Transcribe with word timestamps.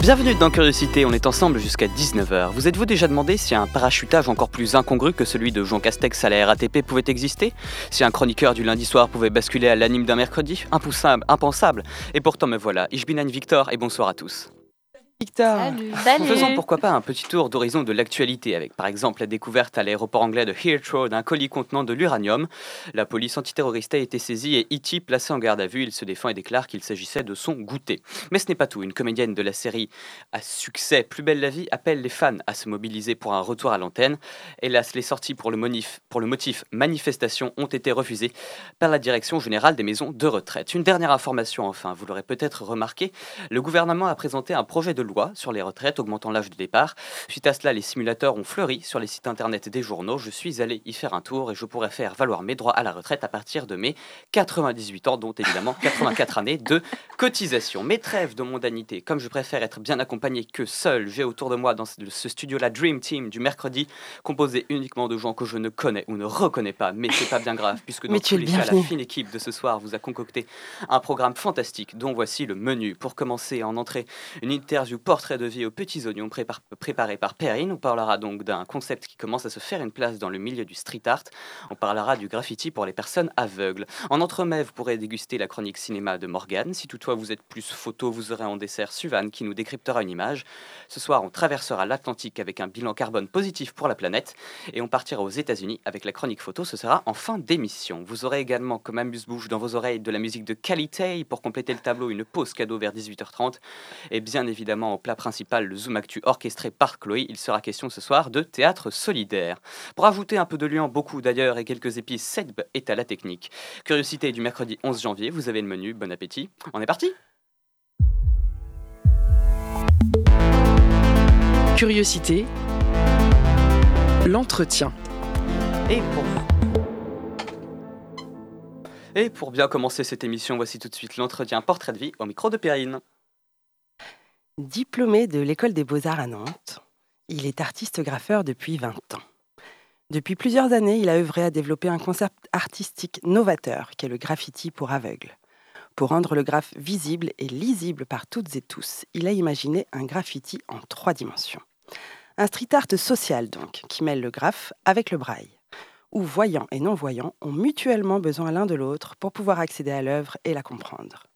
Bienvenue 0.00 0.34
dans 0.34 0.48
Curiosité, 0.48 1.04
on 1.04 1.12
est 1.12 1.26
ensemble 1.26 1.58
jusqu'à 1.58 1.86
19h. 1.86 2.52
Vous 2.52 2.66
êtes-vous 2.66 2.86
déjà 2.86 3.06
demandé 3.06 3.36
si 3.36 3.54
un 3.54 3.66
parachutage 3.66 4.30
encore 4.30 4.48
plus 4.48 4.74
incongru 4.74 5.12
que 5.12 5.26
celui 5.26 5.52
de 5.52 5.62
Jean 5.62 5.78
Castex 5.78 6.24
à 6.24 6.30
la 6.30 6.46
RATP 6.46 6.80
pouvait 6.80 7.04
exister? 7.06 7.52
Si 7.90 8.02
un 8.02 8.10
chroniqueur 8.10 8.54
du 8.54 8.64
lundi 8.64 8.86
soir 8.86 9.10
pouvait 9.10 9.28
basculer 9.28 9.68
à 9.68 9.76
l'anime 9.76 10.06
d'un 10.06 10.16
mercredi? 10.16 10.64
Impensable, 10.72 11.22
impensable. 11.28 11.82
Et 12.14 12.22
pourtant 12.22 12.46
me 12.46 12.56
voilà, 12.56 12.88
Ich 12.90 13.04
bin 13.04 13.22
Victor 13.26 13.70
et 13.72 13.76
bonsoir 13.76 14.08
à 14.08 14.14
tous. 14.14 14.50
Victor. 15.22 15.58
Salut. 16.02 16.24
Faisons 16.24 16.54
pourquoi 16.54 16.78
pas 16.78 16.92
un 16.92 17.02
petit 17.02 17.24
tour 17.24 17.50
d'horizon 17.50 17.82
de 17.82 17.92
l'actualité 17.92 18.56
avec 18.56 18.74
par 18.74 18.86
exemple 18.86 19.20
la 19.20 19.26
découverte 19.26 19.76
à 19.76 19.82
l'aéroport 19.82 20.22
anglais 20.22 20.46
de 20.46 20.54
Heathrow 20.54 21.10
d'un 21.10 21.22
colis 21.22 21.50
contenant 21.50 21.84
de 21.84 21.92
l'uranium. 21.92 22.48
La 22.94 23.04
police 23.04 23.36
antiterroriste 23.36 23.92
a 23.92 23.98
été 23.98 24.18
saisie 24.18 24.56
et 24.56 24.66
E.T. 24.74 25.00
placé 25.00 25.34
en 25.34 25.38
garde 25.38 25.60
à 25.60 25.66
vue. 25.66 25.82
Il 25.82 25.92
se 25.92 26.06
défend 26.06 26.30
et 26.30 26.34
déclare 26.34 26.66
qu'il 26.66 26.82
s'agissait 26.82 27.22
de 27.22 27.34
son 27.34 27.52
goûter. 27.52 28.00
Mais 28.32 28.38
ce 28.38 28.46
n'est 28.48 28.54
pas 28.54 28.66
tout. 28.66 28.82
Une 28.82 28.94
comédienne 28.94 29.34
de 29.34 29.42
la 29.42 29.52
série 29.52 29.90
à 30.32 30.40
succès 30.40 31.02
Plus 31.02 31.22
belle 31.22 31.40
la 31.40 31.50
vie 31.50 31.68
appelle 31.70 32.00
les 32.00 32.08
fans 32.08 32.38
à 32.46 32.54
se 32.54 32.70
mobiliser 32.70 33.14
pour 33.14 33.34
un 33.34 33.42
retour 33.42 33.72
à 33.72 33.76
l'antenne. 33.76 34.16
Hélas, 34.62 34.94
les 34.94 35.02
sorties 35.02 35.34
pour 35.34 35.50
le, 35.50 35.58
monif- 35.58 35.98
pour 36.08 36.22
le 36.22 36.28
motif 36.28 36.64
manifestation 36.72 37.52
ont 37.58 37.66
été 37.66 37.92
refusées 37.92 38.32
par 38.78 38.88
la 38.88 38.98
direction 38.98 39.38
générale 39.38 39.76
des 39.76 39.82
maisons 39.82 40.12
de 40.12 40.26
retraite. 40.26 40.72
Une 40.72 40.82
dernière 40.82 41.10
information 41.10 41.66
enfin, 41.66 41.92
vous 41.92 42.06
l'aurez 42.06 42.22
peut-être 42.22 42.64
remarqué, 42.64 43.12
le 43.50 43.60
gouvernement 43.60 44.06
a 44.06 44.14
présenté 44.14 44.54
un 44.54 44.64
projet 44.64 44.94
de 44.94 45.02
loi 45.02 45.09
sur 45.34 45.52
les 45.52 45.62
retraites 45.62 45.98
augmentant 45.98 46.30
l'âge 46.30 46.50
de 46.50 46.56
départ. 46.56 46.94
Suite 47.28 47.46
à 47.46 47.52
cela, 47.52 47.72
les 47.72 47.80
simulateurs 47.80 48.36
ont 48.36 48.44
fleuri 48.44 48.80
sur 48.82 48.98
les 48.98 49.06
sites 49.06 49.26
internet 49.26 49.68
des 49.68 49.82
journaux. 49.82 50.18
Je 50.18 50.30
suis 50.30 50.60
allé 50.62 50.82
y 50.84 50.92
faire 50.92 51.14
un 51.14 51.20
tour 51.20 51.52
et 51.52 51.54
je 51.54 51.64
pourrais 51.64 51.90
faire 51.90 52.14
valoir 52.14 52.42
mes 52.42 52.54
droits 52.54 52.72
à 52.72 52.82
la 52.82 52.92
retraite 52.92 53.24
à 53.24 53.28
partir 53.28 53.66
de 53.66 53.76
mes 53.76 53.94
98 54.32 55.08
ans, 55.08 55.16
dont 55.16 55.32
évidemment 55.32 55.74
84 55.82 56.38
années 56.38 56.58
de 56.58 56.82
cotisation. 57.16 57.82
Mes 57.82 57.98
trêves 57.98 58.34
de 58.34 58.42
mondanité, 58.42 59.00
comme 59.00 59.18
je 59.18 59.28
préfère 59.28 59.62
être 59.62 59.80
bien 59.80 59.98
accompagné 60.00 60.44
que 60.44 60.64
seul, 60.64 61.08
j'ai 61.08 61.24
autour 61.24 61.50
de 61.50 61.56
moi 61.56 61.74
dans 61.74 61.84
ce 61.84 62.00
ce 62.08 62.28
studio-là 62.28 62.70
Dream 62.70 63.00
Team 63.00 63.30
du 63.30 63.40
mercredi, 63.40 63.86
composé 64.22 64.66
uniquement 64.68 65.08
de 65.08 65.16
gens 65.16 65.34
que 65.34 65.44
je 65.44 65.58
ne 65.58 65.68
connais 65.68 66.04
ou 66.08 66.16
ne 66.16 66.24
reconnais 66.24 66.72
pas, 66.72 66.92
mais 66.92 67.08
c'est 67.12 67.28
pas 67.28 67.38
bien 67.38 67.54
grave, 67.54 67.80
puisque 67.84 68.06
dans 68.06 68.12
Mais 68.12 68.20
tous 68.20 68.36
les 68.36 68.46
cas, 68.46 68.64
la 68.70 68.82
fine 68.82 69.00
équipe 69.00 69.30
de 69.30 69.38
ce 69.38 69.50
soir 69.50 69.78
vous 69.80 69.94
a 69.94 69.98
concocté 69.98 70.46
un 70.88 71.00
programme 71.00 71.34
fantastique 71.34 71.96
dont 71.96 72.12
voici 72.12 72.46
le 72.46 72.54
menu. 72.54 72.94
Pour 72.94 73.14
commencer, 73.14 73.62
en 73.62 73.76
entrée, 73.76 74.06
une 74.42 74.52
interview 74.52 74.98
portrait 75.00 75.38
de 75.38 75.46
vie 75.46 75.66
aux 75.66 75.70
petits 75.70 76.06
oignons 76.06 76.28
prépar- 76.28 76.60
préparé 76.78 77.16
par 77.16 77.34
Perrine. 77.34 77.72
On 77.72 77.76
parlera 77.76 78.18
donc 78.18 78.44
d'un 78.44 78.64
concept 78.64 79.06
qui 79.06 79.16
commence 79.16 79.46
à 79.46 79.50
se 79.50 79.60
faire 79.60 79.82
une 79.82 79.90
place 79.90 80.18
dans 80.18 80.30
le 80.30 80.38
milieu 80.38 80.64
du 80.64 80.74
street 80.74 81.02
art. 81.06 81.24
On 81.70 81.74
parlera 81.74 82.16
du 82.16 82.28
graffiti 82.28 82.70
pour 82.70 82.86
les 82.86 82.92
personnes 82.92 83.30
aveugles. 83.36 83.86
En 84.10 84.20
entremets, 84.20 84.62
vous 84.62 84.72
pourrez 84.72 84.98
déguster 84.98 85.38
la 85.38 85.48
chronique 85.48 85.78
cinéma 85.78 86.18
de 86.18 86.26
Morgane. 86.26 86.74
Si 86.74 86.86
toutefois 86.86 87.14
vous 87.14 87.32
êtes 87.32 87.42
plus 87.42 87.68
photo, 87.70 88.10
vous 88.10 88.32
aurez 88.32 88.44
en 88.44 88.56
dessert 88.56 88.92
Suvan 88.92 89.30
qui 89.30 89.44
nous 89.44 89.54
décryptera 89.54 90.02
une 90.02 90.10
image. 90.10 90.44
Ce 90.88 91.00
soir, 91.00 91.22
on 91.24 91.30
traversera 91.30 91.86
l'Atlantique 91.86 92.40
avec 92.40 92.60
un 92.60 92.68
bilan 92.68 92.94
carbone 92.94 93.28
positif 93.28 93.72
pour 93.72 93.88
la 93.88 93.94
planète. 93.94 94.34
Et 94.72 94.80
on 94.80 94.88
partira 94.88 95.22
aux 95.22 95.28
États-Unis 95.28 95.80
avec 95.84 96.04
la 96.04 96.12
chronique 96.12 96.40
photo. 96.40 96.64
Ce 96.64 96.76
sera 96.76 97.02
en 97.06 97.14
fin 97.14 97.38
d'émission. 97.38 98.02
Vous 98.06 98.24
aurez 98.24 98.40
également, 98.40 98.78
comme 98.78 98.98
amuse-bouche 98.98 99.48
dans 99.48 99.58
vos 99.58 99.74
oreilles, 99.74 100.00
de 100.00 100.10
la 100.10 100.18
musique 100.18 100.44
de 100.44 100.54
qualité 100.54 101.24
pour 101.24 101.42
compléter 101.42 101.72
le 101.72 101.80
tableau, 101.80 102.10
une 102.10 102.24
pause 102.24 102.52
cadeau 102.52 102.78
vers 102.78 102.92
18h30. 102.92 103.58
Et 104.10 104.20
bien 104.20 104.46
évidemment, 104.46 104.79
au 104.82 104.98
plat 104.98 105.16
principal, 105.16 105.66
le 105.66 105.76
Zoom 105.76 105.96
Actu 105.96 106.20
orchestré 106.24 106.70
par 106.70 106.98
Chloé, 106.98 107.26
il 107.28 107.36
sera 107.36 107.60
question 107.60 107.90
ce 107.90 108.00
soir 108.00 108.30
de 108.30 108.42
théâtre 108.42 108.90
solidaire. 108.90 109.60
Pour 109.94 110.06
ajouter 110.06 110.38
un 110.38 110.44
peu 110.44 110.58
de 110.58 110.66
liant, 110.66 110.88
beaucoup 110.88 111.20
d'ailleurs, 111.20 111.58
et 111.58 111.64
quelques 111.64 111.98
épices, 111.98 112.24
Seb 112.24 112.60
est 112.74 112.90
à 112.90 112.94
la 112.94 113.04
technique. 113.04 113.50
Curiosité 113.84 114.32
du 114.32 114.40
mercredi 114.40 114.78
11 114.82 115.02
janvier, 115.02 115.30
vous 115.30 115.48
avez 115.48 115.60
le 115.60 115.68
menu, 115.68 115.94
bon 115.94 116.10
appétit. 116.10 116.50
On 116.72 116.80
est 116.80 116.86
parti 116.86 117.12
Curiosité, 121.76 122.44
l'entretien. 124.26 124.92
Et 125.90 126.00
pour... 126.14 126.24
Et 129.16 129.28
pour 129.28 129.50
bien 129.50 129.66
commencer 129.66 130.04
cette 130.04 130.22
émission, 130.22 130.56
voici 130.56 130.78
tout 130.78 130.88
de 130.88 130.94
suite 130.94 131.16
l'entretien 131.16 131.60
portrait 131.62 131.92
de 131.92 131.98
vie 131.98 132.12
au 132.18 132.26
micro 132.26 132.48
de 132.48 132.56
Perrine. 132.56 133.00
Diplômé 134.60 135.26
de 135.26 135.40
l'École 135.40 135.72
des 135.72 135.84
Beaux-Arts 135.84 136.20
à 136.20 136.26
Nantes, 136.26 136.80
il 137.28 137.46
est 137.46 137.62
artiste-graffeur 137.62 138.44
depuis 138.44 138.76
20 138.76 138.92
ans. 139.14 139.22
Depuis 140.10 140.36
plusieurs 140.36 140.74
années, 140.74 140.98
il 140.98 141.08
a 141.08 141.14
œuvré 141.14 141.42
à 141.42 141.50
développer 141.50 141.88
un 141.88 141.98
concept 141.98 142.46
artistique 142.52 143.20
novateur 143.24 143.92
qui 143.96 144.04
est 144.04 144.10
le 144.10 144.18
graffiti 144.18 144.70
pour 144.70 144.90
aveugles. 144.90 145.34
Pour 145.96 146.10
rendre 146.10 146.34
le 146.34 146.42
graphe 146.42 146.74
visible 146.76 147.30
et 147.38 147.48
lisible 147.48 148.04
par 148.04 148.26
toutes 148.26 148.54
et 148.54 148.60
tous, 148.60 149.06
il 149.14 149.26
a 149.26 149.32
imaginé 149.32 149.86
un 149.92 150.04
graffiti 150.04 150.58
en 150.68 150.80
trois 150.90 151.14
dimensions. 151.14 151.62
Un 152.36 152.46
street 152.46 152.74
art 152.74 152.98
social 152.98 153.48
donc, 153.48 153.80
qui 153.88 154.04
mêle 154.04 154.20
le 154.20 154.30
graphe 154.30 154.74
avec 154.84 155.10
le 155.10 155.16
braille, 155.16 155.58
où 156.12 156.20
voyants 156.20 156.66
et 156.70 156.80
non-voyants 156.80 157.34
ont 157.40 157.52
mutuellement 157.52 158.20
besoin 158.20 158.52
l'un 158.52 158.66
de 158.66 158.74
l'autre 158.74 159.16
pour 159.16 159.32
pouvoir 159.32 159.58
accéder 159.58 159.90
à 159.90 160.02
l'œuvre 160.02 160.36
et 160.44 160.52
la 160.52 160.62
comprendre. 160.62 161.29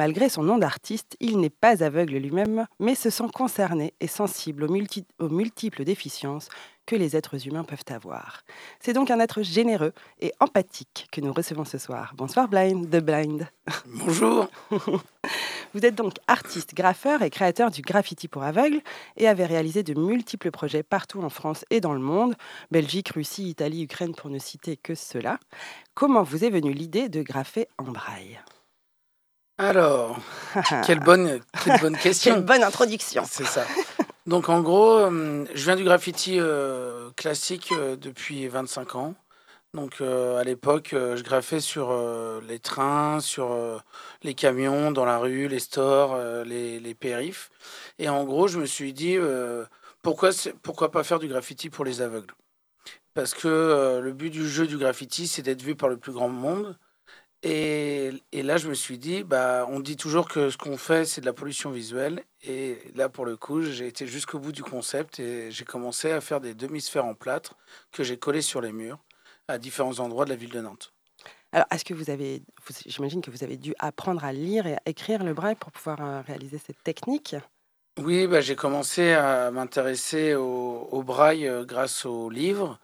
Malgré 0.00 0.30
son 0.30 0.42
nom 0.42 0.56
d'artiste, 0.56 1.14
il 1.20 1.38
n'est 1.40 1.50
pas 1.50 1.84
aveugle 1.84 2.16
lui-même, 2.16 2.64
mais 2.78 2.94
se 2.94 3.10
sent 3.10 3.28
concerné 3.34 3.92
et 4.00 4.06
sensible 4.06 4.64
aux, 4.64 4.72
multi- 4.72 5.04
aux 5.18 5.28
multiples 5.28 5.84
déficiences 5.84 6.48
que 6.86 6.96
les 6.96 7.16
êtres 7.18 7.46
humains 7.46 7.64
peuvent 7.64 7.84
avoir. 7.90 8.40
C'est 8.80 8.94
donc 8.94 9.10
un 9.10 9.20
être 9.20 9.42
généreux 9.42 9.92
et 10.18 10.32
empathique 10.40 11.06
que 11.12 11.20
nous 11.20 11.34
recevons 11.34 11.66
ce 11.66 11.76
soir. 11.76 12.14
Bonsoir 12.16 12.48
Blind, 12.48 12.88
The 12.88 13.04
Blind. 13.04 13.46
Bonjour. 13.84 14.48
Vous 15.74 15.84
êtes 15.84 15.96
donc 15.96 16.14
artiste, 16.28 16.72
graffeur 16.72 17.20
et 17.20 17.28
créateur 17.28 17.70
du 17.70 17.82
graffiti 17.82 18.26
pour 18.26 18.42
aveugles 18.42 18.80
et 19.18 19.28
avez 19.28 19.44
réalisé 19.44 19.82
de 19.82 19.92
multiples 19.92 20.50
projets 20.50 20.82
partout 20.82 21.20
en 21.20 21.28
France 21.28 21.66
et 21.68 21.82
dans 21.82 21.92
le 21.92 22.00
monde, 22.00 22.36
Belgique, 22.70 23.10
Russie, 23.10 23.50
Italie, 23.50 23.82
Ukraine 23.82 24.14
pour 24.14 24.30
ne 24.30 24.38
citer 24.38 24.78
que 24.78 24.94
cela. 24.94 25.38
Comment 25.92 26.22
vous 26.22 26.42
est 26.42 26.50
venue 26.50 26.72
l'idée 26.72 27.10
de 27.10 27.20
graffer 27.20 27.68
en 27.76 27.92
braille? 27.92 28.40
Alors, 29.60 30.18
quelle 30.86 31.00
bonne, 31.00 31.38
quelle 31.62 31.78
bonne 31.80 31.96
question. 31.98 32.32
Quelle 32.32 32.44
bonne 32.44 32.62
introduction 32.62 33.24
C'est 33.30 33.44
ça. 33.44 33.66
Donc 34.26 34.48
en 34.48 34.62
gros, 34.62 34.96
euh, 34.96 35.44
je 35.52 35.64
viens 35.64 35.76
du 35.76 35.84
graffiti 35.84 36.40
euh, 36.40 37.10
classique 37.14 37.70
euh, 37.72 37.94
depuis 37.94 38.48
25 38.48 38.94
ans. 38.94 39.14
Donc 39.74 40.00
euh, 40.00 40.38
à 40.38 40.44
l'époque, 40.44 40.88
je 40.92 41.22
graffais 41.22 41.60
sur 41.60 41.94
les 42.48 42.58
trains, 42.58 43.20
sur 43.20 43.54
les 44.22 44.32
camions, 44.32 44.92
dans 44.92 45.04
la 45.04 45.18
rue, 45.18 45.46
les 45.46 45.60
stores, 45.60 46.16
les, 46.46 46.80
les 46.80 46.94
périphes. 46.94 47.50
Et 47.98 48.08
en 48.08 48.24
gros, 48.24 48.48
je 48.48 48.58
me 48.58 48.64
suis 48.64 48.94
dit, 48.94 49.18
pourquoi, 50.00 50.30
pourquoi 50.62 50.90
pas 50.90 51.04
faire 51.04 51.18
du 51.18 51.28
graffiti 51.28 51.68
pour 51.68 51.84
les 51.84 52.00
aveugles? 52.00 52.34
Parce 53.12 53.34
que 53.34 54.00
le 54.02 54.12
but 54.12 54.30
du 54.30 54.48
jeu 54.48 54.66
du 54.66 54.78
graffiti, 54.78 55.28
c'est 55.28 55.42
d'être 55.42 55.62
vu 55.62 55.76
par 55.76 55.90
le 55.90 55.98
plus 55.98 56.12
grand 56.12 56.30
monde. 56.30 56.78
Et, 57.42 58.12
et 58.32 58.42
là, 58.42 58.58
je 58.58 58.68
me 58.68 58.74
suis 58.74 58.98
dit, 58.98 59.22
bah, 59.22 59.66
on 59.68 59.80
dit 59.80 59.96
toujours 59.96 60.28
que 60.28 60.50
ce 60.50 60.58
qu'on 60.58 60.76
fait, 60.76 61.06
c'est 61.06 61.22
de 61.22 61.26
la 61.26 61.32
pollution 61.32 61.70
visuelle. 61.70 62.22
Et 62.42 62.78
là, 62.94 63.08
pour 63.08 63.24
le 63.24 63.36
coup, 63.36 63.62
j'ai 63.62 63.86
été 63.86 64.06
jusqu'au 64.06 64.38
bout 64.38 64.52
du 64.52 64.62
concept 64.62 65.20
et 65.20 65.50
j'ai 65.50 65.64
commencé 65.64 66.10
à 66.10 66.20
faire 66.20 66.40
des 66.40 66.54
demi-sphères 66.54 67.06
en 67.06 67.14
plâtre 67.14 67.56
que 67.92 68.04
j'ai 68.04 68.18
collées 68.18 68.42
sur 68.42 68.60
les 68.60 68.72
murs 68.72 68.98
à 69.48 69.58
différents 69.58 69.98
endroits 70.00 70.26
de 70.26 70.30
la 70.30 70.36
ville 70.36 70.50
de 70.50 70.60
Nantes. 70.60 70.92
Alors, 71.52 71.66
est-ce 71.72 71.84
que 71.84 71.94
vous 71.94 72.10
avez, 72.10 72.42
j'imagine 72.86 73.22
que 73.22 73.30
vous 73.30 73.42
avez 73.42 73.56
dû 73.56 73.74
apprendre 73.78 74.24
à 74.24 74.32
lire 74.32 74.66
et 74.66 74.74
à 74.74 74.80
écrire 74.86 75.24
le 75.24 75.34
braille 75.34 75.56
pour 75.56 75.72
pouvoir 75.72 76.00
euh, 76.00 76.20
réaliser 76.20 76.58
cette 76.58 76.82
technique? 76.84 77.34
Oui, 77.98 78.26
bah, 78.26 78.40
j'ai 78.40 78.54
commencé 78.54 79.12
à 79.12 79.50
m'intéresser 79.50 80.34
au, 80.34 80.88
au 80.90 81.02
braille 81.02 81.48
euh, 81.48 81.64
grâce 81.64 82.06
aux 82.06 82.30
livres. 82.30 82.78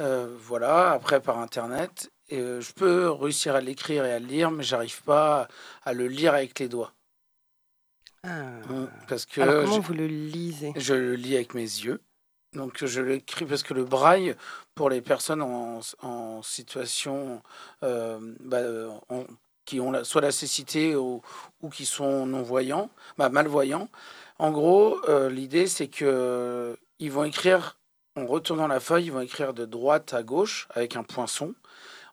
Euh, 0.00 0.34
voilà, 0.38 0.92
après 0.92 1.20
par 1.20 1.38
Internet. 1.38 2.10
Et, 2.28 2.38
euh, 2.38 2.60
je 2.60 2.72
peux 2.72 3.10
réussir 3.10 3.54
à 3.54 3.60
l'écrire 3.60 4.04
et 4.04 4.12
à 4.12 4.18
le 4.18 4.26
lire, 4.26 4.50
mais 4.50 4.64
j'arrive 4.64 5.02
pas 5.02 5.48
à 5.84 5.92
le 5.92 6.08
lire 6.08 6.34
avec 6.34 6.58
les 6.58 6.68
doigts. 6.68 6.92
Ah. 8.24 8.42
Mm, 8.68 8.88
Parce 9.08 9.26
que 9.26 9.40
Alors, 9.40 9.64
comment 9.64 9.80
vous 9.80 9.92
le 9.94 10.06
lisez? 10.06 10.72
Je 10.76 10.94
le 10.94 11.14
lis 11.14 11.36
avec 11.36 11.54
mes 11.54 11.60
yeux. 11.62 12.00
Donc 12.52 12.84
je 12.84 13.00
l'écris 13.02 13.44
parce 13.44 13.62
que 13.62 13.74
le 13.74 13.84
braille, 13.84 14.34
pour 14.74 14.88
les 14.88 15.02
personnes 15.02 15.42
en, 15.42 15.80
en 16.00 16.42
situation 16.42 17.42
euh, 17.82 18.18
bah, 18.40 18.58
euh, 18.58 18.90
en- 19.10 19.24
qui 19.66 19.78
ont 19.80 19.90
la- 19.90 20.04
soit 20.04 20.20
la 20.22 20.32
cécité 20.32 20.96
ou, 20.96 21.20
ou 21.60 21.68
qui 21.68 21.84
sont 21.84 22.24
non-voyants, 22.24 22.88
bah, 23.18 23.28
malvoyants, 23.28 23.88
en 24.38 24.52
gros, 24.52 24.98
euh, 25.08 25.28
l'idée 25.28 25.66
c'est 25.66 25.88
que 25.88 26.78
ils 26.98 27.12
vont 27.12 27.24
écrire, 27.24 27.78
en 28.16 28.26
retournant 28.26 28.68
la 28.68 28.80
feuille, 28.80 29.06
ils 29.06 29.12
vont 29.12 29.20
écrire 29.20 29.52
de 29.52 29.66
droite 29.66 30.14
à 30.14 30.22
gauche 30.22 30.66
avec 30.70 30.96
un 30.96 31.02
poinçon. 31.02 31.54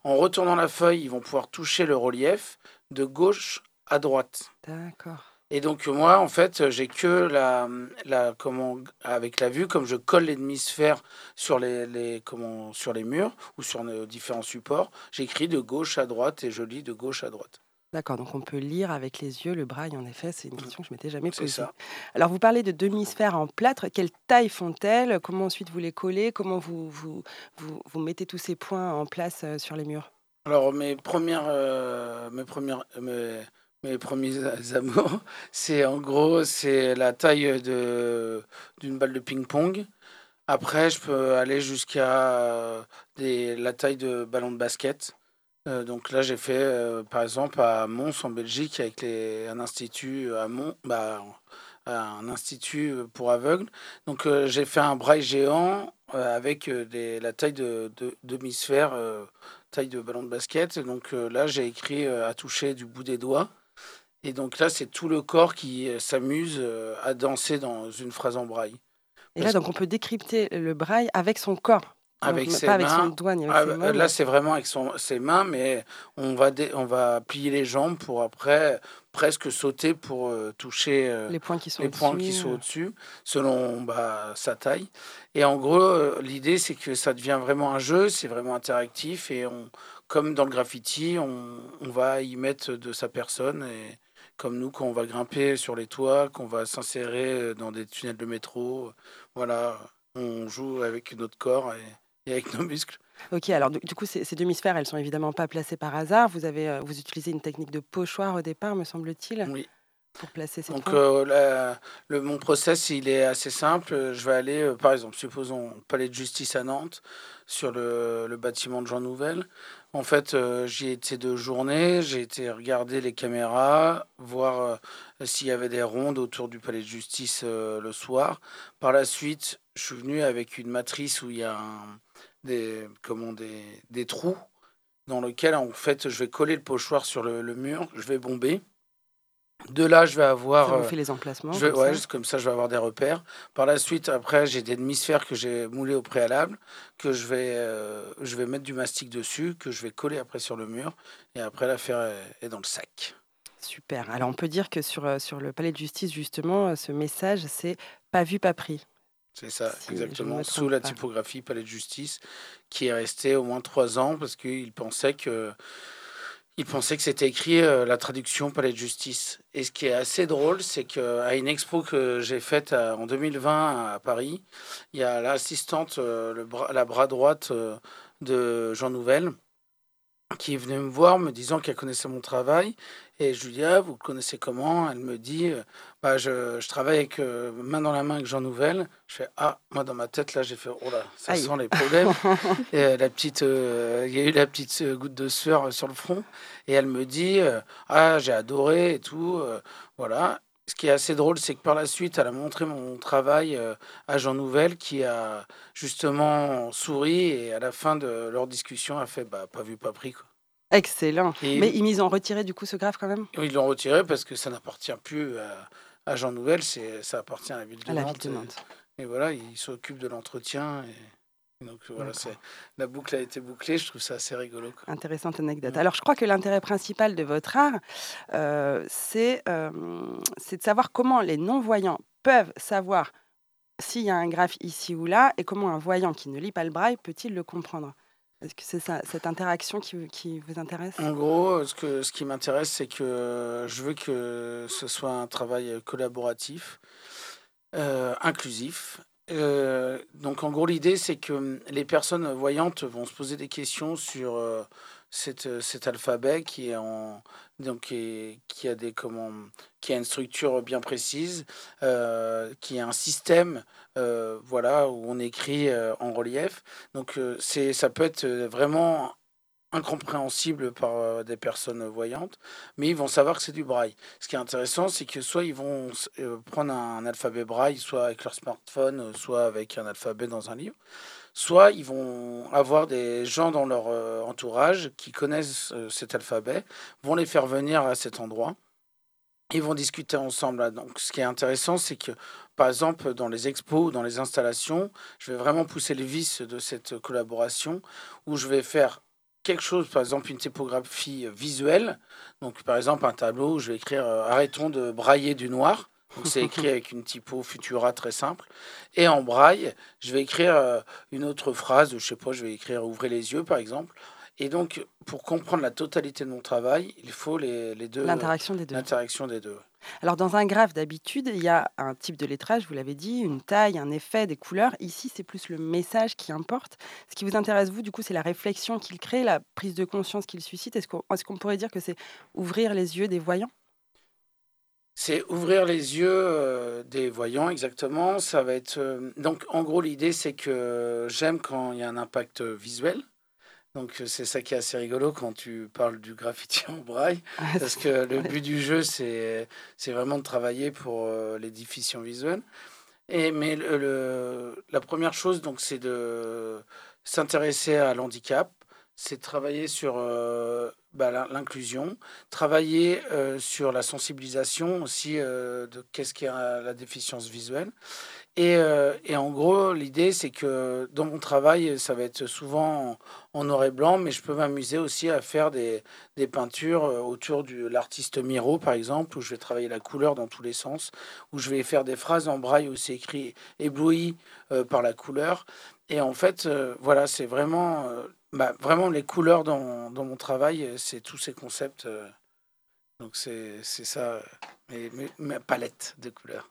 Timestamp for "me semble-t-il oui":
108.76-109.68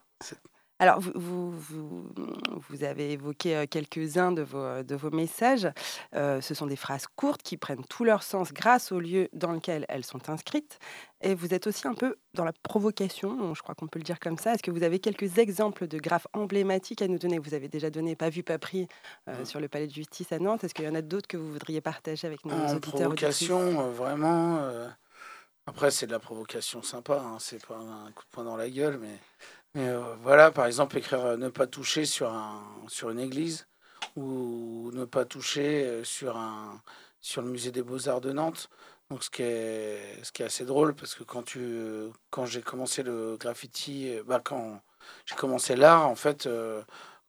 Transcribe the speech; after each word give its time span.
Alors, 0.83 0.99
vous, 0.99 1.49
vous, 1.49 2.83
avez 2.83 3.13
évoqué 3.13 3.55
euh, 3.55 3.65
quelques-uns 3.65 4.33
de 4.33 4.41
vos, 4.41 4.83
de 4.83 4.95
vos 4.95 5.11
messages. 5.11 5.69
Euh, 6.13 6.41
ce 6.41 6.53
sont 6.53 6.67
des 6.67 6.75
phrases 6.75 7.07
courtes 7.15 7.41
qui 7.41 7.55
prennent 7.55 7.85
tout 7.85 8.03
leur 8.03 8.21
sens 8.21 8.51
grâce 8.51 8.91
au 8.91 8.99
lieu 8.99 9.29
dans 9.31 9.53
lequel 9.53 9.85
elles 9.87 10.03
sont 10.03 10.29
inscrites. 10.29 10.79
Et 11.21 11.35
vous 11.35 11.53
êtes 11.53 11.67
aussi 11.67 11.87
un 11.87 11.93
peu 11.93 12.17
dans 12.33 12.43
la 12.43 12.51
provocation, 12.51 13.53
je 13.53 13.61
crois 13.61 13.75
qu'on 13.75 13.87
peut 13.87 13.99
le 13.99 14.03
dire 14.03 14.19
comme 14.19 14.37
ça. 14.37 14.55
Est-ce 14.55 14.63
que 14.63 14.71
vous 14.71 14.83
avez 14.83 14.99
quelques 14.99 15.37
exemples 15.37 15.87
de 15.87 15.99
graphes 15.99 16.27
emblématiques 16.33 17.01
à 17.01 17.07
nous 17.07 17.17
donner? 17.17 17.39
Vous 17.39 17.53
avez 17.53 17.69
déjà 17.69 17.89
donné 17.89 18.17
Pas 18.17 18.29
vu, 18.29 18.43
pas 18.43 18.57
pris 18.57 18.89
euh, 19.29 19.41
mmh. 19.41 19.45
sur 19.45 19.61
le 19.61 19.69
palais 19.69 19.87
de 19.87 19.93
justice 19.93 20.33
à 20.33 20.39
Nantes. 20.39 20.65
Est-ce 20.65 20.73
qu'il 20.73 20.83
y 20.83 20.89
en 20.89 20.95
a 20.95 21.01
d'autres 21.01 21.29
que 21.29 21.37
vous 21.37 21.49
voudriez 21.49 21.79
partager 21.79 22.27
avec 22.27 22.43
nos 22.43 22.55
en 22.55 22.75
auditeurs 22.75 22.81
provocation, 22.81 23.89
vraiment. 23.91 24.59
Après, 25.65 25.91
c'est 25.91 26.07
de 26.07 26.11
la 26.11 26.19
provocation 26.19 26.83
sympa. 26.83 27.23
Hein. 27.25 27.37
C'est 27.39 27.65
pas 27.65 27.77
un 27.77 28.11
coup 28.11 28.25
de 28.25 28.29
poing 28.31 28.43
dans 28.43 28.57
la 28.57 28.69
gueule, 28.69 28.99
mais 29.01 29.17
euh, 29.75 30.15
voilà, 30.21 30.51
par 30.51 30.67
exemple, 30.67 30.97
écrire 30.97 31.25
euh, 31.25 31.37
ne 31.37 31.49
pas 31.49 31.65
toucher 31.65 32.05
sur, 32.05 32.29
un, 32.31 32.61
sur 32.87 33.09
une 33.09 33.19
église 33.19 33.67
ou 34.15 34.91
ne 34.93 35.05
pas 35.05 35.25
toucher 35.25 35.85
euh, 35.85 36.03
sur, 36.03 36.37
un, 36.37 36.81
sur 37.21 37.41
le 37.41 37.49
musée 37.49 37.71
des 37.71 37.81
beaux-arts 37.81 38.21
de 38.21 38.31
Nantes. 38.31 38.69
Donc, 39.09 39.23
ce 39.23 39.29
qui, 39.31 39.41
est, 39.41 40.23
ce 40.23 40.31
qui 40.31 40.43
est 40.43 40.45
assez 40.45 40.65
drôle, 40.65 40.93
parce 40.93 41.15
que 41.15 41.23
quand, 41.23 41.43
quand 42.29 42.45
j'ai 42.45 42.61
commencé 42.61 43.03
le 43.03 43.37
graffiti, 43.37 44.15
bah, 44.25 44.41
quand 44.43 44.81
j'ai 45.25 45.35
commencé 45.35 45.75
l'art, 45.75 46.07
en 46.07 46.15
fait, 46.15 46.47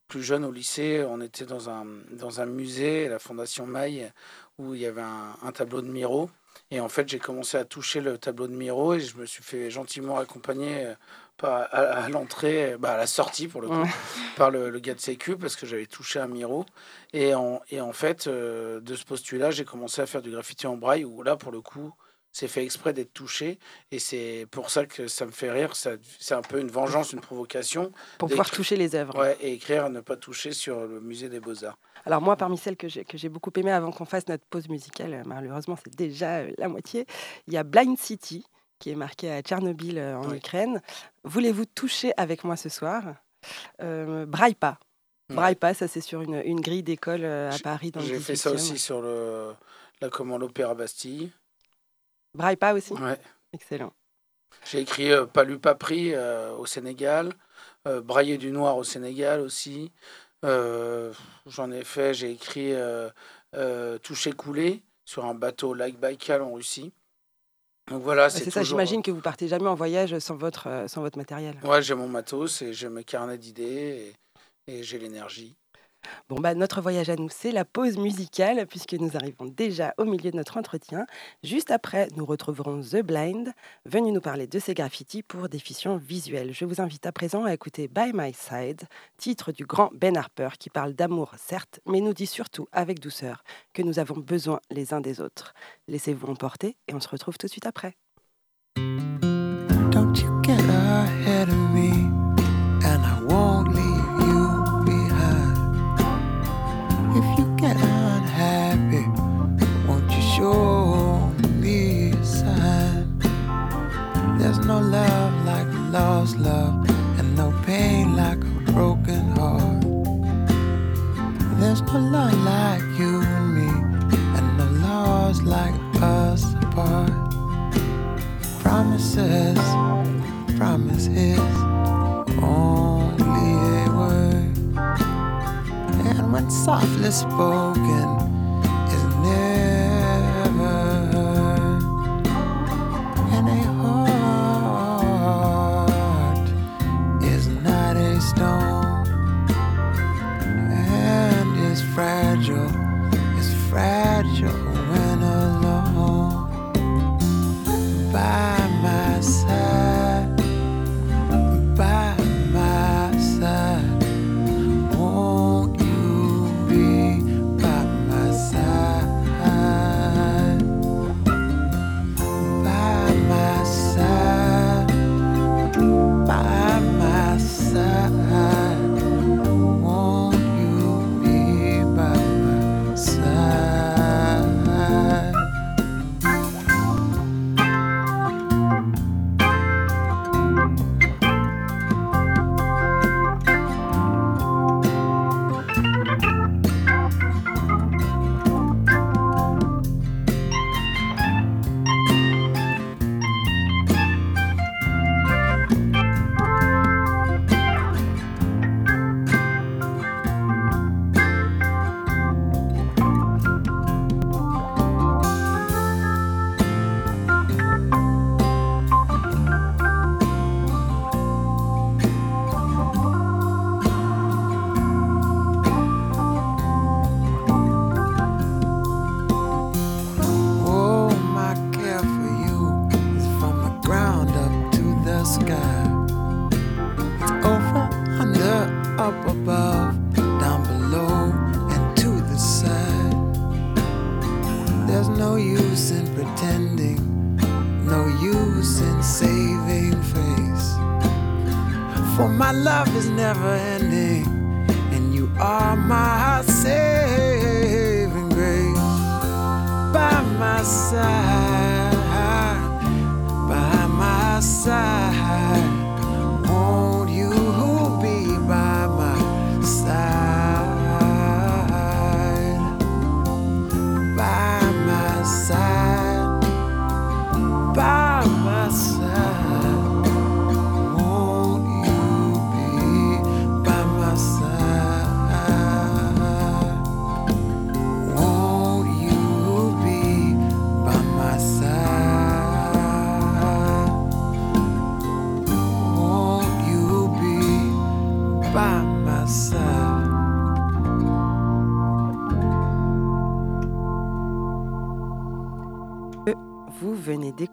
plus 0.09 0.23
jeune 0.23 0.45
au 0.45 0.53
lycée, 0.53 1.05
on 1.07 1.21
était 1.21 1.45
dans 1.45 1.69
un, 1.69 1.87
dans 2.13 2.41
un 2.41 2.47
musée, 2.47 3.09
la 3.09 3.19
Fondation 3.19 3.67
Maille, 3.67 4.11
où 4.59 4.75
il 4.75 4.83
y 4.83 4.87
avait 4.87 5.03
un, 5.03 5.37
un 5.43 5.53
tableau 5.53 5.83
de 5.83 5.89
Miro. 5.89 6.31
Et 6.71 6.81
en 6.81 6.89
fait, 6.89 7.09
j'ai 7.09 7.19
commencé 7.19 7.57
à 7.57 7.65
toucher 7.65 8.01
le 8.01 8.17
tableau 8.19 8.47
de 8.47 8.55
Miro 8.55 8.95
et 8.95 9.01
je 9.01 9.17
me 9.17 9.27
suis 9.27 9.43
fait 9.43 9.71
gentiment 9.71 10.19
accompagner 10.19 10.95
pas 11.37 11.63
à, 11.63 12.09
l'entrée, 12.09 12.77
bah 12.79 12.93
à 12.93 12.97
la 12.97 13.07
sortie 13.07 13.49
pour 13.49 13.61
le 13.61 13.69
coup, 13.69 13.89
par 14.37 14.51
le, 14.51 14.71
le, 14.71 14.79
gars 14.79 14.95
de 14.95 15.01
Sécu 15.01 15.37
parce 15.37 15.57
que 15.57 15.67
j'avais 15.67 15.87
touché 15.87 16.19
un 16.19 16.29
Miro. 16.29 16.65
Et 17.13 17.35
en, 17.35 17.61
et 17.71 17.81
en 17.81 17.93
fait, 17.93 18.27
euh, 18.27 18.81
de 18.81 18.95
ce 18.95 19.05
postulat, 19.05 19.51
j'ai 19.51 19.65
commencé 19.65 20.01
à 20.01 20.07
faire 20.07 20.23
du 20.23 20.31
graffiti 20.31 20.67
en 20.67 20.77
braille 20.77 21.05
où 21.05 21.23
là, 21.23 21.37
pour 21.37 21.53
le 21.53 21.61
coup, 21.61 21.93
c'est 22.35 22.49
fait 22.49 22.65
exprès 22.65 22.93
d'être 22.93 23.15
touché. 23.15 23.59
Et 23.93 23.99
c'est 23.99 24.47
pour 24.51 24.69
ça 24.69 24.87
que 24.87 25.07
ça 25.07 25.25
me 25.25 25.31
fait 25.31 25.51
rire. 25.51 25.75
C'est 25.77 26.35
un 26.35 26.43
peu 26.43 26.61
une 26.61 26.71
vengeance, 26.71 27.13
une 27.13 27.21
provocation. 27.21 27.93
Pour 28.19 28.29
pouvoir 28.29 28.51
toucher 28.51 28.77
les 28.77 28.95
œuvres. 28.97 29.19
Ouais, 29.19 29.37
et 29.41 29.53
écrire 29.53 29.85
à 29.85 29.89
ne 29.89 30.01
pas 30.01 30.17
toucher 30.17 30.53
sur 30.53 30.81
le 30.81 31.01
musée 31.01 31.29
des 31.29 31.41
Beaux-Arts. 31.41 31.79
Alors 32.07 32.21
moi, 32.21 32.37
parmi 32.37 32.59
celles 32.59 32.77
que 32.77 32.89
j'ai 32.89 33.29
beaucoup 33.29 33.53
aimées 33.57 33.73
avant 33.73 33.93
qu'on 33.93 34.05
fasse 34.05 34.29
notre 34.29 34.45
pause 34.45 34.69
musicale, 34.69 35.23
malheureusement 35.25 35.77
c'est 35.83 35.95
déjà 35.95 36.41
euh, 36.41 36.51
la 36.59 36.69
moitié, 36.69 37.07
il 37.47 37.55
y 37.55 37.57
a 37.57 37.63
Blind 37.63 37.99
City, 37.99 38.45
qui 38.79 38.91
est 38.91 38.95
marqué 38.95 39.31
à 39.31 39.41
Tchernobyl 39.43 39.99
euh, 39.99 40.17
en 40.17 40.35
Ukraine. 40.35 40.83
Voulez-vous 41.23 41.65
toucher 41.65 42.13
avec 42.17 42.45
moi 42.45 42.57
ce 42.57 42.69
soir? 42.69 43.15
Euh, 43.83 44.27
Braille 44.27 44.55
pas. 44.55 44.79
Braille 45.29 45.55
pas, 45.55 45.73
ça 45.75 45.89
c'est 45.89 46.01
sur 46.01 46.21
une, 46.21 46.43
une 46.45 46.61
grille 46.61 46.83
d'école 46.83 47.25
euh, 47.25 47.51
à 47.51 47.59
Paris. 47.59 47.93
J'ai 48.01 48.21
fait 48.21 48.37
ça 48.37 48.51
aussi 48.51 48.79
sur 48.79 49.01
le, 49.01 49.55
la 50.01 50.11
commande 50.11 50.43
l'Opéra 50.43 50.75
Bastille. 50.75 51.33
Braille 52.35 52.57
pas 52.57 52.75
aussi? 52.75 52.93
Ouais. 52.93 53.19
Excellent. 53.53 53.93
J'ai 54.67 54.81
écrit 54.81 55.13
euh, 55.13 55.25
Palu 55.27 55.59
pas 55.59 55.75
pris 55.75 56.15
au 56.17 56.67
Sénégal, 56.67 57.33
Brailler 57.85 58.39
du 58.39 58.51
noir 58.51 58.77
au 58.77 58.85
Sénégal 58.85 59.41
aussi. 59.41 59.93
J'en 60.43 61.71
ai 61.71 61.85
fait, 61.85 62.13
j'ai 62.15 62.33
écrit 62.33 62.75
Toucher 64.03 64.33
coulé 64.33 64.83
sur 65.05 65.25
un 65.25 65.35
bateau 65.35 65.75
lac 65.75 65.97
Baïkal 65.99 66.43
en 66.43 66.53
Russie. 66.53 66.93
Donc 67.91 68.03
voilà, 68.03 68.31
c'est 68.31 68.51
ça. 68.51 68.63
J'imagine 68.63 69.03
que 69.03 69.11
vous 69.11 69.21
partez 69.21 69.47
jamais 69.49 69.69
en 69.69 69.75
voyage 69.75 70.19
sans 70.19 70.37
votre, 70.37 70.69
euh, 70.69 70.89
sans 70.89 71.03
votre 71.03 71.19
matériel. 71.19 71.55
Ouais, 71.63 71.83
j'ai 71.83 71.95
mon 71.95 72.09
matos 72.09 72.63
et 72.63 72.73
j'ai 72.73 72.89
mes 72.89 73.05
carnets 73.05 73.37
d'idées 73.39 74.15
et, 74.67 74.73
et 74.73 74.83
j'ai 74.83 74.99
l'énergie. 74.99 75.55
Bon, 76.29 76.37
bah, 76.37 76.55
notre 76.55 76.81
voyage 76.81 77.11
à 77.11 77.17
nous, 77.17 77.29
c'est 77.29 77.53
la 77.53 77.65
pause 77.65 77.97
musicale, 77.99 78.67
puisque 78.67 78.95
nous 78.95 79.17
arrivons 79.17 79.47
déjà 79.47 79.95
au 79.99 80.05
milieu 80.05 80.31
de 80.31 80.37
notre 80.37 80.57
entretien. 80.57 81.07
Juste 81.43 81.71
après, 81.71 82.09
nous 82.17 82.25
retrouverons 82.25 82.81
The 82.81 83.03
Blind, 83.03 83.53
venu 83.85 84.13
nous 84.13 84.21
parler 84.21 84.47
de 84.47 84.59
ses 84.59 84.75
graffitis 84.75 85.23
pour 85.23 85.49
déficients 85.49 85.97
visuels. 85.97 86.53
Je 86.53 86.65
vous 86.65 86.81
invite 86.81 87.07
à 87.07 87.13
présent 87.13 87.45
à 87.45 87.55
écouter 87.55 87.89
By 87.89 88.13
My 88.15 88.33
Side, 88.33 88.83
titre 89.19 89.53
du 89.53 89.67
grand 89.67 89.91
Ben 89.95 90.17
Harper, 90.17 90.51
qui 90.59 90.71
parle 90.71 90.95
d'amour, 90.95 91.33
certes, 91.37 91.81
mais 91.87 92.01
nous 92.01 92.15
dit 92.15 92.27
surtout 92.27 92.69
avec 92.73 93.01
douceur 93.01 93.45
que 93.73 93.83
nous 93.83 93.99
avons 93.99 94.17
besoin 94.17 94.61
les 94.71 94.95
uns 94.95 95.01
des 95.01 95.21
autres. 95.21 95.55
Laissez-vous 95.89 96.29
emporter 96.29 96.77
et 96.89 96.95
on 96.95 97.01
se 97.01 97.09
retrouve 97.09 97.39
tout 97.39 97.47
de 97.47 97.53
suite 97.53 97.67
après. 97.67 97.95
No 114.67 114.81
love 114.81 115.45
like 115.45 115.67
a 115.67 115.91
lost 115.91 116.39
love, 116.39 116.89
and 117.19 117.37
no 117.37 117.53
pain 117.67 118.17
like 118.17 118.39
a 118.39 118.73
broken 118.73 119.25
heart. 119.37 119.83
There's 121.61 121.83
no 121.83 121.99
love 121.99 122.33
like 122.45 122.83
you 122.99 123.21
and 123.21 123.55
me, 123.55 123.69
and 124.37 124.59
no 124.59 124.67
laws 124.87 125.43
like 125.43 125.75
us 126.01 126.55
apart. 126.63 127.13
Promises, 128.61 129.59
promises. 130.57 131.39
Only 132.43 133.51
a 133.83 133.91
word. 133.99 134.57
And 136.17 136.33
when 136.33 136.51
softly 136.51 137.11
spoken 137.11 138.34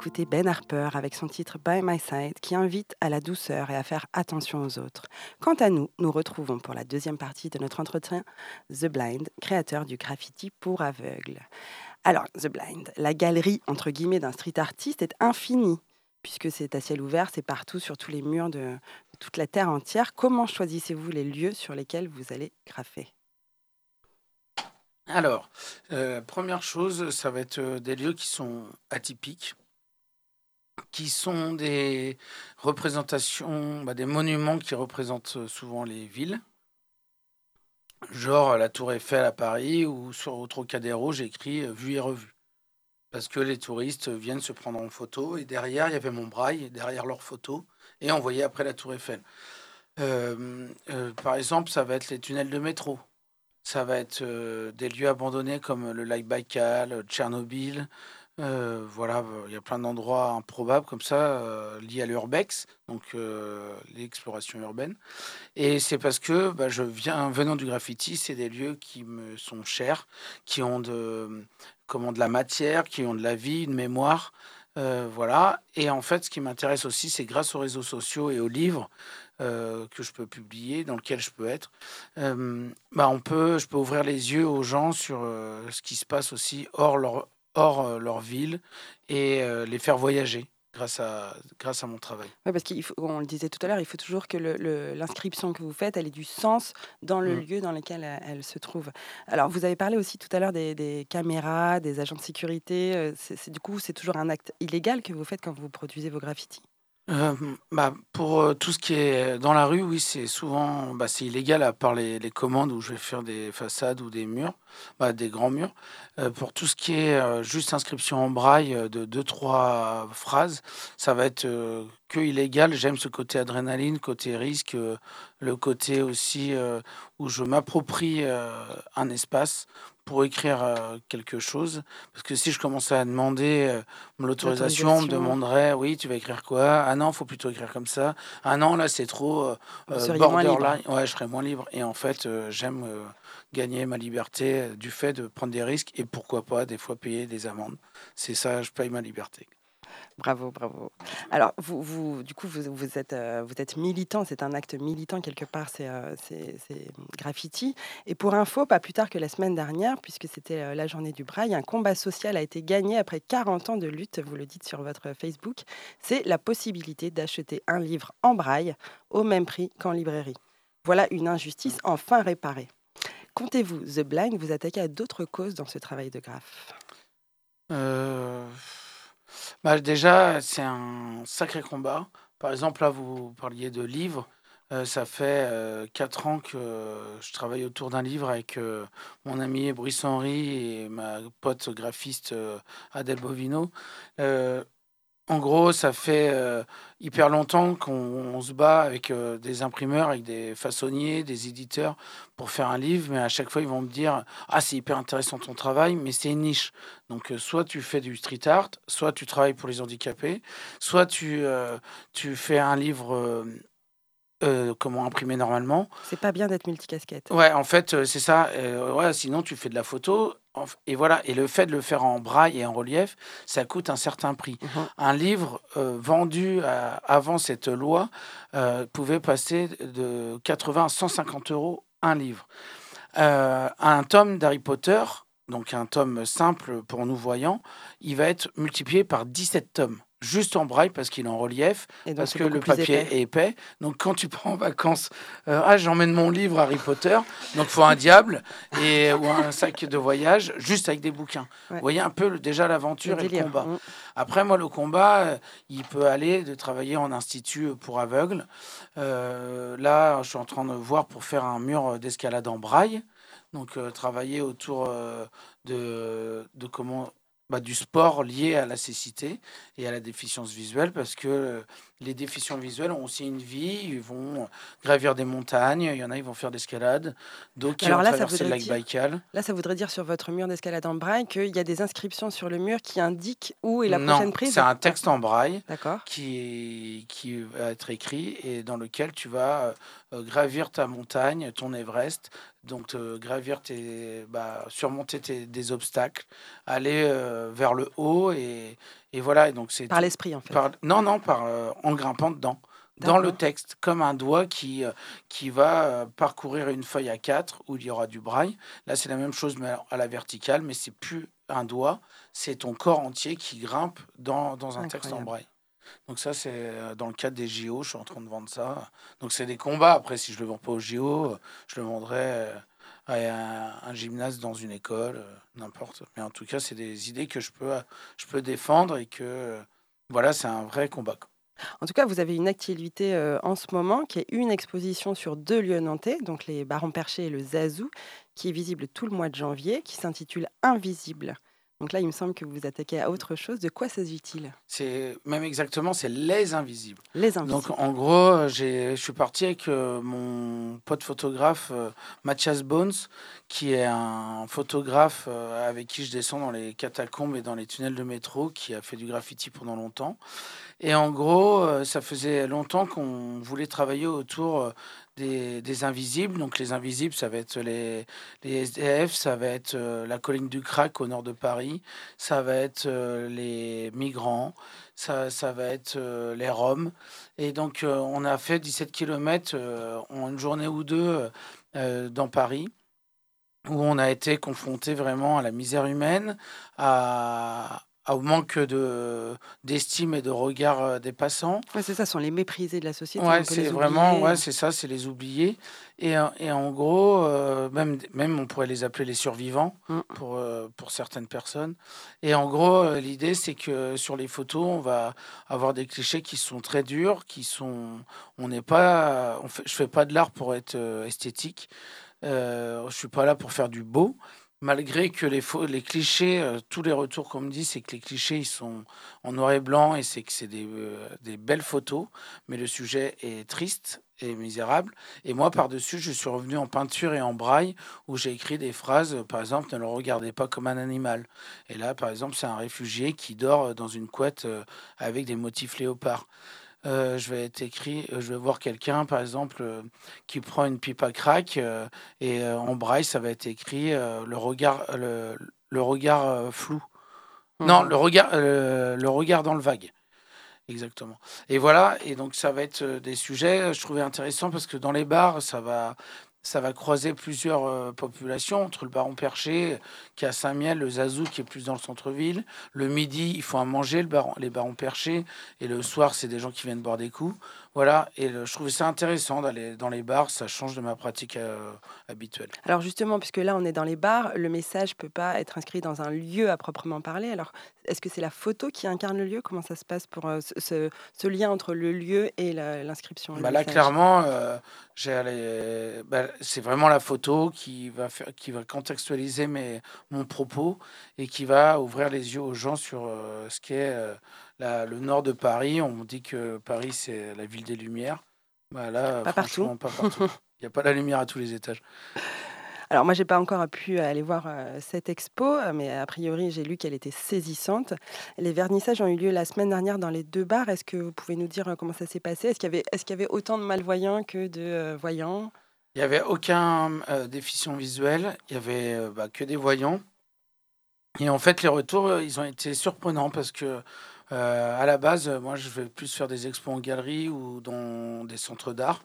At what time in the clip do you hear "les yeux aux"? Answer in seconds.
84.04-84.64, 492.10-492.54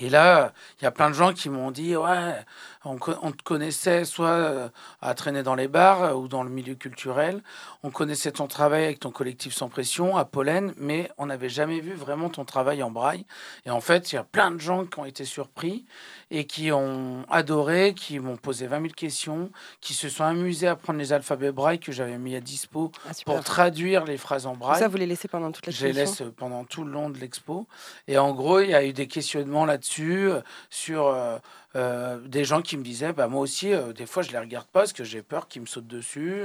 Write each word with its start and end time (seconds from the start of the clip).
Et 0.00 0.08
là, 0.10 0.52
il 0.80 0.84
y 0.84 0.86
a 0.86 0.90
plein 0.90 1.08
de 1.08 1.14
gens 1.14 1.32
qui 1.32 1.48
m'ont 1.48 1.70
dit 1.70 1.96
Ouais, 1.96 2.44
on, 2.84 2.96
te 2.96 3.42
connaissait 3.42 4.04
soit 4.04 4.28
euh, 4.28 4.68
à 5.00 5.14
traîner 5.14 5.42
dans 5.42 5.54
les 5.54 5.68
bars 5.68 6.02
euh, 6.02 6.12
ou 6.12 6.28
dans 6.28 6.42
le 6.42 6.50
milieu 6.50 6.74
culturel. 6.74 7.42
On 7.82 7.90
connaissait 7.90 8.32
ton 8.32 8.46
travail 8.46 8.84
avec 8.84 9.00
ton 9.00 9.10
collectif 9.10 9.54
Sans 9.54 9.68
Pression 9.68 10.16
à 10.16 10.24
Pollen, 10.24 10.74
mais 10.76 11.10
on 11.18 11.26
n'avait 11.26 11.48
jamais 11.48 11.80
vu 11.80 11.94
vraiment 11.94 12.28
ton 12.28 12.44
travail 12.44 12.82
en 12.82 12.90
braille. 12.90 13.24
Et 13.66 13.70
en 13.70 13.80
fait, 13.80 14.12
il 14.12 14.16
y 14.16 14.18
a 14.18 14.24
plein 14.24 14.50
de 14.50 14.58
gens 14.58 14.84
qui 14.84 14.98
ont 14.98 15.04
été 15.04 15.24
surpris 15.24 15.84
et 16.30 16.44
qui 16.46 16.72
ont 16.72 17.24
adoré, 17.30 17.94
qui 17.94 18.18
m'ont 18.18 18.36
posé 18.36 18.66
20 18.66 18.80
000 18.80 18.94
questions, 18.94 19.50
qui 19.80 19.94
se 19.94 20.08
sont 20.08 20.24
amusés 20.24 20.68
à 20.68 20.76
prendre 20.76 20.98
les 20.98 21.12
alphabets 21.12 21.52
braille 21.52 21.78
que 21.78 21.92
j'avais 21.92 22.18
mis 22.18 22.36
à 22.36 22.40
dispo 22.40 22.92
Ah, 23.08 23.12
pour 23.24 23.42
traduire 23.42 24.04
les 24.04 24.18
phrases 24.18 24.46
en 24.46 24.54
braille. 24.54 24.78
ça, 24.78 24.88
vous 24.88 24.96
les 24.96 25.06
laissez 25.06 25.28
pendant 25.28 25.52
toute 25.52 25.70
Je 25.70 25.86
les 25.86 25.92
laisse 25.92 26.22
pendant 26.36 26.64
tout 26.64 26.84
le 26.84 26.90
long 26.90 27.10
de 27.10 27.18
l'expo. 27.18 27.66
Et 28.08 28.18
en 28.18 28.32
gros, 28.32 28.60
il 28.60 28.70
y 28.70 28.74
a 28.74 28.84
eu 28.84 28.92
des 28.92 29.06
questionnements 29.06 29.64
là-dessus, 29.64 30.28
euh, 30.30 30.40
sur 30.70 31.06
euh, 31.06 31.38
euh, 31.76 32.20
des 32.20 32.44
gens 32.44 32.62
qui 32.62 32.76
me 32.76 32.82
disaient, 32.82 33.12
bah, 33.12 33.28
moi 33.28 33.40
aussi, 33.40 33.72
euh, 33.72 33.92
des 33.92 34.06
fois, 34.06 34.22
je 34.22 34.30
les 34.30 34.38
regarde 34.38 34.66
pas 34.66 34.80
parce 34.80 34.92
que 34.92 35.04
j'ai 35.04 35.22
peur 35.22 35.48
qu'ils 35.48 35.62
me 35.62 35.66
sautent 35.66 35.86
dessus. 35.86 36.44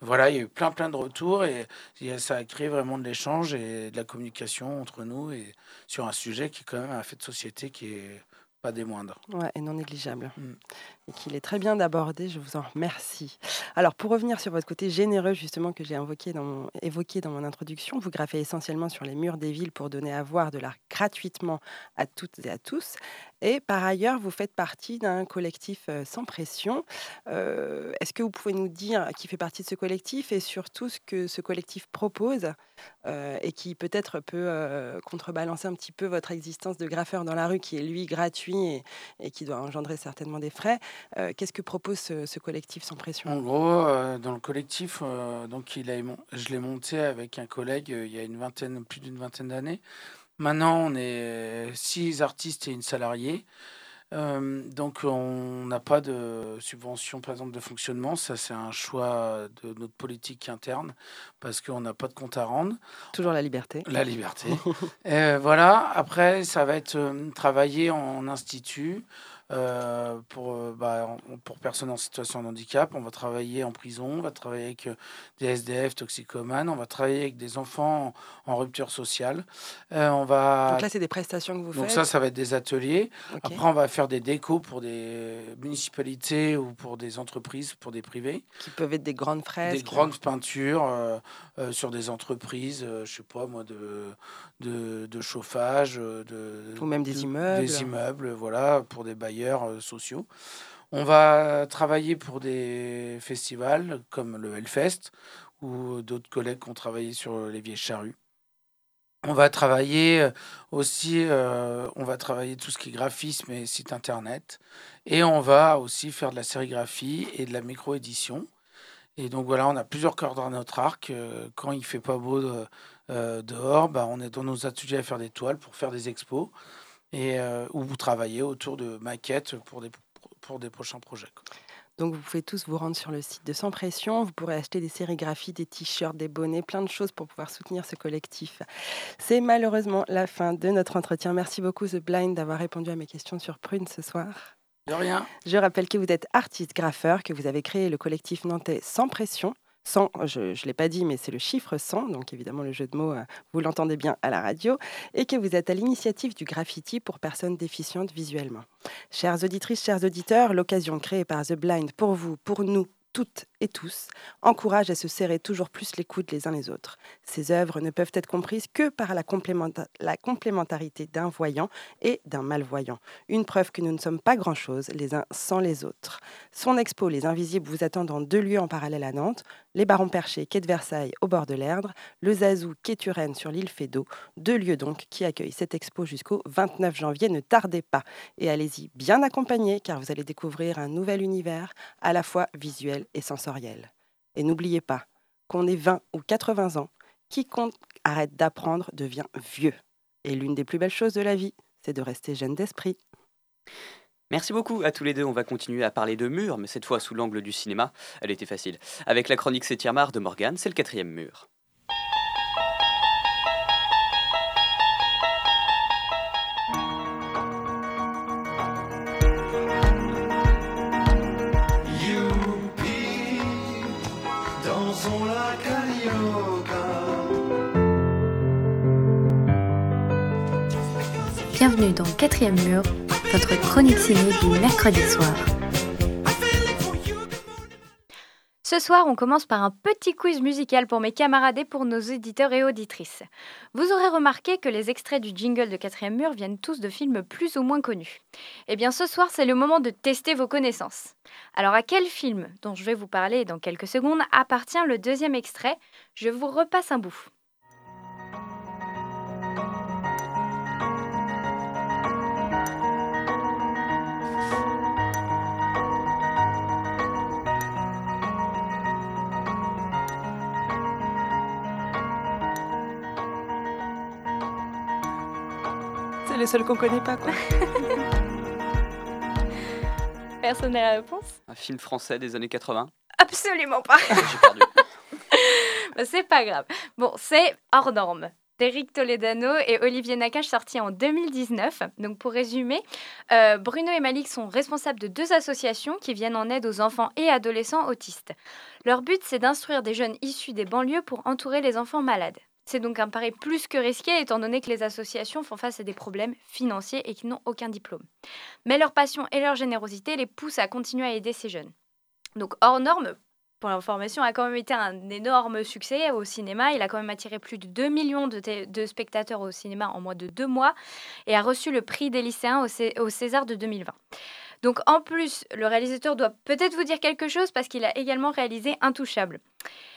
Voilà, 0.00 0.30
il 0.30 0.36
y 0.36 0.38
a 0.38 0.42
eu 0.42 0.48
plein, 0.48 0.70
plein 0.70 0.88
de 0.88 0.96
retours 0.96 1.44
et, 1.44 1.66
et 2.00 2.18
ça 2.18 2.36
a 2.36 2.44
créé 2.44 2.68
vraiment 2.68 2.98
de 2.98 3.04
l'échange 3.04 3.54
et 3.54 3.90
de 3.90 3.96
la 3.96 4.04
communication 4.04 4.80
entre 4.80 5.04
nous 5.04 5.30
et 5.32 5.52
sur 5.86 6.06
un 6.06 6.12
sujet 6.12 6.50
qui 6.50 6.62
est 6.62 6.64
quand 6.64 6.80
même 6.80 6.90
un 6.90 7.02
fait 7.02 7.16
de 7.16 7.22
société 7.22 7.70
qui 7.70 7.94
est 7.94 8.22
pas 8.62 8.72
des 8.72 8.84
moindres. 8.84 9.20
Ouais, 9.28 9.50
et 9.54 9.60
non 9.60 9.74
négligeable. 9.74 10.32
Mm. 10.38 10.52
Et 11.08 11.12
qu'il 11.12 11.36
est 11.36 11.42
très 11.42 11.58
bien 11.58 11.76
d'aborder, 11.76 12.30
je 12.30 12.38
vous 12.38 12.56
en 12.56 12.62
remercie. 12.62 13.38
Alors, 13.76 13.94
pour 13.94 14.10
revenir 14.10 14.40
sur 14.40 14.52
votre 14.52 14.66
côté 14.66 14.88
généreux, 14.88 15.34
justement, 15.34 15.74
que 15.74 15.84
j'ai 15.84 15.96
invoqué 15.96 16.32
dans 16.32 16.44
mon- 16.44 16.70
évoqué 16.80 17.20
dans 17.20 17.28
mon 17.28 17.44
introduction, 17.44 17.98
vous 17.98 18.08
graffez 18.08 18.40
essentiellement 18.40 18.88
sur 18.88 19.04
les 19.04 19.14
murs 19.14 19.36
des 19.36 19.52
villes 19.52 19.70
pour 19.70 19.90
donner 19.90 20.14
à 20.14 20.22
voir 20.22 20.50
de 20.50 20.58
l'art 20.58 20.76
gratuitement 20.88 21.60
à 21.96 22.06
toutes 22.06 22.38
et 22.46 22.48
à 22.48 22.56
tous. 22.56 22.94
Et 23.44 23.60
par 23.60 23.84
ailleurs, 23.84 24.18
vous 24.18 24.30
faites 24.30 24.54
partie 24.54 24.98
d'un 24.98 25.26
collectif 25.26 25.90
sans 26.06 26.24
pression. 26.24 26.82
Est-ce 27.26 28.14
que 28.14 28.22
vous 28.22 28.30
pouvez 28.30 28.54
nous 28.54 28.68
dire 28.68 29.08
qui 29.18 29.28
fait 29.28 29.36
partie 29.36 29.62
de 29.62 29.68
ce 29.68 29.74
collectif 29.74 30.32
et 30.32 30.40
surtout 30.40 30.88
ce 30.88 30.98
que 31.04 31.26
ce 31.26 31.42
collectif 31.42 31.86
propose 31.88 32.46
et 33.06 33.52
qui 33.52 33.74
peut-être 33.74 34.20
peut 34.20 34.98
contrebalancer 35.04 35.68
un 35.68 35.74
petit 35.74 35.92
peu 35.92 36.06
votre 36.06 36.30
existence 36.30 36.78
de 36.78 36.86
graffeur 36.86 37.26
dans 37.26 37.34
la 37.34 37.46
rue 37.46 37.60
qui 37.60 37.76
est 37.76 37.82
lui 37.82 38.06
gratuit 38.06 38.82
et, 39.20 39.30
qui 39.30 39.44
doit 39.44 39.60
engendrer 39.60 39.98
certainement 39.98 40.38
des 40.38 40.50
frais. 40.50 40.78
Qu'est-ce 41.36 41.52
que 41.52 41.62
propose 41.62 41.98
ce, 41.98 42.38
collectif 42.38 42.82
sans 42.82 42.96
pression? 42.96 43.30
En 43.30 43.42
gros, 43.42 44.18
dans 44.18 44.32
le 44.32 44.40
collectif, 44.40 45.02
donc 45.50 45.78
je 45.78 46.48
l'ai 46.48 46.58
monté 46.58 46.98
avec 46.98 47.38
un 47.38 47.46
collègue 47.46 47.90
il 47.90 48.14
y 48.14 48.18
a 48.18 48.22
une 48.22 48.38
vingtaine, 48.38 48.86
plus 48.86 49.00
d'une 49.00 49.18
vingtaine 49.18 49.48
d'années. 49.48 49.82
Maintenant, 50.38 50.76
on 50.78 50.94
est 50.94 51.70
six 51.74 52.22
artistes 52.22 52.68
et 52.68 52.72
une 52.72 52.82
salariée. 52.82 53.44
Euh, 54.12 54.62
donc, 54.70 55.00
on 55.04 55.66
n'a 55.66 55.80
pas 55.80 56.00
de 56.00 56.56
subvention, 56.60 57.20
par 57.20 57.32
exemple, 57.32 57.52
de 57.52 57.60
fonctionnement. 57.60 58.16
Ça, 58.16 58.36
c'est 58.36 58.54
un 58.54 58.70
choix 58.70 59.48
de 59.62 59.74
notre 59.78 59.92
politique 59.92 60.48
interne 60.48 60.94
parce 61.40 61.60
qu'on 61.60 61.80
n'a 61.80 61.94
pas 61.94 62.08
de 62.08 62.14
compte 62.14 62.36
à 62.36 62.44
rendre. 62.44 62.76
Toujours 63.12 63.32
la 63.32 63.42
liberté. 63.42 63.82
La 63.86 64.04
liberté. 64.04 64.48
Euh, 65.06 65.38
voilà. 65.40 65.90
Après, 65.94 66.44
ça 66.44 66.64
va 66.64 66.76
être 66.76 66.96
euh, 66.96 67.30
travailler 67.30 67.90
en 67.90 68.26
institut 68.26 69.04
euh, 69.52 70.18
pour, 70.28 70.54
euh, 70.54 70.74
bah, 70.76 71.16
pour 71.44 71.58
personnes 71.58 71.90
en 71.90 71.96
situation 71.96 72.42
de 72.42 72.48
handicap. 72.48 72.94
On 72.94 73.00
va 73.02 73.10
travailler 73.10 73.62
en 73.64 73.72
prison, 73.72 74.06
on 74.06 74.20
va 74.22 74.30
travailler 74.30 74.64
avec 74.64 74.86
euh, 74.86 74.94
des 75.38 75.46
SDF 75.46 75.94
toxicomanes, 75.94 76.68
on 76.68 76.76
va 76.76 76.86
travailler 76.86 77.20
avec 77.20 77.36
des 77.36 77.58
enfants 77.58 78.14
en, 78.46 78.52
en 78.52 78.56
rupture 78.56 78.90
sociale. 78.90 79.44
Euh, 79.92 80.08
on 80.10 80.24
va... 80.24 80.70
Donc 80.72 80.80
là, 80.82 80.88
c'est 80.88 80.98
des 80.98 81.08
prestations 81.08 81.58
que 81.60 81.66
vous 81.66 81.72
Donc 81.74 81.84
faites. 81.86 81.94
ça, 81.94 82.04
ça 82.04 82.18
va 82.18 82.28
être 82.28 82.34
des 82.34 82.54
ateliers. 82.54 83.10
Après, 83.42 83.56
on 83.66 83.72
va 83.72 83.86
faire 83.88 84.08
des 84.08 84.20
décos 84.20 84.60
pour 84.60 84.80
des 84.80 85.38
municipalités 85.62 86.56
ou 86.56 86.72
pour 86.72 86.96
des 86.96 87.18
entreprises, 87.18 87.74
pour 87.74 87.92
des 87.92 88.02
privés 88.02 88.44
qui 88.60 88.70
peuvent 88.70 88.92
être 88.94 89.02
des 89.02 89.14
grandes 89.14 89.44
fraises. 89.44 89.74
des 89.76 89.82
grandes 89.82 90.18
peintures 90.18 90.84
euh, 91.58 91.70
sur 91.72 91.90
des 91.90 92.08
entreprises, 92.08 92.86
je 93.04 93.12
sais 93.12 93.22
pas 93.22 93.46
moi, 93.46 93.62
de, 93.64 94.06
de, 94.60 95.06
de 95.06 95.20
chauffage, 95.20 95.96
de, 95.96 96.24
Ou 96.80 96.86
même 96.86 97.02
des 97.02 97.12
de- 97.14 97.18
immeubles. 97.20 97.66
Des 97.66 97.82
immeubles, 97.82 98.30
voilà, 98.30 98.82
pour 98.88 99.04
des 99.04 99.14
bailleurs 99.14 99.33
euh, 99.42 99.80
sociaux. 99.80 100.26
On 100.92 101.04
va 101.04 101.66
travailler 101.68 102.16
pour 102.16 102.40
des 102.40 103.18
festivals 103.20 104.02
comme 104.10 104.36
le 104.36 104.56
Hellfest 104.56 105.10
ou 105.62 106.02
d'autres 106.02 106.30
collègues 106.30 106.60
qui 106.60 106.70
ont 106.70 106.74
travaillé 106.74 107.12
sur 107.12 107.46
les 107.48 107.60
Vieilles 107.60 107.76
Charrues. 107.76 108.16
On 109.26 109.32
va 109.32 109.48
travailler 109.48 110.20
euh, 110.20 110.30
aussi, 110.70 111.24
euh, 111.24 111.88
on 111.96 112.04
va 112.04 112.18
travailler 112.18 112.56
tout 112.56 112.70
ce 112.70 112.78
qui 112.78 112.90
est 112.90 112.92
graphisme 112.92 113.50
et 113.52 113.66
site 113.66 113.92
internet. 113.92 114.58
Et 115.06 115.24
on 115.24 115.40
va 115.40 115.78
aussi 115.78 116.12
faire 116.12 116.30
de 116.30 116.36
la 116.36 116.42
sérigraphie 116.42 117.26
et 117.34 117.46
de 117.46 117.52
la 117.52 117.62
micro-édition. 117.62 118.46
Et 119.16 119.28
donc 119.28 119.46
voilà, 119.46 119.68
on 119.68 119.76
a 119.76 119.84
plusieurs 119.84 120.16
cordes 120.16 120.40
à 120.40 120.50
notre 120.50 120.78
arc. 120.78 121.10
Euh, 121.10 121.48
Quand 121.54 121.72
il 121.72 121.84
fait 121.84 122.00
pas 122.00 122.18
beau 122.18 122.38
euh, 122.38 122.66
euh, 123.10 123.42
dehors, 123.42 123.88
bah, 123.88 124.06
on 124.08 124.20
est 124.20 124.30
dans 124.30 124.44
nos 124.44 124.66
ateliers 124.66 124.98
à 124.98 125.02
faire 125.02 125.18
des 125.18 125.30
toiles 125.30 125.58
pour 125.58 125.76
faire 125.76 125.90
des 125.90 126.08
expos 126.08 126.48
et 127.14 127.38
euh, 127.38 127.66
ou 127.72 127.82
vous 127.82 127.96
travaillez 127.96 128.42
autour 128.42 128.76
de 128.76 128.98
maquettes 128.98 129.56
pour 129.56 129.80
des, 129.80 129.90
pour 130.40 130.58
des 130.58 130.68
prochains 130.68 131.00
projets. 131.00 131.28
quoi. 131.34 131.44
Donc 131.96 132.12
vous 132.12 132.20
pouvez 132.20 132.42
tous 132.42 132.66
vous 132.66 132.76
rendre 132.76 132.96
sur 132.96 133.12
le 133.12 133.22
site 133.22 133.46
de 133.46 133.52
Sans 133.52 133.70
Pression. 133.70 134.24
Vous 134.24 134.32
pourrez 134.32 134.56
acheter 134.56 134.80
des 134.80 134.88
sérigraphies, 134.88 135.52
des 135.52 135.64
t-shirts, 135.64 136.16
des 136.16 136.26
bonnets, 136.26 136.62
plein 136.62 136.82
de 136.82 136.88
choses 136.88 137.12
pour 137.12 137.28
pouvoir 137.28 137.50
soutenir 137.50 137.84
ce 137.84 137.94
collectif. 137.94 138.62
C'est 139.18 139.40
malheureusement 139.40 140.04
la 140.08 140.26
fin 140.26 140.54
de 140.54 140.68
notre 140.70 140.96
entretien. 140.96 141.32
Merci 141.32 141.62
beaucoup 141.62 141.86
The 141.86 141.96
Blind 141.96 142.34
d'avoir 142.34 142.58
répondu 142.58 142.90
à 142.90 142.96
mes 142.96 143.06
questions 143.06 143.38
sur 143.38 143.60
Prune 143.60 143.86
ce 143.86 144.02
soir. 144.02 144.56
De 144.88 144.94
rien. 144.94 145.24
Je 145.46 145.56
rappelle 145.56 145.88
que 145.88 145.96
vous 145.96 146.10
êtes 146.10 146.26
artiste 146.32 146.74
graffeur, 146.74 147.22
que 147.22 147.32
vous 147.32 147.46
avez 147.46 147.62
créé 147.62 147.88
le 147.88 147.96
collectif 147.96 148.44
nantais 148.44 148.80
Sans 148.82 149.06
Pression. 149.06 149.54
Sans, 149.84 150.10
je 150.24 150.40
ne 150.40 150.66
l'ai 150.66 150.72
pas 150.72 150.88
dit, 150.88 151.04
mais 151.04 151.16
c'est 151.16 151.30
le 151.30 151.38
chiffre 151.38 151.76
100, 151.76 152.08
donc 152.08 152.32
évidemment 152.32 152.62
le 152.62 152.72
jeu 152.72 152.86
de 152.86 152.96
mots, 152.96 153.12
euh, 153.12 153.22
vous 153.52 153.60
l'entendez 153.60 153.96
bien 153.96 154.16
à 154.22 154.30
la 154.30 154.40
radio, 154.40 154.78
et 155.12 155.26
que 155.26 155.36
vous 155.36 155.54
êtes 155.54 155.68
à 155.68 155.74
l'initiative 155.74 156.34
du 156.34 156.44
graffiti 156.44 157.00
pour 157.00 157.18
personnes 157.18 157.56
déficientes 157.56 158.12
visuellement. 158.12 158.64
Chères 159.10 159.44
auditrices, 159.44 159.84
chers 159.84 160.02
auditeurs, 160.02 160.54
l'occasion 160.54 160.98
créée 160.98 161.24
par 161.24 161.44
The 161.44 161.52
Blind 161.52 161.92
pour 161.92 162.14
vous, 162.14 162.36
pour 162.38 162.64
nous, 162.64 162.86
toutes 163.12 163.46
tous, 163.68 164.08
encourage 164.42 164.90
à 164.90 164.94
se 164.94 165.08
serrer 165.08 165.38
toujours 165.38 165.70
plus 165.70 165.96
les 165.96 166.04
coudes 166.04 166.30
les 166.30 166.46
uns 166.48 166.52
les 166.52 166.70
autres. 166.70 166.98
Ces 167.22 167.50
œuvres 167.50 167.80
ne 167.80 167.90
peuvent 167.90 168.10
être 168.14 168.26
comprises 168.26 168.66
que 168.72 168.88
par 168.88 169.14
la, 169.14 169.22
complémenta- 169.22 169.86
la 170.00 170.16
complémentarité 170.16 171.06
d'un 171.06 171.28
voyant 171.28 171.68
et 172.02 172.20
d'un 172.26 172.42
malvoyant. 172.42 172.98
Une 173.28 173.44
preuve 173.44 173.70
que 173.70 173.80
nous 173.82 173.92
ne 173.92 173.98
sommes 173.98 174.20
pas 174.20 174.36
grand-chose 174.36 174.88
les 174.88 175.14
uns 175.14 175.24
sans 175.30 175.60
les 175.60 175.84
autres. 175.84 176.20
Son 176.52 176.76
expo 176.78 177.08
Les 177.08 177.26
Invisibles 177.26 177.68
vous 177.68 177.84
attend 177.84 178.04
dans 178.04 178.20
deux 178.20 178.40
lieux 178.40 178.60
en 178.60 178.68
parallèle 178.68 179.04
à 179.04 179.12
Nantes, 179.12 179.44
les 179.74 179.84
Barons 179.84 180.08
Perchés, 180.08 180.46
quai 180.46 180.60
de 180.60 180.66
Versailles, 180.66 181.12
au 181.20 181.26
bord 181.26 181.46
de 181.46 181.54
l'Erdre, 181.54 181.92
le 182.20 182.32
Zazou, 182.32 182.74
quai 182.82 182.96
Turenne 182.96 183.34
sur 183.34 183.50
l'île 183.50 183.68
Fédot, 183.68 184.06
deux 184.36 184.56
lieux 184.56 184.76
donc 184.76 185.04
qui 185.10 185.24
accueillent 185.24 185.52
cette 185.52 185.74
expo 185.74 186.04
jusqu'au 186.04 186.42
29 186.46 186.94
janvier. 186.94 187.28
Ne 187.28 187.40
tardez 187.40 187.82
pas 187.82 188.02
et 188.38 188.50
allez-y 188.50 188.90
bien 188.94 189.22
accompagnés 189.22 189.80
car 189.80 190.00
vous 190.00 190.12
allez 190.12 190.24
découvrir 190.24 190.78
un 190.78 190.88
nouvel 190.88 191.22
univers 191.22 191.72
à 192.00 192.12
la 192.12 192.22
fois 192.22 192.48
visuel 192.58 193.06
et 193.14 193.20
sensoriel. 193.20 193.53
Et 194.36 194.42
n'oubliez 194.42 194.80
pas 194.80 195.06
qu'on 195.48 195.66
ait 195.66 195.76
20 195.76 196.00
ou 196.14 196.20
80 196.20 196.76
ans, 196.76 196.90
quiconque 197.28 197.74
arrête 198.04 198.34
d'apprendre 198.34 198.90
devient 198.92 199.26
vieux. 199.54 199.74
Et 200.24 200.34
l'une 200.34 200.54
des 200.54 200.64
plus 200.64 200.78
belles 200.78 200.90
choses 200.90 201.12
de 201.12 201.20
la 201.20 201.36
vie, 201.36 201.54
c'est 201.84 201.92
de 201.92 202.02
rester 202.02 202.34
jeune 202.34 202.54
d'esprit. 202.54 202.96
Merci 204.30 204.52
beaucoup 204.52 204.82
à 204.82 204.90
tous 204.90 205.04
les 205.04 205.14
deux. 205.14 205.24
On 205.24 205.32
va 205.32 205.44
continuer 205.44 205.84
à 205.84 205.90
parler 205.90 206.16
de 206.16 206.28
murs, 206.28 206.58
mais 206.58 206.66
cette 206.66 206.86
fois 206.86 206.98
sous 206.98 207.14
l'angle 207.14 207.42
du 207.42 207.52
cinéma. 207.52 207.92
Elle 208.20 208.30
était 208.30 208.46
facile. 208.46 208.78
Avec 209.06 209.28
la 209.28 209.36
chronique 209.36 209.64
Septième 209.64 210.00
de 210.12 210.18
Morgane, 210.18 210.56
c'est 210.56 210.70
le 210.70 210.74
quatrième 210.74 211.10
mur. 211.10 211.50
Bienvenue 231.76 231.94
dans 231.94 232.04
Quatrième 232.04 232.60
Mur, 232.68 232.82
votre 233.32 233.60
chronique 233.60 233.98
ciné 233.98 234.20
du 234.40 234.60
mercredi 234.60 235.00
soir. 235.00 235.34
Ce 238.62 238.78
soir, 238.78 239.06
on 239.08 239.16
commence 239.16 239.44
par 239.44 239.64
un 239.64 239.72
petit 239.82 240.14
quiz 240.14 240.40
musical 240.40 240.86
pour 240.86 241.00
mes 241.00 241.10
camarades 241.10 241.58
et 241.58 241.64
pour 241.64 241.84
nos 241.84 241.98
éditeurs 241.98 242.52
et 242.52 242.62
auditrices. 242.62 243.24
Vous 243.72 243.90
aurez 243.90 244.06
remarqué 244.06 244.58
que 244.58 244.68
les 244.68 244.88
extraits 244.88 245.20
du 245.20 245.32
jingle 245.34 245.68
de 245.68 245.76
Quatrième 245.76 246.14
Mur 246.14 246.30
viennent 246.32 246.58
tous 246.60 246.78
de 246.78 246.88
films 246.88 247.24
plus 247.24 247.56
ou 247.56 247.64
moins 247.64 247.80
connus. 247.80 248.20
Eh 248.68 248.76
bien, 248.76 248.92
ce 248.92 249.06
soir, 249.06 249.26
c'est 249.30 249.44
le 249.44 249.56
moment 249.56 249.80
de 249.80 249.90
tester 249.90 250.34
vos 250.34 250.46
connaissances. 250.46 251.14
Alors, 251.56 251.74
à 251.74 251.82
quel 251.82 252.04
film, 252.04 252.54
dont 252.62 252.76
je 252.76 252.84
vais 252.84 252.94
vous 252.94 253.08
parler 253.08 253.44
dans 253.44 253.58
quelques 253.58 253.88
secondes, 253.88 254.20
appartient 254.30 254.78
le 254.86 254.98
deuxième 254.98 255.34
extrait? 255.34 255.76
Je 256.14 256.28
vous 256.28 256.46
repasse 256.46 256.92
un 256.92 256.98
bout. 256.98 257.30
Les 276.44 276.48
seuls 276.48 276.64
qu'on 276.66 276.76
connaît 276.76 277.00
pas, 277.00 277.16
quoi. 277.16 277.32
Personne 280.42 280.72
n'a 280.72 280.82
la 280.82 280.90
réponse 280.96 281.40
Un 281.48 281.54
film 281.54 281.78
français 281.78 282.18
des 282.18 282.36
années 282.36 282.50
80. 282.50 282.86
Absolument 283.16 283.80
pas. 283.80 283.96
J'ai 283.96 284.38
perdu. 284.38 284.60
Bah, 285.96 286.04
c'est 286.04 286.24
pas 286.24 286.44
grave. 286.44 286.66
Bon, 286.98 287.12
c'est 287.16 287.56
Hors 287.72 287.92
norme 287.92 288.30
d'Eric 288.58 288.92
Toledano 288.92 289.54
et 289.66 289.78
Olivier 289.80 290.16
Nakache, 290.16 290.48
sorti 290.48 290.80
en 290.80 290.90
2019. 290.90 291.84
Donc 291.98 292.18
pour 292.18 292.32
résumer, 292.32 292.82
euh, 293.30 293.58
Bruno 293.58 293.92
et 293.92 294.00
Malik 294.00 294.26
sont 294.26 294.48
responsables 294.48 294.98
de 294.98 295.06
deux 295.06 295.32
associations 295.32 295.96
qui 296.00 296.12
viennent 296.12 296.36
en 296.36 296.50
aide 296.50 296.66
aux 296.66 296.80
enfants 296.80 297.10
et 297.16 297.28
adolescents 297.28 297.86
autistes. 297.86 298.32
Leur 298.84 299.02
but, 299.02 299.20
c'est 299.22 299.38
d'instruire 299.38 299.82
des 299.82 299.94
jeunes 299.94 300.16
issus 300.20 300.52
des 300.52 300.64
banlieues 300.64 301.02
pour 301.02 301.22
entourer 301.26 301.60
les 301.60 301.78
enfants 301.78 302.02
malades. 302.02 302.38
C'est 302.64 302.80
donc 302.80 302.98
un 302.98 303.08
pari 303.08 303.30
plus 303.30 303.66
que 303.66 303.78
risqué 303.78 304.18
étant 304.20 304.38
donné 304.38 304.60
que 304.60 304.70
les 304.70 304.82
associations 304.82 305.42
font 305.42 305.56
face 305.56 305.80
à 305.80 305.82
des 305.82 305.92
problèmes 305.92 306.34
financiers 306.46 307.08
et 307.08 307.14
qu'ils 307.14 307.28
n'ont 307.28 307.42
aucun 307.44 307.68
diplôme. 307.68 308.02
Mais 308.64 308.78
leur 308.78 308.92
passion 308.92 309.26
et 309.32 309.40
leur 309.40 309.54
générosité 309.54 310.16
les 310.16 310.26
poussent 310.26 310.58
à 310.58 310.68
continuer 310.68 311.06
à 311.06 311.12
aider 311.14 311.32
ces 311.32 311.48
jeunes. 311.48 311.72
Donc 312.36 312.54
hors 312.62 312.80
norme, 312.80 313.16
pour 313.60 313.70
l'information, 313.70 314.22
a 314.22 314.32
quand 314.32 314.44
même 314.44 314.56
été 314.56 314.74
un 314.74 315.08
énorme 315.08 315.64
succès 315.64 316.10
au 316.10 316.24
cinéma. 316.24 316.72
Il 316.72 316.82
a 316.82 316.88
quand 316.88 316.98
même 316.98 317.08
attiré 317.08 317.38
plus 317.38 317.56
de 317.56 317.66
2 317.66 317.88
millions 317.88 318.28
de, 318.28 318.86
spectateurs 318.86 319.40
au 319.40 319.50
cinéma 319.50 319.88
en 319.88 320.02
moins 320.02 320.14
de 320.14 320.26
deux 320.26 320.46
mois 320.46 320.74
et 321.26 321.34
a 321.34 321.40
reçu 321.40 321.70
le 321.70 321.80
prix 321.80 322.10
des 322.10 322.20
lycéens 322.20 322.62
au, 322.62 322.68
Cé- 322.68 322.92
au 322.98 323.08
César 323.08 323.46
de 323.46 323.54
2020. 323.54 323.92
Donc 324.62 324.80
en 324.86 325.00
plus, 325.00 325.46
le 325.54 325.66
réalisateur 325.66 326.16
doit 326.16 326.34
peut-être 326.44 326.74
vous 326.74 326.84
dire 326.84 327.00
quelque 327.00 327.28
chose 327.28 327.52
parce 327.52 327.68
qu'il 327.68 327.84
a 327.84 327.96
également 327.96 328.32
réalisé 328.32 328.76
Intouchable. 328.82 329.40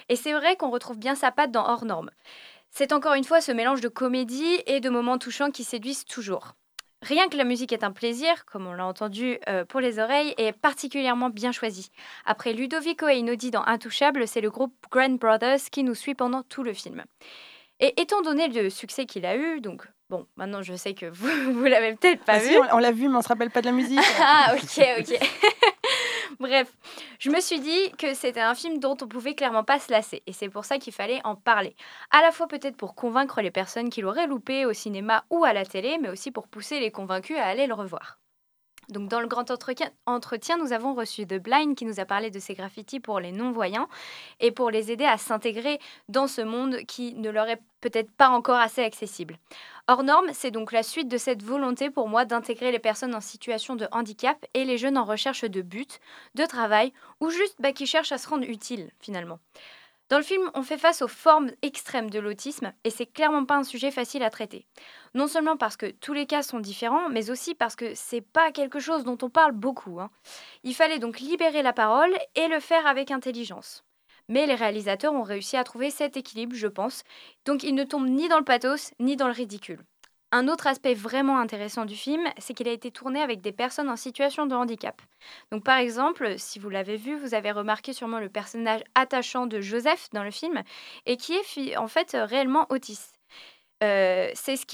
Et 0.09 0.15
c'est 0.15 0.33
vrai 0.33 0.55
qu'on 0.55 0.69
retrouve 0.69 0.97
bien 0.97 1.15
sa 1.15 1.31
patte 1.31 1.51
dans 1.51 1.67
Hors 1.67 1.83
Norme. 1.83 2.11
C'est 2.71 2.91
encore 2.93 3.13
une 3.13 3.23
fois 3.23 3.41
ce 3.41 3.51
mélange 3.51 3.81
de 3.81 3.87
comédie 3.87 4.61
et 4.65 4.79
de 4.79 4.89
moments 4.89 5.17
touchants 5.17 5.51
qui 5.51 5.63
séduisent 5.63 6.05
toujours. 6.05 6.53
Rien 7.03 7.27
que 7.29 7.37
la 7.37 7.43
musique 7.43 7.71
est 7.73 7.83
un 7.83 7.91
plaisir, 7.91 8.45
comme 8.45 8.65
on 8.65 8.73
l'a 8.73 8.85
entendu 8.85 9.37
euh, 9.47 9.65
pour 9.65 9.79
les 9.79 9.99
oreilles, 9.99 10.33
et 10.37 10.51
particulièrement 10.51 11.29
bien 11.29 11.51
choisie. 11.51 11.89
Après 12.25 12.53
Ludovico 12.53 13.07
et 13.07 13.17
Inodi 13.17 13.51
dans 13.51 13.63
Intouchable, 13.63 14.27
c'est 14.27 14.41
le 14.41 14.49
groupe 14.49 14.73
Grand 14.91 15.11
Brothers 15.17 15.59
qui 15.71 15.83
nous 15.83 15.93
suit 15.95 16.15
pendant 16.15 16.41
tout 16.43 16.63
le 16.63 16.73
film. 16.73 17.03
Et 17.79 18.01
étant 18.01 18.21
donné 18.23 18.47
le 18.47 18.71
succès 18.71 19.05
qu'il 19.05 19.27
a 19.27 19.35
eu, 19.37 19.61
donc 19.61 19.87
bon, 20.09 20.25
maintenant 20.37 20.63
je 20.63 20.73
sais 20.73 20.95
que 20.95 21.05
vous, 21.05 21.29
vous 21.53 21.65
l'avez 21.65 21.93
peut-être 21.95 22.23
pas 22.23 22.33
Ah 22.33 22.39
vu. 22.39 22.47
si, 22.49 22.57
on, 22.57 22.75
on 22.75 22.79
l'a 22.79 22.91
vu, 22.91 23.07
mais 23.09 23.17
on 23.17 23.21
se 23.21 23.27
rappelle 23.27 23.51
pas 23.51 23.61
de 23.61 23.67
la 23.67 23.73
musique. 23.73 23.99
Ah, 24.19 24.55
ok, 24.55 24.83
ok. 24.99 25.19
Bref, 26.39 26.71
je 27.19 27.29
me 27.29 27.39
suis 27.39 27.59
dit 27.59 27.91
que 27.97 28.13
c'était 28.13 28.41
un 28.41 28.55
film 28.55 28.79
dont 28.79 28.97
on 29.01 29.07
pouvait 29.07 29.35
clairement 29.35 29.63
pas 29.63 29.79
se 29.79 29.91
lasser. 29.91 30.23
Et 30.27 30.33
c'est 30.33 30.49
pour 30.49 30.65
ça 30.65 30.77
qu'il 30.77 30.93
fallait 30.93 31.21
en 31.23 31.35
parler. 31.35 31.75
À 32.11 32.21
la 32.21 32.31
fois 32.31 32.47
peut-être 32.47 32.77
pour 32.77 32.95
convaincre 32.95 33.41
les 33.41 33.51
personnes 33.51 33.89
qui 33.89 34.01
l'auraient 34.01 34.27
loupé 34.27 34.65
au 34.65 34.73
cinéma 34.73 35.25
ou 35.29 35.43
à 35.45 35.53
la 35.53 35.65
télé, 35.65 35.97
mais 36.01 36.09
aussi 36.09 36.31
pour 36.31 36.47
pousser 36.47 36.79
les 36.79 36.91
convaincus 36.91 37.37
à 37.37 37.45
aller 37.45 37.67
le 37.67 37.73
revoir. 37.73 38.19
Donc 38.89 39.09
dans 39.09 39.19
le 39.19 39.27
grand 39.27 39.51
entretien, 39.51 40.57
nous 40.57 40.71
avons 40.71 40.93
reçu 40.93 41.27
The 41.27 41.35
Blind 41.35 41.75
qui 41.75 41.85
nous 41.85 41.99
a 41.99 42.05
parlé 42.05 42.31
de 42.31 42.39
ses 42.39 42.53
graffitis 42.53 42.99
pour 42.99 43.19
les 43.19 43.31
non-voyants 43.31 43.89
et 44.39 44.51
pour 44.51 44.71
les 44.71 44.91
aider 44.91 45.03
à 45.03 45.17
s'intégrer 45.17 45.79
dans 46.07 46.27
ce 46.27 46.41
monde 46.41 46.77
qui 46.87 47.13
ne 47.15 47.29
leur 47.29 47.49
est 47.49 47.61
peut-être 47.81 48.11
pas 48.11 48.29
encore 48.29 48.57
assez 48.57 48.83
accessible. 48.83 49.37
Hors 49.87 50.03
norme, 50.03 50.27
c'est 50.33 50.51
donc 50.51 50.71
la 50.71 50.83
suite 50.83 51.09
de 51.09 51.17
cette 51.17 51.43
volonté 51.43 51.89
pour 51.89 52.07
moi 52.07 52.25
d'intégrer 52.25 52.71
les 52.71 52.79
personnes 52.79 53.15
en 53.15 53.21
situation 53.21 53.75
de 53.75 53.87
handicap 53.91 54.45
et 54.53 54.63
les 54.63 54.77
jeunes 54.77 54.97
en 54.97 55.05
recherche 55.05 55.43
de 55.43 55.61
but, 55.61 55.99
de 56.35 56.45
travail 56.45 56.93
ou 57.19 57.29
juste 57.29 57.55
bah, 57.59 57.73
qui 57.73 57.85
cherchent 57.85 58.11
à 58.11 58.17
se 58.17 58.29
rendre 58.29 58.49
utiles 58.49 58.89
finalement. 58.99 59.39
Dans 60.09 60.17
le 60.17 60.23
film, 60.23 60.49
on 60.53 60.63
fait 60.63 60.77
face 60.77 61.01
aux 61.01 61.09
formes 61.09 61.51
extrêmes 61.61 62.09
de 62.09 62.19
l'autisme 62.19 62.71
et 62.85 62.89
c'est 62.89 63.05
clairement 63.05 63.43
pas 63.43 63.57
un 63.57 63.63
sujet 63.65 63.91
facile 63.91 64.23
à 64.23 64.29
traiter. 64.29 64.65
Non 65.13 65.27
seulement 65.27 65.57
parce 65.57 65.75
que 65.75 65.91
tous 65.91 66.13
les 66.13 66.25
cas 66.25 66.43
sont 66.43 66.61
différents, 66.61 67.09
mais 67.09 67.29
aussi 67.29 67.55
parce 67.55 67.75
que 67.75 67.93
c'est 67.93 68.21
pas 68.21 68.51
quelque 68.53 68.79
chose 68.79 69.03
dont 69.03 69.17
on 69.21 69.29
parle 69.29 69.51
beaucoup. 69.51 69.99
hein. 69.99 70.09
Il 70.63 70.75
fallait 70.75 70.99
donc 70.99 71.19
libérer 71.19 71.61
la 71.61 71.73
parole 71.73 72.15
et 72.35 72.47
le 72.47 72.61
faire 72.61 72.87
avec 72.87 73.11
intelligence. 73.11 73.83
Mais 74.29 74.45
les 74.45 74.55
réalisateurs 74.55 75.13
ont 75.13 75.23
réussi 75.23 75.57
à 75.57 75.63
trouver 75.65 75.89
cet 75.89 76.15
équilibre, 76.15 76.55
je 76.55 76.67
pense, 76.67 77.03
donc 77.45 77.63
ils 77.63 77.75
ne 77.75 77.83
tombent 77.83 78.09
ni 78.09 78.29
dans 78.29 78.39
le 78.39 78.45
pathos 78.45 78.93
ni 78.99 79.17
dans 79.17 79.27
le 79.27 79.33
ridicule. 79.33 79.83
Un 80.33 80.49
autre 80.49 80.67
aspect 80.67 80.93
vraiment 80.93 81.39
intéressant 81.39 81.85
du 81.85 81.95
film, 81.95 82.21
c'est 82.37 82.53
qu'il 82.53 82.67
a 82.67 82.71
été 82.73 82.91
tourné 82.91 83.21
avec 83.21 83.39
des 83.39 83.53
personnes 83.53 83.89
en 83.89 83.95
situation 83.95 84.45
de 84.45 84.55
handicap. 84.55 85.01
Donc 85.51 85.63
par 85.63 85.77
exemple, 85.77 86.37
si 86.37 86.59
vous 86.59 86.69
l'avez 86.69 86.97
vu, 86.97 87.15
vous 87.15 87.33
avez 87.33 87.51
remarqué 87.51 87.93
sûrement 87.93 88.19
le 88.19 88.27
personnage 88.27 88.81
attachant 88.93 89.47
de 89.47 89.61
Joseph 89.61 90.09
dans 90.11 90.23
le 90.23 90.31
film, 90.31 90.63
et 91.05 91.15
qui 91.15 91.33
est 91.33 91.77
en 91.77 91.87
fait 91.87 92.13
euh, 92.13 92.25
réellement 92.25 92.65
autiste. 92.69 93.17
Euh, 93.83 94.29
c'est 94.33 94.57
ce, 94.57 94.65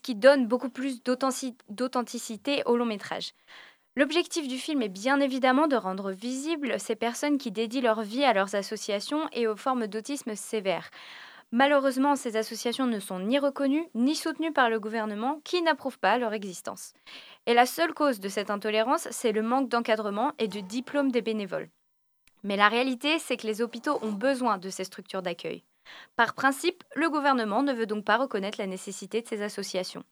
qui 0.00 0.14
donne 0.14 0.46
beaucoup 0.46 0.70
plus 0.70 1.02
d'authentic- 1.02 1.60
d'authenticité 1.68 2.62
au 2.64 2.76
long 2.76 2.86
métrage. 2.86 3.32
L'objectif 3.96 4.48
du 4.48 4.58
film 4.58 4.82
est 4.82 4.88
bien 4.88 5.20
évidemment 5.20 5.66
de 5.66 5.76
rendre 5.76 6.12
visibles 6.12 6.80
ces 6.80 6.96
personnes 6.96 7.36
qui 7.36 7.50
dédient 7.50 7.82
leur 7.82 8.02
vie 8.02 8.24
à 8.24 8.32
leurs 8.32 8.54
associations 8.54 9.28
et 9.32 9.46
aux 9.48 9.56
formes 9.56 9.88
d'autisme 9.88 10.34
sévères. 10.36 10.90
Malheureusement, 11.50 12.14
ces 12.14 12.36
associations 12.36 12.86
ne 12.86 13.00
sont 13.00 13.20
ni 13.20 13.38
reconnues 13.38 13.88
ni 13.94 14.14
soutenues 14.14 14.52
par 14.52 14.68
le 14.68 14.78
gouvernement 14.78 15.40
qui 15.44 15.62
n'approuve 15.62 15.98
pas 15.98 16.18
leur 16.18 16.34
existence. 16.34 16.92
Et 17.46 17.54
la 17.54 17.64
seule 17.64 17.94
cause 17.94 18.20
de 18.20 18.28
cette 18.28 18.50
intolérance, 18.50 19.08
c'est 19.10 19.32
le 19.32 19.42
manque 19.42 19.70
d'encadrement 19.70 20.32
et 20.38 20.48
de 20.48 20.60
diplôme 20.60 21.10
des 21.10 21.22
bénévoles. 21.22 21.70
Mais 22.42 22.56
la 22.56 22.68
réalité, 22.68 23.18
c'est 23.18 23.38
que 23.38 23.46
les 23.46 23.62
hôpitaux 23.62 23.98
ont 24.02 24.12
besoin 24.12 24.58
de 24.58 24.68
ces 24.68 24.84
structures 24.84 25.22
d'accueil. 25.22 25.64
Par 26.16 26.34
principe, 26.34 26.84
le 26.94 27.08
gouvernement 27.08 27.62
ne 27.62 27.72
veut 27.72 27.86
donc 27.86 28.04
pas 28.04 28.18
reconnaître 28.18 28.58
la 28.60 28.66
nécessité 28.66 29.22
de 29.22 29.26
ces 29.26 29.40
associations. 29.40 30.04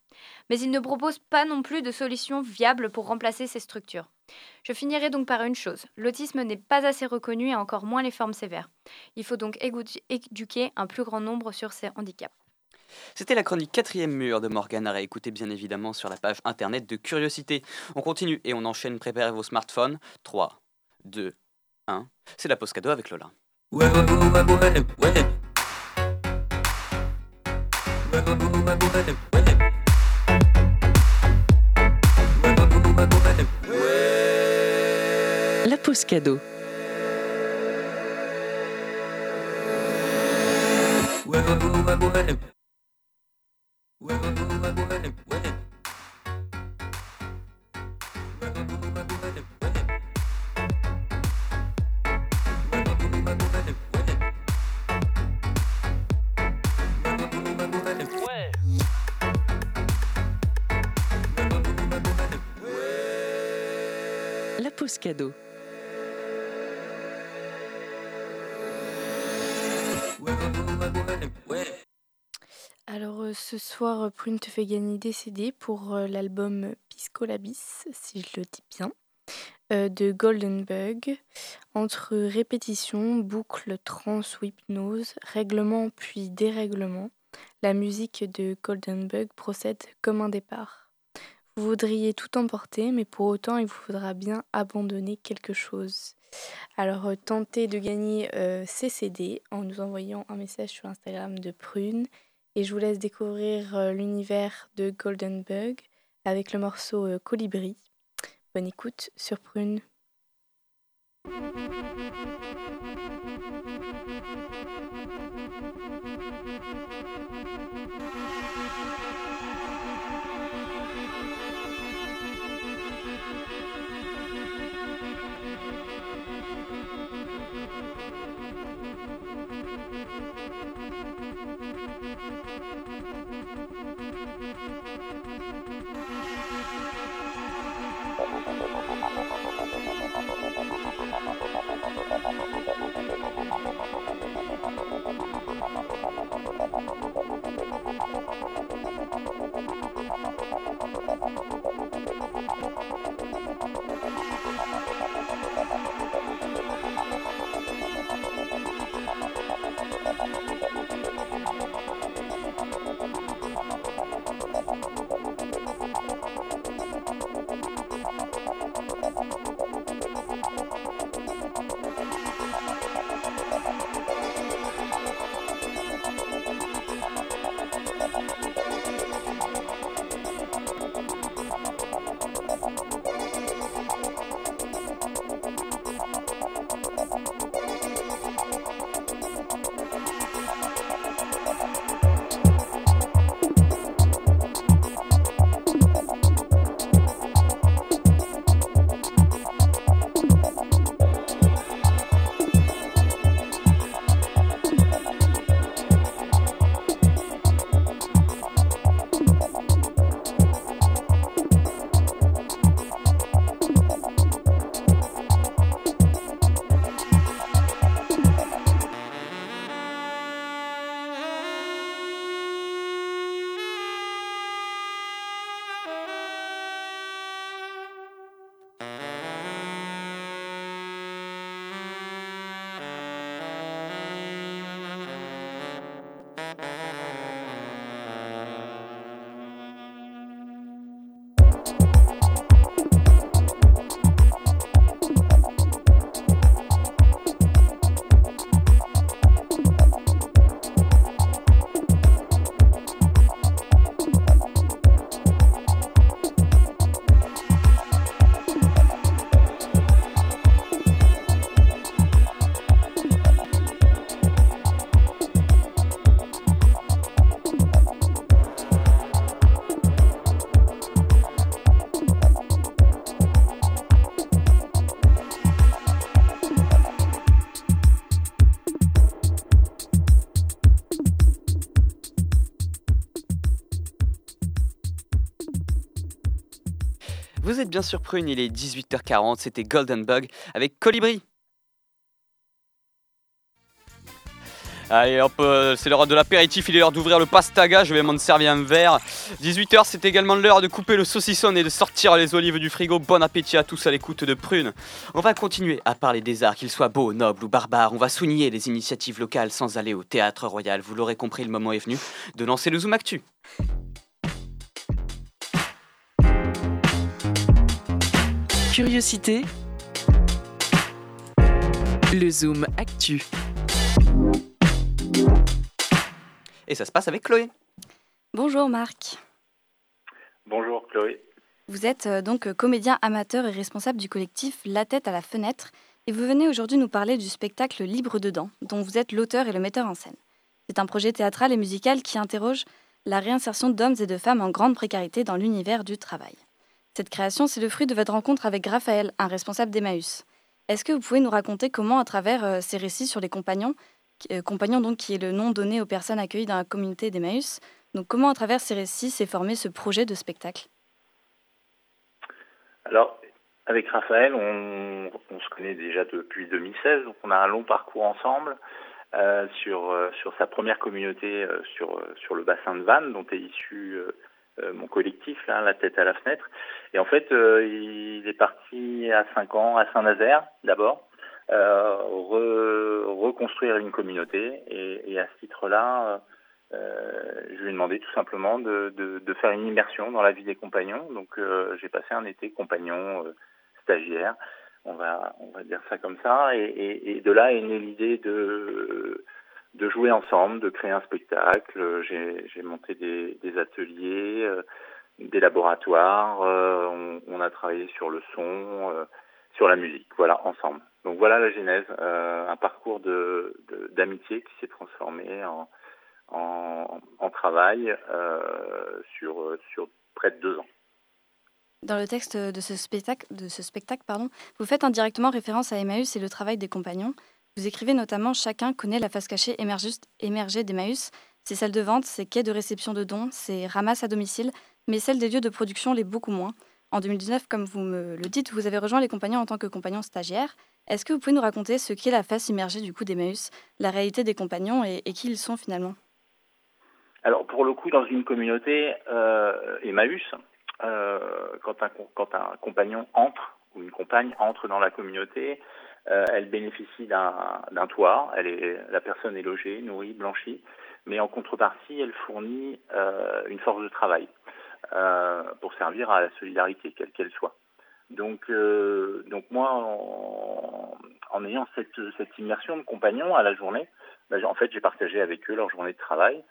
Mais 0.48 0.58
il 0.58 0.70
ne 0.70 0.80
propose 0.80 1.18
pas 1.18 1.44
non 1.44 1.60
plus 1.60 1.82
de 1.82 1.90
solutions 1.90 2.40
viables 2.40 2.90
pour 2.90 3.06
remplacer 3.06 3.46
ces 3.46 3.60
structures. 3.60 4.10
Je 4.62 4.72
finirai 4.72 5.10
donc 5.10 5.26
par 5.26 5.42
une 5.42 5.54
chose. 5.54 5.86
L'autisme 5.96 6.42
n'est 6.42 6.56
pas 6.56 6.84
assez 6.86 7.06
reconnu 7.06 7.50
et 7.50 7.54
encore 7.54 7.84
moins 7.84 8.02
les 8.02 8.10
formes 8.10 8.32
sévères. 8.32 8.68
Il 9.14 9.24
faut 9.24 9.36
donc 9.36 9.58
éduquer 10.08 10.72
un 10.76 10.86
plus 10.86 11.04
grand 11.04 11.20
nombre 11.20 11.52
sur 11.52 11.72
ces 11.72 11.90
handicaps. 11.96 12.34
C'était 13.14 13.34
la 13.34 13.42
chronique 13.42 13.72
quatrième 13.72 14.12
mur 14.12 14.40
de 14.40 14.48
Morgane 14.48 14.86
à 14.86 14.92
réécouter 14.92 15.30
bien 15.30 15.50
évidemment 15.50 15.92
sur 15.92 16.08
la 16.08 16.16
page 16.16 16.38
internet 16.44 16.86
de 16.86 16.96
Curiosité. 16.96 17.62
On 17.94 18.02
continue 18.02 18.40
et 18.44 18.54
on 18.54 18.64
enchaîne, 18.64 18.98
préparez 18.98 19.32
vos 19.32 19.42
smartphones. 19.42 19.98
3, 20.22 20.60
2, 21.04 21.34
1. 21.88 22.08
C'est 22.36 22.48
la 22.48 22.56
pause 22.56 22.72
cadeau 22.72 22.90
avec 22.90 23.10
Lola. 23.10 23.30
Ouais, 23.72 23.86
ouais, 23.86 23.92
ouais, 23.92 24.02
ouais, 24.02 24.42
ouais, 24.42 24.42
ouais. 24.42 24.82
Ouais, 28.12 28.22
ouais, 28.22 28.32
ouais, 28.32 28.46
ouais, 28.46 28.74
ouais, 28.74 29.04
ouais. 29.06 29.14
Ouais, 29.34 29.35
La 64.58 64.70
pause 64.70 64.98
cadeau. 64.98 65.32
Ce 73.36 73.58
soir, 73.58 74.02
euh, 74.02 74.10
Prune 74.10 74.38
te 74.38 74.50
fait 74.50 74.66
gagner 74.66 74.98
des 74.98 75.12
CD 75.12 75.52
pour 75.52 75.94
euh, 75.94 76.06
l'album 76.06 76.74
Pisco 76.88 77.24
Labis, 77.24 77.84
si 77.92 78.22
je 78.22 78.40
le 78.40 78.44
dis 78.44 78.64
bien, 78.76 78.92
euh, 79.72 79.88
de 79.88 80.10
Golden 80.12 80.64
Bug. 80.64 81.18
Entre 81.74 82.16
répétition, 82.16 83.16
boucle, 83.16 83.76
trance 83.84 84.40
ou 84.40 84.46
hypnose, 84.46 85.14
règlement 85.22 85.90
puis 85.90 86.30
dérèglement, 86.30 87.10
la 87.62 87.74
musique 87.74 88.24
de 88.32 88.56
Golden 88.62 89.06
Bug 89.06 89.28
procède 89.36 89.82
comme 90.00 90.22
un 90.22 90.30
départ. 90.30 90.90
Vous 91.56 91.64
voudriez 91.64 92.14
tout 92.14 92.36
emporter, 92.38 92.90
mais 92.90 93.04
pour 93.04 93.26
autant, 93.26 93.58
il 93.58 93.66
vous 93.66 93.74
faudra 93.74 94.14
bien 94.14 94.44
abandonner 94.52 95.16
quelque 95.16 95.52
chose. 95.52 96.14
Alors, 96.76 97.10
tentez 97.24 97.66
de 97.66 97.78
gagner 97.78 98.34
euh, 98.34 98.64
ces 98.66 98.88
CD 98.88 99.42
en 99.50 99.62
nous 99.62 99.80
envoyant 99.80 100.26
un 100.28 100.36
message 100.36 100.70
sur 100.70 100.86
Instagram 100.86 101.38
de 101.38 101.50
Prune 101.50 102.06
et 102.56 102.64
je 102.64 102.72
vous 102.72 102.78
laisse 102.78 102.98
découvrir 102.98 103.76
euh, 103.76 103.92
l'univers 103.92 104.70
de 104.76 104.90
Golden 104.90 105.42
Bug 105.42 105.78
avec 106.24 106.52
le 106.52 106.58
morceau 106.58 107.06
euh, 107.06 107.18
Colibri. 107.22 107.76
Bonne 108.54 108.66
écoute 108.66 109.10
sur 109.14 109.38
Prune. 109.38 109.80
Vous 287.56 287.62
êtes 287.62 287.70
bien 287.70 287.80
sur 287.80 288.02
Prune, 288.02 288.28
il 288.28 288.38
est 288.38 288.54
18h40, 288.54 289.36
c'était 289.38 289.62
Golden 289.62 290.04
Bug 290.04 290.28
avec 290.52 290.78
Colibri. 290.78 291.22
Allez 294.90 295.22
hop, 295.22 295.32
euh, 295.40 295.74
c'est 295.74 295.88
l'heure 295.88 296.06
de 296.06 296.14
l'apéritif, 296.14 296.68
il 296.68 296.76
est 296.76 296.80
l'heure 296.80 296.92
d'ouvrir 296.92 297.18
le 297.18 297.24
pastaga, 297.24 297.82
je 297.82 297.94
vais 297.94 298.02
m'en 298.02 298.18
servir 298.18 298.52
un 298.52 298.62
verre. 298.62 298.98
18h, 299.42 299.84
c'est 299.86 300.04
également 300.04 300.34
l'heure 300.34 300.60
de 300.60 300.66
couper 300.66 300.98
le 300.98 301.06
saucisson 301.06 301.56
et 301.56 301.62
de 301.62 301.70
sortir 301.70 302.14
les 302.16 302.34
olives 302.34 302.58
du 302.58 302.68
frigo. 302.68 302.98
Bon 302.98 303.22
appétit 303.22 303.56
à 303.56 303.64
tous 303.64 303.86
à 303.86 303.90
l'écoute 303.90 304.24
de 304.24 304.34
Prune. 304.34 304.74
On 305.14 305.20
va 305.20 305.32
continuer 305.32 305.80
à 305.86 305.94
parler 305.94 306.20
des 306.20 306.44
arts, 306.44 306.56
qu'ils 306.56 306.70
soient 306.70 306.90
beaux, 306.90 307.14
nobles 307.14 307.42
ou 307.42 307.48
barbares. 307.48 307.94
On 307.94 307.96
va 307.96 308.10
souligner 308.10 308.50
les 308.50 308.68
initiatives 308.68 309.18
locales 309.18 309.50
sans 309.50 309.78
aller 309.78 309.94
au 309.94 310.04
théâtre 310.04 310.46
royal. 310.46 310.82
Vous 310.82 310.94
l'aurez 310.94 311.16
compris, 311.16 311.42
le 311.42 311.50
moment 311.50 311.72
est 311.72 311.82
venu 311.82 311.96
de 312.34 312.44
lancer 312.44 312.68
le 312.68 312.78
Zoom 312.78 312.92
Actu. 312.92 313.22
Curiosité. 318.76 319.40
Le 322.12 322.28
Zoom 322.28 322.66
Actu. 322.76 323.22
Et 326.68 326.74
ça 326.74 326.84
se 326.84 326.92
passe 326.92 327.08
avec 327.08 327.22
Chloé. 327.22 327.48
Bonjour 328.34 328.68
Marc. 328.68 329.16
Bonjour 330.44 330.86
Chloé. 330.88 331.22
Vous 331.68 331.86
êtes 331.86 332.04
euh, 332.04 332.20
donc 332.20 332.52
comédien 332.52 332.98
amateur 333.00 333.46
et 333.46 333.50
responsable 333.50 333.98
du 333.98 334.10
collectif 334.10 334.58
La 334.66 334.84
tête 334.84 335.08
à 335.08 335.12
la 335.12 335.22
fenêtre 335.22 335.70
et 336.06 336.12
vous 336.12 336.26
venez 336.26 336.46
aujourd'hui 336.46 336.76
nous 336.76 336.90
parler 336.90 337.16
du 337.16 337.30
spectacle 337.30 337.82
Libre 337.82 338.18
dedans 338.18 338.50
dont 338.60 338.82
vous 338.82 338.98
êtes 338.98 339.12
l'auteur 339.12 339.48
et 339.48 339.52
le 339.52 339.58
metteur 339.58 339.86
en 339.86 339.94
scène. 339.94 340.16
C'est 340.68 340.78
un 340.78 340.84
projet 340.84 341.14
théâtral 341.14 341.50
et 341.50 341.56
musical 341.56 342.02
qui 342.02 342.18
interroge 342.18 342.66
la 343.06 343.20
réinsertion 343.20 343.70
d'hommes 343.70 343.96
et 344.00 344.06
de 344.06 344.18
femmes 344.18 344.42
en 344.42 344.50
grande 344.50 344.74
précarité 344.74 345.24
dans 345.24 345.36
l'univers 345.36 345.82
du 345.82 345.96
travail. 345.96 346.34
Cette 346.96 347.10
création, 347.10 347.46
c'est 347.46 347.60
le 347.60 347.68
fruit 347.68 347.86
de 347.86 347.94
votre 347.94 348.12
rencontre 348.12 348.46
avec 348.46 348.66
Raphaël, 348.66 349.10
un 349.18 349.26
responsable 349.26 349.70
d'Emmaüs. 349.70 350.24
Est-ce 350.68 350.82
que 350.82 350.92
vous 350.92 351.00
pouvez 351.00 351.20
nous 351.20 351.28
raconter 351.28 351.68
comment, 351.68 351.98
à 351.98 352.04
travers 352.06 352.42
euh, 352.42 352.60
ces 352.62 352.78
récits 352.78 353.06
sur 353.06 353.20
les 353.20 353.28
compagnons, 353.28 353.74
euh, 354.30 354.40
compagnons 354.40 354.80
donc 354.80 354.96
qui 354.96 355.14
est 355.14 355.22
le 355.22 355.30
nom 355.30 355.50
donné 355.50 355.82
aux 355.82 355.84
personnes 355.84 356.18
accueillies 356.18 356.46
dans 356.46 356.56
la 356.56 356.64
communauté 356.64 357.10
d'Emmaüs, 357.10 357.60
donc 357.92 358.06
comment, 358.08 358.30
à 358.30 358.32
travers 358.32 358.60
ces 358.60 358.72
récits, 358.74 359.10
s'est 359.10 359.26
formé 359.26 359.56
ce 359.56 359.68
projet 359.68 360.06
de 360.06 360.14
spectacle? 360.14 360.68
Alors, 362.86 363.20
avec 363.66 363.86
Raphaël, 363.88 364.34
on, 364.34 365.10
se 365.38 365.48
connaît 365.50 365.74
déjà 365.74 366.06
depuis 366.06 366.46
2016, 366.46 367.04
donc 367.04 367.16
on 367.22 367.30
a 367.30 367.36
un 367.36 367.46
long 367.46 367.62
parcours 367.62 368.04
ensemble 368.04 368.56
euh, 369.12 369.46
sur, 369.62 369.94
sur 370.22 370.32
sa 370.38 370.46
première 370.46 370.78
communauté 370.78 371.46
sur, 371.74 372.02
sur 372.24 372.34
le 372.34 372.44
bassin 372.44 372.74
de 372.74 372.84
Vannes, 372.84 373.12
dont 373.12 373.26
est 373.32 373.38
issu 373.38 374.00
mon 374.74 374.86
collectif, 374.86 375.38
là, 375.46 375.60
La 375.60 375.74
tête 375.74 375.98
à 375.98 376.04
la 376.04 376.14
fenêtre. 376.14 376.48
Et 376.94 376.98
en 376.98 377.04
fait, 377.04 377.30
euh, 377.32 377.66
il 377.66 378.26
est 378.26 378.32
parti 378.38 379.10
à 379.12 379.24
5 379.34 379.54
ans 379.54 379.76
à 379.76 379.86
Saint-Nazaire, 379.92 380.44
d'abord, 380.64 381.08
euh, 381.50 381.96
re- 381.98 383.04
reconstruire 383.20 383.76
une 383.76 383.90
communauté. 383.92 384.60
Et, 384.68 385.12
et 385.12 385.18
à 385.20 385.26
ce 385.26 385.40
titre-là, 385.40 386.22
euh, 386.72 387.42
je 387.50 387.62
lui 387.62 387.68
ai 387.68 387.72
demandé 387.72 388.00
tout 388.00 388.10
simplement 388.12 388.58
de, 388.58 388.92
de, 388.96 389.18
de 389.20 389.34
faire 389.34 389.50
une 389.52 389.66
immersion 389.66 390.10
dans 390.10 390.22
la 390.22 390.32
vie 390.32 390.44
des 390.44 390.56
compagnons. 390.56 391.10
Donc, 391.12 391.38
euh, 391.38 391.76
j'ai 391.80 391.88
passé 391.88 392.12
un 392.12 392.24
été 392.24 392.50
compagnon 392.50 393.24
euh, 393.26 393.34
stagiaire. 393.82 394.34
On 394.84 394.94
va, 394.94 395.34
on 395.40 395.50
va 395.50 395.64
dire 395.64 395.80
ça 395.88 395.98
comme 395.98 396.16
ça. 396.22 396.56
Et, 396.56 396.62
et, 396.64 397.16
et 397.16 397.20
de 397.20 397.32
là 397.32 397.52
est 397.52 397.60
née 397.60 397.78
l'idée 397.78 398.18
de, 398.18 399.24
de 399.76 399.90
jouer 399.90 400.10
ensemble, 400.10 400.60
de 400.60 400.70
créer 400.70 400.90
un 400.90 401.00
spectacle. 401.02 402.02
J'ai, 402.08 402.62
monté 402.62 402.94
des, 402.94 403.58
ateliers, 403.58 404.42
euh, 404.44 404.62
des 405.18 405.40
laboratoires. 405.40 406.42
euh, 406.42 407.20
on, 407.28 407.40
a 407.40 407.50
travaillé 407.50 407.86
sur 407.96 408.10
le 408.10 408.22
son, 408.34 408.42
euh, 408.42 409.04
sur 409.54 409.68
la 409.68 409.76
musique. 409.76 410.08
Voilà, 410.16 410.44
ensemble. 410.46 410.80
Donc 411.04 411.18
voilà 411.18 411.38
la 411.38 411.50
genèse, 411.52 411.84
un 411.98 412.56
parcours 412.56 413.00
d'amitié 413.92 414.42
qui 414.42 414.52
s'est 414.60 414.66
transformé 414.66 415.44
en, 415.44 417.30
travail 417.30 417.96
sur, 419.16 419.56
sur 419.72 419.88
près 420.16 420.32
de 420.32 420.40
deux 420.40 420.58
ans. 420.58 420.66
Dans 421.84 421.98
le 421.98 422.08
texte 422.08 422.36
de 422.36 422.60
ce 422.60 422.74
spectacle, 422.74 423.26
de 423.30 423.46
ce 423.46 423.62
spectacle 423.62 424.02
pardon, 424.04 424.30
vous 424.58 424.66
faites 424.66 424.82
indirectement 424.82 425.30
référence 425.30 425.72
à 425.72 425.76
Emmaüs 425.76 426.16
et 426.16 426.18
le 426.18 426.28
travail 426.28 426.56
des 426.56 426.68
compagnons. 426.68 427.14
Vous 427.56 427.66
écrivez 427.66 427.94
notamment 427.94 428.34
Chacun 428.34 428.74
connaît 428.74 428.98
la 428.98 429.08
face 429.08 429.28
cachée 429.28 429.56
émergée 429.58 430.62
d'Emmaüs. 430.62 431.10
C'est 431.42 431.54
celle 431.54 431.72
de 431.72 431.80
vente, 431.80 432.04
c'est 432.04 432.26
quai 432.26 432.42
de 432.42 432.52
réception 432.52 432.92
de 432.92 433.02
dons, 433.02 433.28
c'est 433.30 433.66
ramasse 433.66 434.04
à 434.04 434.08
domicile, 434.08 434.50
mais 434.88 434.98
celle 434.98 435.18
des 435.18 435.30
lieux 435.30 435.40
de 435.40 435.48
production 435.48 435.94
l'est 435.94 436.04
beaucoup 436.04 436.30
moins. 436.30 436.50
En 436.90 437.00
2019, 437.00 437.46
comme 437.48 437.64
vous 437.64 437.80
me 437.80 438.14
le 438.16 438.28
dites, 438.28 438.52
vous 438.52 438.66
avez 438.66 438.76
rejoint 438.76 439.00
les 439.00 439.08
compagnons 439.08 439.38
en 439.38 439.46
tant 439.46 439.56
que 439.56 439.66
compagnon 439.66 440.02
stagiaire. 440.02 440.54
Est-ce 440.86 441.06
que 441.06 441.14
vous 441.14 441.18
pouvez 441.18 441.34
nous 441.34 441.40
raconter 441.40 441.78
ce 441.78 441.94
qu'est 441.94 442.10
la 442.10 442.22
face 442.22 442.50
immergée 442.50 442.82
du 442.82 442.92
coup 442.92 443.04
d'Emmaüs, 443.04 443.50
la 443.78 443.90
réalité 443.90 444.22
des 444.22 444.34
compagnons 444.34 444.84
et, 444.84 445.00
qui 445.14 445.28
ils 445.30 445.38
sont 445.38 445.56
finalement? 445.56 445.94
Alors 447.22 447.46
pour 447.46 447.64
le 447.64 447.72
coup, 447.72 447.88
dans 447.88 448.04
une 448.04 448.24
communauté, 448.24 448.92
euh, 449.10 449.78
Emmaüs, 449.82 450.22
euh, 450.84 451.18
quand, 451.62 451.82
un, 451.82 451.90
quand 452.14 452.34
un 452.34 452.56
compagnon 452.60 453.06
entre 453.14 453.56
ou 453.74 453.82
une 453.82 453.90
compagne 453.90 454.34
entre 454.38 454.68
dans 454.68 454.78
la 454.78 454.90
communauté, 454.90 455.58
elle 456.06 456.48
bénéficie 456.48 457.06
d'un 457.06 457.86
toit, 457.88 458.30
elle 458.36 458.46
est, 458.46 458.80
la 458.90 459.00
personne 459.00 459.36
est 459.36 459.42
logée, 459.42 459.82
nourrie, 459.82 460.12
blanchie, 460.12 460.62
mais 461.06 461.20
en 461.20 461.28
contrepartie, 461.28 462.00
elle 462.00 462.12
fournit 462.26 462.78
euh, 462.94 463.44
une 463.48 463.60
force 463.60 463.82
de 463.82 463.88
travail 463.88 464.28
euh, 464.92 465.42
pour 465.60 465.72
servir 465.74 466.10
à 466.10 466.20
la 466.20 466.30
solidarité, 466.38 466.92
quelle 466.92 467.12
qu'elle 467.12 467.30
soit. 467.30 467.54
Donc, 468.10 468.50
euh, 468.50 469.24
donc 469.28 469.44
moi, 469.50 469.70
en, 469.72 470.96
en, 471.30 471.44
ayant 471.44 471.66
cette, 471.74 472.00
cette 472.16 472.38
immersion 472.38 472.76
de 472.76 472.82
compagnons 472.82 473.34
à 473.34 473.42
la 473.42 473.54
journée, 473.54 473.88
ben, 474.30 474.44
en 474.44 474.54
fait, 474.54 474.70
j'ai 474.72 474.80
partagé 474.80 475.20
avec 475.20 475.48
eux 475.48 475.54
leur 475.54 475.70
journée 475.70 475.92
de 475.92 475.98
travail, 475.98 476.42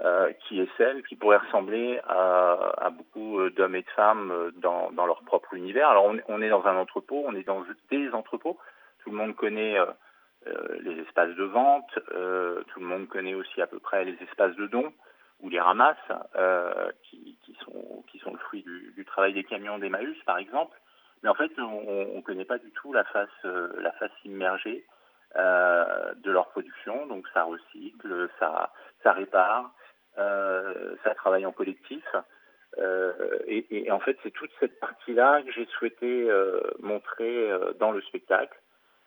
euh, 0.00 0.32
qui 0.46 0.60
est 0.60 0.68
celle 0.78 1.02
qui 1.02 1.16
pourrait 1.16 1.38
ressembler 1.38 2.00
à, 2.08 2.72
à 2.78 2.90
beaucoup 2.90 3.48
d'hommes 3.50 3.74
et 3.74 3.82
de 3.82 3.90
femmes 3.90 4.52
dans, 4.56 4.90
dans, 4.92 5.06
leur 5.06 5.22
propre 5.22 5.54
univers. 5.54 5.88
Alors, 5.88 6.04
on, 6.04 6.18
on, 6.28 6.40
est 6.40 6.50
dans 6.50 6.66
un 6.66 6.76
entrepôt, 6.76 7.24
on 7.26 7.34
est 7.34 7.46
dans 7.46 7.64
des 7.90 8.10
entrepôts. 8.12 8.58
Tout 9.02 9.10
le 9.10 9.16
monde 9.16 9.36
connaît 9.36 9.78
euh, 9.78 10.76
les 10.80 11.00
espaces 11.00 11.34
de 11.34 11.44
vente, 11.44 11.98
euh, 12.12 12.62
tout 12.68 12.80
le 12.80 12.86
monde 12.86 13.08
connaît 13.08 13.34
aussi 13.34 13.60
à 13.60 13.66
peu 13.66 13.78
près 13.78 14.04
les 14.04 14.16
espaces 14.22 14.54
de 14.56 14.66
dons 14.66 14.92
ou 15.40 15.48
les 15.48 15.60
ramasses, 15.60 15.96
euh, 16.36 16.90
qui, 17.02 17.36
sont, 17.64 18.32
le 18.32 18.38
fruit 18.38 18.62
du, 18.62 19.04
travail 19.04 19.32
des 19.32 19.44
camions 19.44 19.78
d'Emmaüs, 19.78 20.16
par 20.26 20.38
exemple. 20.38 20.76
Mais 21.22 21.28
en 21.28 21.34
fait, 21.34 21.50
on 21.58 22.16
ne 22.16 22.20
connaît 22.22 22.44
pas 22.44 22.58
du 22.58 22.70
tout 22.72 22.92
la 22.92 23.04
face, 23.04 23.28
euh, 23.44 23.72
la 23.80 23.92
face 23.92 24.12
immergée 24.24 24.84
euh, 25.36 26.12
de 26.16 26.30
leur 26.30 26.48
production. 26.48 27.06
Donc, 27.06 27.26
ça 27.32 27.44
recycle, 27.44 28.28
ça, 28.38 28.70
répare, 29.04 29.72
euh, 30.18 30.94
ça 31.04 31.14
travaille 31.14 31.46
en 31.46 31.52
collectif. 31.52 32.04
Et, 33.46 33.90
en 33.90 33.98
fait, 34.00 34.16
c'est 34.22 34.30
toute 34.30 34.50
cette 34.60 34.78
partie-là 34.78 35.42
que 35.42 35.52
j'ai 35.52 35.66
souhaité 35.66 36.30
montrer 36.80 37.50
dans 37.80 37.90
le 37.90 38.00
spectacle, 38.02 38.56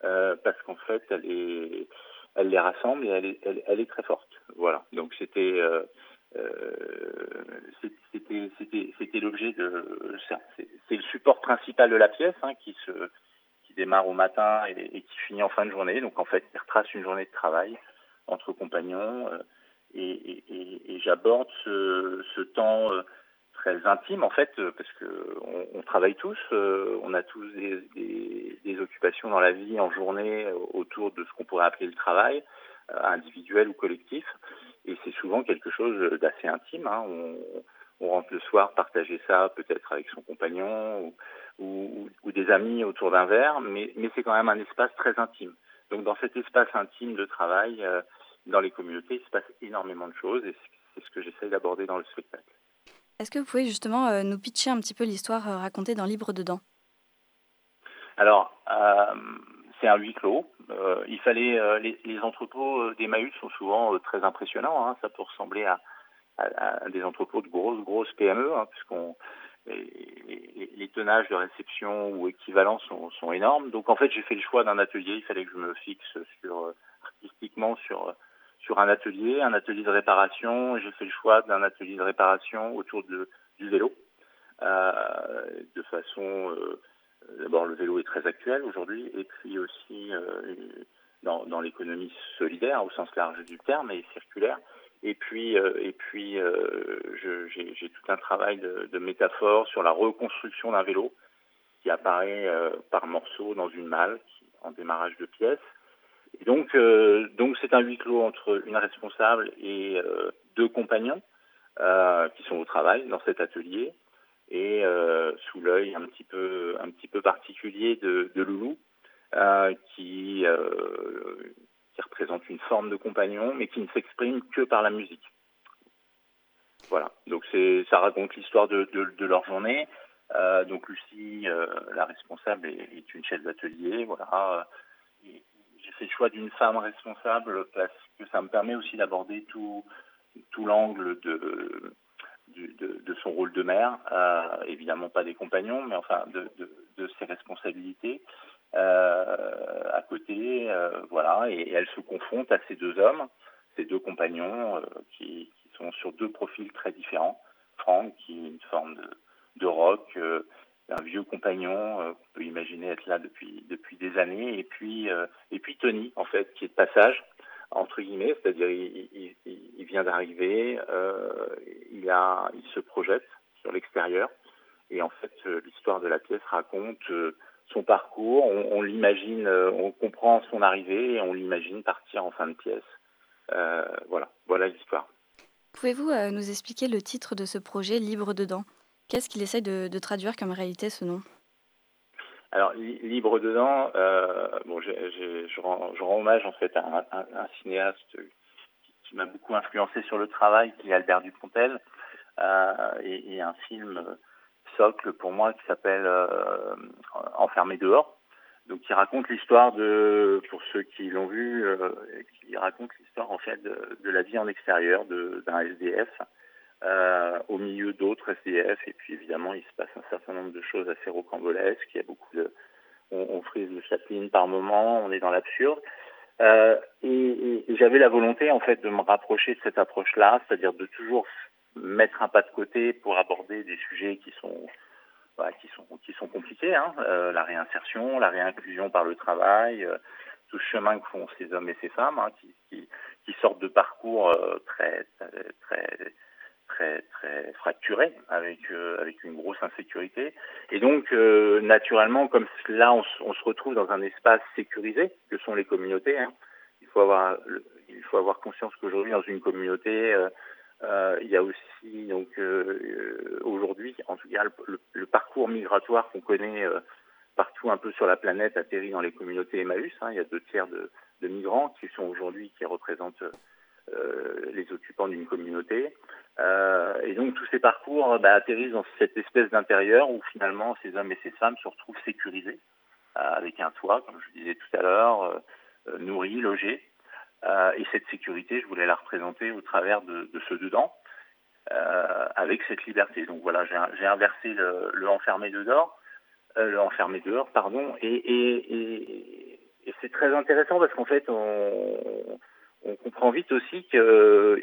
parce 0.02 0.62
qu'en 0.64 0.76
fait, 0.88 1.04
elle 1.10 1.26
est, 1.26 1.88
elle 2.36 2.50
les 2.50 2.60
rassemble 2.60 3.06
et 3.06 3.10
elle 3.10 3.26
est, 3.26 3.40
elle, 3.68 3.80
est 3.80 3.90
très 3.90 4.04
forte. 4.04 4.30
Voilà. 4.56 4.84
Donc, 4.94 5.14
c'était 5.18 5.62
c'était 8.12 8.94
c'était 8.98 9.20
l'objet 9.20 9.54
de 9.54 10.18
c'est 10.58 10.96
le 10.96 11.04
support 11.04 11.42
principal 11.42 11.90
de 11.90 11.96
la 11.96 12.08
pièce 12.08 12.36
hein, 12.42 12.54
qui 12.64 12.76
se 12.86 12.92
qui 13.64 13.74
démarre 13.74 14.08
au 14.08 14.14
matin 14.14 14.64
et, 14.68 15.02
qui 15.02 15.18
finit 15.28 15.44
en 15.44 15.50
fin 15.50 15.66
de 15.66 15.72
journée 15.72 16.02
donc 16.02 16.20
en 16.20 16.26
fait 16.26 16.44
il 16.54 16.60
retrace 16.60 16.94
une 16.94 17.04
journée 17.04 17.26
de 17.26 17.32
travail 17.32 17.78
entre 18.28 18.54
compagnons 18.54 19.28
euh, 19.28 19.40
et, 19.94 20.44
et, 20.50 20.96
et 20.96 21.00
j'aborde 21.02 21.50
ce, 21.64 22.24
ce, 22.36 22.42
temps 22.42 22.92
euh, 22.94 23.02
très 23.62 23.86
intime 23.86 24.24
en 24.24 24.30
fait 24.30 24.52
parce 24.56 24.92
que 25.00 25.38
on, 25.42 25.80
on 25.80 25.82
travaille 25.84 26.16
tous 26.16 26.38
euh, 26.52 27.00
on 27.04 27.14
a 27.14 27.24
tous 27.24 27.48
des, 27.54 27.82
des, 27.96 28.60
des, 28.66 28.80
occupations 28.80 29.30
dans 29.30 29.40
la 29.40 29.52
vie 29.52 29.80
en 29.80 29.92
journée 29.92 30.52
autour 30.74 31.12
de 31.12 31.24
ce 31.24 31.30
qu'on 31.34 31.46
pourrait 31.46 31.66
appeler 31.66 31.88
le 31.88 31.96
travail 31.96 32.44
individuel 32.90 33.70
ou 33.70 33.74
collectif 33.74 34.26
et 34.86 34.98
c'est 35.04 35.14
souvent 35.16 35.44
quelque 35.44 35.70
chose 35.70 36.20
d'assez 36.20 36.48
intime. 36.48 36.88
Hein. 36.88 37.04
On, 37.08 37.38
on, 38.00 38.10
rentre 38.10 38.34
le 38.34 38.40
soir 38.40 38.74
partager 38.74 39.22
ça 39.28 39.52
peut-être 39.56 39.94
avec 39.94 40.10
son 40.10 40.22
compagnon 40.22 41.06
ou, 41.06 41.16
ou, 41.60 42.10
ou 42.24 42.32
des 42.32 42.50
amis 42.50 42.84
autour 42.84 43.12
d'un 43.12 43.26
verre, 43.26 43.62
mais, 43.62 43.94
mais 43.96 44.10
c'est 44.16 44.24
quand 44.24 44.34
même 44.34 44.50
un 44.50 44.60
espace 44.60 44.94
très 44.96 45.18
intime. 45.20 45.54
Donc 45.92 46.04
dans 46.04 46.16
cet 46.16 46.36
espace 46.36 46.70
intime 46.74 47.16
de 47.16 47.26
travail, 47.26 47.84
euh, 47.84 48.02
dans 48.48 48.60
les 48.60 48.72
communautés, 48.72 49.16
il 49.16 49.26
se 49.26 49.30
passe 49.30 49.52
énormément 49.62 50.08
de 50.08 50.16
choses 50.16 50.44
et 50.46 50.56
c'est 50.96 51.04
ce 51.04 51.12
que 51.12 51.22
j'essaye 51.22 51.50
d'aborder 51.50 51.86
dans 51.86 52.00
le 52.00 52.06
spectacle. 52.06 52.52
Est-ce 53.22 53.30
que 53.30 53.38
vous 53.38 53.46
pouvez 53.46 53.66
justement 53.66 54.08
euh, 54.08 54.24
nous 54.24 54.40
pitcher 54.40 54.72
un 54.72 54.80
petit 54.80 54.96
peu 54.96 55.04
l'histoire 55.04 55.48
euh, 55.48 55.58
racontée 55.58 55.94
dans 55.94 56.06
Libre 56.06 56.34
dedans? 56.34 56.60
Alors, 58.18 58.52
euh, 58.72 59.14
c'est 59.80 59.88
un 59.88 59.98
huis 59.98 60.16
clos. 60.16 60.50
Il 61.08 61.20
fallait 61.20 61.80
les, 61.82 62.00
les, 62.04 62.20
entrepôts 62.22 62.94
d'Emmaüs 62.96 63.32
sont 63.40 63.50
souvent 63.50 63.98
très 64.00 64.24
impressionnants. 64.24 64.88
Hein. 64.88 64.98
Ça 65.02 65.10
peut 65.10 65.22
ressembler 65.22 65.66
à, 65.66 65.80
des 66.90 67.04
entrepôts 67.04 67.42
de 67.42 67.50
grosses 67.50 67.84
grosses 67.84 68.12
PME, 68.14 68.56
hein, 68.56 68.66
puisqu'on 68.72 69.16
les, 69.68 69.84
les, 70.28 70.72
les, 70.76 70.88
tonnages 70.88 71.28
de 71.28 71.36
réception 71.36 72.12
ou 72.12 72.28
équivalents 72.28 72.80
sont, 72.88 73.12
sont 73.12 73.34
énormes. 73.34 73.70
Donc 73.70 73.90
en 73.90 73.96
fait, 73.96 74.10
j'ai 74.12 74.22
fait 74.24 74.36
le 74.36 74.42
choix 74.42 74.64
d'un 74.64 74.80
atelier. 74.80 75.16
Il 75.16 75.24
fallait 75.24 75.46
que 75.46 75.52
je 75.52 75.58
me 75.58 75.74
fixe 75.76 76.18
sur 76.42 76.74
artistiquement 77.04 77.76
sur 77.86 78.16
sur 78.62 78.80
un 78.80 78.88
atelier, 78.88 79.42
un 79.42 79.54
atelier 79.54 79.84
de 79.84 79.90
réparation. 79.90 80.78
J'ai 80.78 80.92
fait 80.92 81.06
le 81.06 81.12
choix 81.12 81.42
d'un 81.44 81.64
atelier 81.64 81.96
de 81.96 82.02
réparation 82.02 82.76
autour 82.76 83.04
du 83.04 83.70
vélo, 83.70 83.92
euh, 84.62 85.46
de 85.76 85.82
façon 85.84 86.52
euh, 86.52 86.80
D'abord, 87.40 87.68
le 87.68 87.76
vélo 87.76 88.00
est 88.00 88.04
très 88.04 88.26
actuel 88.26 88.64
aujourd'hui, 88.64 89.12
et 89.16 89.24
puis 89.24 89.60
aussi 89.60 90.12
euh, 90.12 90.56
dans, 91.22 91.62
l'économie 91.62 92.12
solidaire 92.40 92.84
au 92.84 92.90
sens 92.90 93.16
large 93.16 93.46
du 93.46 93.60
terme 93.60 93.92
et 93.92 94.04
circulaire. 94.12 94.58
Et 95.04 95.14
puis, 95.14 95.56
et 95.56 95.94
puis, 95.94 96.38
j'ai 97.22 97.90
tout 97.90 98.12
un 98.12 98.18
travail 98.18 98.58
de, 98.58 98.98
métaphore 98.98 99.68
sur 99.68 99.84
la 99.84 99.92
reconstruction 99.92 100.72
d'un 100.72 100.82
vélo 100.82 101.14
qui 101.82 101.92
apparaît 101.92 102.50
par 102.90 103.06
morceaux 103.06 103.54
dans 103.54 103.70
une 103.70 103.88
malle 103.88 104.20
en 104.64 104.72
démarrage 104.72 105.16
de 105.18 105.28
pièces. 105.28 105.60
Donc, 106.46 106.76
donc 107.38 107.58
c'est 107.62 107.74
un 107.74 107.82
huis 107.82 107.98
clos 107.98 108.22
entre 108.24 108.64
une 108.66 108.78
responsable 108.78 109.52
et 109.62 110.02
deux 110.56 110.68
compagnons 110.68 111.22
qui 111.78 112.44
sont 112.44 112.58
au 112.58 112.66
travail 112.66 113.08
dans 113.08 113.22
cet 113.26 113.40
atelier 113.40 113.94
et 114.52 114.84
euh, 114.84 115.32
sous 115.50 115.62
l'œil 115.62 115.96
un 115.96 116.02
petit 116.02 116.26
peu 116.26 116.76
un 116.82 116.92
petit 116.92 117.08
peu 117.08 117.22
particulier 117.22 117.96
de, 117.96 118.32
de 118.36 118.44
Loulou 118.44 118.78
euh, 119.36 119.74
qui 119.96 120.46
euh, 120.46 121.54
qui 121.96 122.02
représente 122.02 122.48
une 122.50 122.60
forme 122.60 122.90
de 122.90 122.98
compagnon 122.98 123.54
mais 123.56 123.68
qui 123.68 123.80
ne 123.80 123.88
s'exprime 123.94 124.42
que 124.54 124.62
par 124.62 124.82
la 124.82 124.90
musique. 124.90 125.24
Voilà, 126.90 127.12
donc 127.28 127.46
c'est 127.52 127.86
ça 127.90 128.00
raconte 128.00 128.36
l'histoire 128.36 128.68
de, 128.68 128.90
de, 128.92 129.06
de, 129.18 129.26
leur 129.26 129.46
journée. 129.46 129.88
Euh, 130.36 130.66
donc 130.66 130.90
Lucie, 130.90 131.48
euh, 131.48 131.68
la 131.96 132.04
responsable, 132.04 132.68
est, 132.68 132.98
est 132.98 133.14
une 133.14 133.24
chef 133.24 133.42
d'atelier. 133.44 134.04
Voilà, 134.04 134.68
le 136.06 136.12
choix 136.12 136.30
d'une 136.30 136.50
femme 136.52 136.78
responsable 136.78 137.66
parce 137.74 137.92
que 138.18 138.28
ça 138.30 138.42
me 138.42 138.48
permet 138.48 138.76
aussi 138.76 138.98
d'aborder 138.98 139.44
tout 139.46 139.84
tout 140.52 140.66
l'angle 140.66 141.20
de 141.22 141.94
de, 142.56 143.16
son 143.24 143.32
rôle 143.32 143.52
de 143.54 143.64
mère, 143.64 143.98
euh, 144.12 144.64
évidemment 144.68 145.10
pas 145.10 145.24
des 145.24 145.36
compagnons, 145.36 145.84
mais 145.84 145.96
enfin 145.96 146.24
de, 146.28 146.50
de, 146.98 147.10
ses 147.20 147.26
responsabilités 147.26 148.22
euh, 148.76 149.84
à 149.92 150.02
côté, 150.04 150.70
euh, 150.70 151.02
voilà, 151.10 151.50
et, 151.50 151.72
elle 151.72 151.88
se 151.96 152.02
confronte 152.02 152.52
à 152.52 152.60
ces 152.68 152.76
deux 152.76 152.98
hommes, 153.00 153.28
ces 153.76 153.86
deux 153.86 154.00
compagnons 154.00 154.82
qui, 155.12 155.50
qui, 155.62 155.70
sont 155.78 155.92
sur 155.94 156.14
deux 156.14 156.32
profils 156.32 156.72
très 156.72 156.92
différents. 156.92 157.42
Franck, 157.78 158.14
qui 158.18 158.34
est 158.34 158.50
une 158.50 158.60
forme 158.70 158.96
de, 159.56 159.66
rock, 159.66 160.18
un 160.92 161.02
vieux 161.02 161.24
compagnon 161.24 162.02
euh, 162.02 162.12
qu'on 162.14 162.28
peut 162.34 162.44
imaginer 162.44 162.88
être 162.88 163.06
là 163.08 163.20
depuis 163.20 163.66
depuis 163.70 163.98
des 163.98 164.18
années, 164.18 164.60
et 164.60 164.64
puis 164.64 165.10
et 165.52 165.60
puis 165.60 165.78
Tony, 165.78 166.14
en 166.16 166.26
fait, 166.26 166.54
qui 166.56 166.66
est 166.66 166.70
de 166.70 166.74
passage 166.74 167.24
entre 167.72 168.02
guillemets, 168.02 168.36
c'est-à-dire 168.42 168.70
il, 168.70 169.86
vient 169.86 170.04
d'arriver, 170.04 170.80
euh, 170.90 171.48
il, 171.92 172.10
a, 172.10 172.50
il 172.54 172.64
se 172.74 172.80
projette 172.80 173.28
sur 173.62 173.72
l'extérieur, 173.72 174.30
et 174.90 175.02
en 175.02 175.10
fait 175.10 175.32
l'histoire 175.66 176.00
de 176.00 176.08
la 176.08 176.20
pièce 176.20 176.42
raconte 176.50 177.00
euh, 177.10 177.36
son 177.74 177.84
parcours, 177.84 178.46
on, 178.46 178.78
on 178.78 178.82
l'imagine, 178.82 179.48
euh, 179.48 179.72
on 179.72 179.92
comprend 179.92 180.42
son 180.50 180.62
arrivée 180.62 181.16
et 181.16 181.22
on 181.22 181.34
l'imagine 181.34 181.84
partir 181.84 182.26
en 182.26 182.32
fin 182.32 182.48
de 182.48 182.54
pièce. 182.54 182.84
Euh, 183.54 183.86
voilà, 184.10 184.30
voilà 184.48 184.68
l'histoire. 184.68 185.08
Pouvez-vous 185.74 186.10
euh, 186.10 186.32
nous 186.32 186.50
expliquer 186.50 186.88
le 186.88 187.02
titre 187.02 187.36
de 187.36 187.46
ce 187.46 187.58
projet 187.58 188.00
Libre 188.00 188.34
dedans? 188.34 188.64
Qu'est-ce 189.12 189.28
qu'il 189.28 189.42
essaye 189.42 189.62
de, 189.62 190.00
traduire 190.00 190.38
comme 190.38 190.54
réalité 190.54 190.90
ce 190.90 191.04
nom? 191.04 191.22
Alors 192.54 192.72
libre 192.74 193.40
dedans, 193.40 193.92
euh, 193.94 194.48
bon, 194.66 194.80
je, 194.80 195.60
rends, 195.60 195.92
hommage 196.00 196.46
en 196.46 196.54
fait 196.54 196.72
à 196.78 197.06
un, 197.12 197.48
cinéaste 197.62 198.18
qui, 199.04 199.16
m'a 199.18 199.26
beaucoup 199.26 199.54
influencé 199.54 200.02
sur 200.04 200.18
le 200.18 200.28
travail, 200.28 200.72
qui 200.80 200.90
est 200.90 200.94
Albert 200.94 201.24
Dupontel, 201.24 201.82
euh, 202.40 202.74
et, 203.04 203.42
un 203.42 203.54
film 203.68 204.02
socle 204.78 205.12
pour 205.12 205.34
moi 205.34 205.52
qui 205.52 205.66
s'appelle 205.68 206.10
Enfermé 207.36 207.76
dehors. 207.76 208.18
Donc 208.68 208.80
qui 208.80 208.94
raconte 208.94 209.28
l'histoire 209.28 209.74
de, 209.74 210.42
pour 210.50 210.62
ceux 210.72 210.84
qui 210.84 211.10
l'ont 211.10 211.28
vu, 211.28 211.66
qui 212.40 212.56
raconte 212.56 212.92
l'histoire 212.98 213.30
en 213.30 213.40
fait 213.40 213.62
de, 213.62 214.10
la 214.10 214.22
vie 214.22 214.38
en 214.38 214.48
extérieur 214.48 215.04
d'un 215.04 215.60
SDF 215.60 216.08
euh, 216.84 217.40
au 217.48 217.58
milieu 217.58 217.94
d'autres 217.94 218.32
SDF. 218.32 218.80
Et 218.88 218.94
puis 218.94 219.14
évidemment, 219.14 219.54
il 219.54 219.64
se 219.64 219.74
passe 219.78 219.90
un 219.96 220.10
certain 220.10 220.34
nombre 220.34 220.52
de 220.52 220.62
choses 220.62 220.90
assez 220.90 221.10
rocambolesques. 221.10 221.90
Il 221.94 221.98
y 221.98 222.02
a 222.02 222.08
beaucoup 222.08 222.36
de, 222.36 222.54
on, 223.12 223.42
frise 223.42 223.70
le 223.70 223.82
Chaplin 223.82 224.28
par 224.30 224.48
moment, 224.48 225.04
on 225.04 225.12
est 225.12 225.20
dans 225.20 225.32
l'absurde. 225.32 225.80
Euh, 226.42 226.78
et, 227.04 227.66
et 227.68 227.76
j'avais 227.76 228.00
la 228.00 228.10
volonté 228.10 228.50
en 228.52 228.60
fait 228.60 228.82
de 228.82 228.90
me 228.90 229.02
rapprocher 229.02 229.54
de 229.56 229.60
cette 229.64 229.78
approche-là, 229.78 230.42
c'est-à-dire 230.48 230.74
de 230.74 230.86
toujours 230.88 231.28
mettre 231.76 232.22
un 232.22 232.28
pas 232.28 232.42
de 232.42 232.50
côté 232.52 232.94
pour 232.94 233.18
aborder 233.18 233.64
des 233.64 233.78
sujets 233.90 234.18
qui 234.18 234.34
sont 234.42 234.68
bah, 235.38 235.50
qui 235.62 235.68
sont 235.76 235.86
qui 236.06 236.14
sont 236.14 236.28
compliqués, 236.28 236.76
hein, 236.76 236.94
euh, 237.00 237.32
la 237.32 237.44
réinsertion, 237.44 238.20
la 238.20 238.30
réinclusion 238.30 238.90
par 238.90 239.04
le 239.04 239.16
travail, 239.16 239.86
euh, 239.86 239.98
tout 240.50 240.60
ce 240.60 240.66
chemin 240.66 241.00
que 241.00 241.08
font 241.08 241.28
ces 241.38 241.52
hommes 241.54 241.70
et 241.70 241.78
ces 241.80 241.90
femmes 241.90 242.20
hein, 242.20 242.30
qui, 242.40 242.54
qui, 242.70 242.90
qui 243.26 243.36
sortent 243.42 243.62
de 243.62 243.68
parcours 243.68 244.30
euh, 244.30 244.58
très 244.66 245.06
très 245.62 245.88
très 246.76 247.02
très 247.14 247.54
fracturé 247.54 248.14
avec 248.30 248.60
euh, 248.72 249.00
avec 249.00 249.24
une 249.24 249.36
grosse 249.36 249.62
insécurité 249.62 250.34
et 250.72 250.80
donc 250.80 251.12
euh, 251.12 251.62
naturellement 251.62 252.28
comme 252.28 252.48
là 252.70 252.94
on, 252.94 253.04
on, 253.22 253.34
se 253.34 253.44
retrouve 253.44 253.76
dans 253.76 253.90
un 253.92 254.02
espace 254.02 254.42
sécurisé 254.56 255.12
que 255.30 255.38
sont 255.40 255.56
les 255.56 255.66
communautés 255.66 256.18
hein. 256.18 256.32
il 256.82 256.88
faut 256.88 257.02
avoir 257.02 257.38
il 257.90 258.04
faut 258.04 258.18
avoir 258.18 258.40
conscience 258.40 258.74
qu'aujourd'hui 258.78 259.12
dans 259.12 259.22
une 259.24 259.42
communauté 259.42 260.14
euh, 260.84 261.20
il 261.22 261.28
y 261.28 261.38
a 261.38 261.44
aussi 261.44 262.08
donc 262.08 262.30
aujourd'hui 263.44 263.96
en 264.08 264.16
tout 264.16 264.30
cas 264.30 264.44
le, 264.94 265.06
parcours 265.06 265.50
migratoire 265.50 266.10
qu'on 266.12 266.22
connaît 266.22 266.66
partout 267.36 267.70
un 267.70 267.78
peu 267.78 267.92
sur 267.92 268.08
la 268.08 268.16
planète 268.16 268.58
atterrit 268.58 268.92
dans 268.92 269.02
les 269.02 269.12
communautés 269.12 269.60
Emmaüs 269.60 269.94
hein. 270.02 270.12
il 270.12 270.18
y 270.18 270.20
a 270.20 270.24
deux 270.24 270.42
tiers 270.52 270.68
de, 270.68 270.90
migrants 271.28 271.76
qui 271.80 271.88
sont 271.96 272.04
aujourd'hui 272.04 272.52
qui 272.58 272.66
représentent 272.66 273.24
les 274.54 274.72
occupants 274.72 275.08
d'une 275.08 275.26
communauté. 275.26 275.94
Euh, 276.40 277.00
et 277.04 277.14
donc 277.14 277.36
tous 277.36 277.46
ces 277.52 277.60
parcours 277.60 278.18
bah, 278.20 278.36
atterrissent 278.36 278.72
dans 278.72 278.86
cette 278.98 279.18
espèce 279.18 279.50
d'intérieur 279.50 280.10
où 280.10 280.22
finalement 280.32 280.76
ces 280.82 280.96
hommes 280.96 281.12
et 281.12 281.20
ces 281.24 281.32
femmes 281.32 281.58
se 281.62 281.68
retrouvent 281.68 282.00
sécurisés 282.06 282.60
euh, 283.18 283.34
avec 283.34 283.60
un 283.60 283.72
toit, 283.72 284.02
comme 284.02 284.20
je 284.28 284.40
disais 284.40 284.56
tout 284.56 284.78
à 284.78 284.82
l'heure, 284.82 285.42
nourris, 286.00 286.40
logés. 286.40 286.82
et 287.44 287.86
cette 287.92 288.08
sécurité, 288.10 288.62
je 288.62 288.68
voulais 288.68 288.86
la 288.86 288.96
représenter 288.96 289.52
au 289.52 289.62
travers 289.62 290.02
de, 290.02 290.30
de 290.34 290.42
ce 290.48 290.54
dedans, 290.54 290.94
avec 292.36 292.62
cette 292.68 292.86
liberté. 292.86 293.26
Donc 293.26 293.42
voilà, 293.42 293.66
j'ai 293.66 294.06
inversé 294.06 294.54
le, 294.54 294.92
le 294.94 295.10
enfermé 295.10 295.50
dehors, 295.50 296.00
le 296.56 296.80
enfermé 296.80 297.20
dehors, 297.22 297.50
pardon, 297.52 297.96
et, 298.02 298.14
et, 298.14 299.60
et 299.86 299.94
c'est 300.00 300.12
très 300.12 300.34
intéressant 300.34 300.80
parce 300.80 300.94
qu'en 300.94 301.06
fait, 301.06 301.26
on, 301.28 302.40
on 302.84 302.96
comprend 302.96 303.32
vite 303.32 303.52
aussi 303.52 303.86
que 303.88 304.60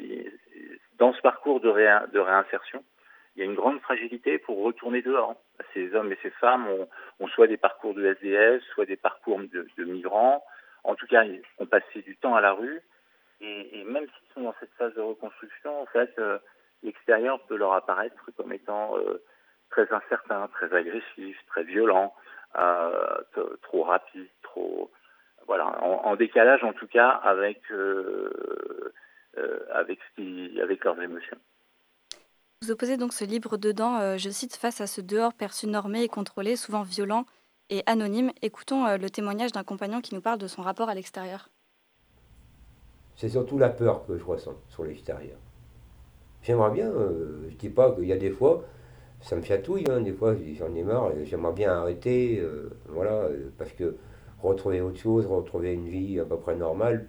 dans 0.98 1.12
ce 1.12 1.20
parcours 1.20 1.60
de, 1.60 1.70
de 2.12 2.18
réinsertion, 2.18 2.84
il 3.38 3.40
y 3.40 3.42
a 3.42 3.44
une 3.44 3.54
grande 3.54 3.80
fragilité 3.80 4.38
pour 4.38 4.64
retourner 4.64 5.00
dehors. 5.00 5.36
Ces 5.72 5.94
hommes 5.94 6.10
et 6.10 6.18
ces 6.22 6.30
femmes 6.30 6.66
ont, 7.20 7.28
soit 7.28 7.46
des 7.46 7.56
parcours 7.56 7.94
de 7.94 8.04
SDS, 8.04 8.64
soit 8.74 8.84
des 8.84 8.96
parcours 8.96 9.38
de, 9.38 9.84
migrants. 9.84 10.44
En 10.82 10.96
tout 10.96 11.06
cas, 11.06 11.22
ils 11.22 11.42
ont 11.58 11.66
passé 11.66 12.02
du 12.02 12.16
temps 12.16 12.34
à 12.34 12.40
la 12.40 12.52
rue. 12.52 12.80
Et, 13.40 13.78
et 13.78 13.84
même 13.84 14.06
s'ils 14.06 14.34
sont 14.34 14.40
dans 14.40 14.54
cette 14.58 14.72
phase 14.72 14.92
de 14.94 15.00
reconstruction, 15.00 15.80
en 15.80 15.86
fait, 15.86 16.10
euh, 16.18 16.38
l'extérieur 16.82 17.40
peut 17.46 17.56
leur 17.56 17.74
apparaître 17.74 18.28
comme 18.36 18.52
étant 18.52 18.98
euh, 18.98 19.22
très 19.70 19.86
incertain, 19.92 20.48
très 20.48 20.74
agressif, 20.74 21.38
très 21.46 21.62
violent, 21.62 22.12
euh, 22.58 23.22
trop 23.62 23.84
rapide, 23.84 24.26
trop 24.42 24.90
voilà, 25.48 25.82
en, 25.82 26.04
en, 26.04 26.14
décalage 26.14 26.62
en 26.62 26.72
tout 26.72 26.86
cas 26.86 27.08
avec 27.08 27.60
euh, 27.72 28.92
euh, 29.38 29.58
avec 29.72 29.98
ce 29.98 30.14
qui, 30.22 30.60
avec 30.60 30.84
leurs 30.84 31.00
émotions. 31.02 31.38
Vous 32.62 32.70
opposez 32.70 32.96
donc 32.96 33.12
ce 33.12 33.24
livre 33.24 33.56
dedans, 33.56 33.98
euh, 33.98 34.16
je 34.18 34.30
cite, 34.30 34.56
face 34.56 34.80
à 34.80 34.86
ce 34.86 35.00
dehors 35.00 35.32
perçu 35.32 35.66
normé 35.66 36.02
et 36.02 36.08
contrôlé, 36.08 36.54
souvent 36.54 36.82
violent 36.82 37.24
et 37.70 37.82
anonyme. 37.86 38.32
Écoutons 38.42 38.86
euh, 38.86 38.96
le 38.96 39.10
témoignage 39.10 39.52
d'un 39.52 39.64
compagnon 39.64 40.00
qui 40.00 40.14
nous 40.14 40.20
parle 40.20 40.38
de 40.38 40.46
son 40.46 40.62
rapport 40.62 40.88
à 40.88 40.94
l'extérieur. 40.94 41.50
C'est 43.16 43.28
surtout 43.28 43.58
la 43.58 43.68
peur 43.68 44.06
que 44.06 44.16
je 44.16 44.24
ressens 44.24 44.54
sur 44.68 44.84
l'extérieur. 44.84 45.36
J'aimerais 46.42 46.70
bien, 46.70 46.88
euh, 46.88 47.48
je 47.50 47.56
dis 47.56 47.68
pas 47.68 47.92
qu'il 47.92 48.06
y 48.06 48.12
a 48.12 48.16
des 48.16 48.30
fois, 48.30 48.64
ça 49.20 49.36
me 49.36 49.42
chatouille, 49.42 49.84
hein, 49.90 50.00
des 50.00 50.12
fois 50.12 50.34
j'en 50.54 50.74
ai 50.74 50.82
marre, 50.82 51.10
j'aimerais 51.24 51.52
bien 51.52 51.72
arrêter, 51.72 52.38
euh, 52.38 52.70
voilà, 52.88 53.28
parce 53.58 53.72
que 53.72 53.96
retrouver 54.40 54.80
autre 54.80 54.98
chose, 54.98 55.26
retrouver 55.26 55.72
une 55.72 55.88
vie 55.88 56.20
à 56.20 56.24
peu 56.24 56.36
près 56.36 56.56
normale. 56.56 57.08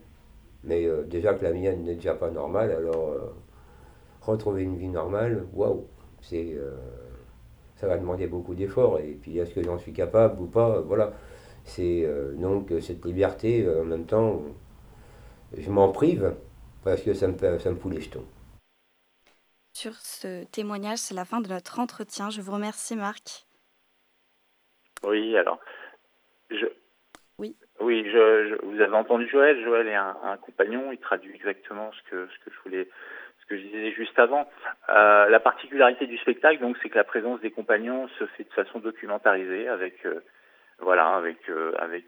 Mais 0.63 0.85
euh, 0.85 1.03
déjà 1.03 1.33
que 1.33 1.43
la 1.43 1.53
mienne 1.53 1.83
n'est 1.83 1.95
déjà 1.95 2.15
pas 2.15 2.29
normale, 2.29 2.71
alors 2.71 3.09
euh, 3.09 3.33
retrouver 4.21 4.63
une 4.63 4.77
vie 4.77 4.89
normale, 4.89 5.45
waouh, 5.53 5.87
c'est 6.21 6.53
euh, 6.53 6.75
ça 7.77 7.87
va 7.87 7.97
demander 7.97 8.27
beaucoup 8.27 8.55
d'efforts. 8.55 8.99
Et 8.99 9.17
puis 9.21 9.37
est-ce 9.37 9.53
que 9.53 9.63
j'en 9.63 9.77
suis 9.77 9.93
capable 9.93 10.41
ou 10.41 10.47
pas 10.47 10.81
Voilà. 10.81 11.13
C'est 11.65 12.07
donc 12.37 12.73
cette 12.81 13.05
liberté, 13.05 13.67
en 13.69 13.83
même 13.83 14.05
temps, 14.05 14.41
je 15.55 15.69
m'en 15.69 15.91
prive 15.91 16.33
parce 16.83 17.01
que 17.01 17.13
ça 17.13 17.27
me, 17.27 17.37
ça 17.59 17.69
me 17.69 17.75
fout 17.75 17.93
les 17.93 18.01
jetons. 18.01 18.25
Sur 19.73 19.93
ce 19.93 20.45
témoignage, 20.45 20.97
c'est 20.97 21.13
la 21.13 21.25
fin 21.25 21.41
de 21.41 21.47
notre 21.47 21.79
entretien. 21.79 22.31
Je 22.31 22.41
vous 22.41 22.53
remercie, 22.53 22.95
Marc. 22.95 23.45
Oui, 25.03 25.37
alors, 25.37 25.59
je, 26.49 26.65
oui. 27.81 28.03
Je, 28.05 28.49
je, 28.49 28.65
vous 28.65 28.81
avez 28.81 28.95
entendu 28.95 29.27
Joël. 29.27 29.61
Joël 29.63 29.87
est 29.87 29.95
un, 29.95 30.15
un, 30.23 30.37
compagnon. 30.37 30.91
Il 30.91 30.97
traduit 30.97 31.33
exactement 31.33 31.91
ce 31.91 32.09
que, 32.09 32.27
ce 32.27 32.45
que 32.45 32.51
je 32.55 32.59
voulais, 32.63 32.87
ce 33.41 33.45
que 33.47 33.57
je 33.57 33.61
disais 33.63 33.91
juste 33.91 34.17
avant. 34.19 34.49
Euh, 34.89 35.29
la 35.29 35.39
particularité 35.39 36.07
du 36.07 36.17
spectacle, 36.17 36.61
donc, 36.61 36.77
c'est 36.81 36.89
que 36.89 36.97
la 36.97 37.03
présence 37.03 37.39
des 37.41 37.51
compagnons 37.51 38.07
se 38.19 38.25
fait 38.25 38.43
de 38.43 38.53
façon 38.53 38.79
documentarisée, 38.79 39.67
avec, 39.67 40.05
euh, 40.05 40.21
voilà, 40.79 41.15
avec, 41.15 41.49
euh, 41.49 41.73
avec 41.77 42.05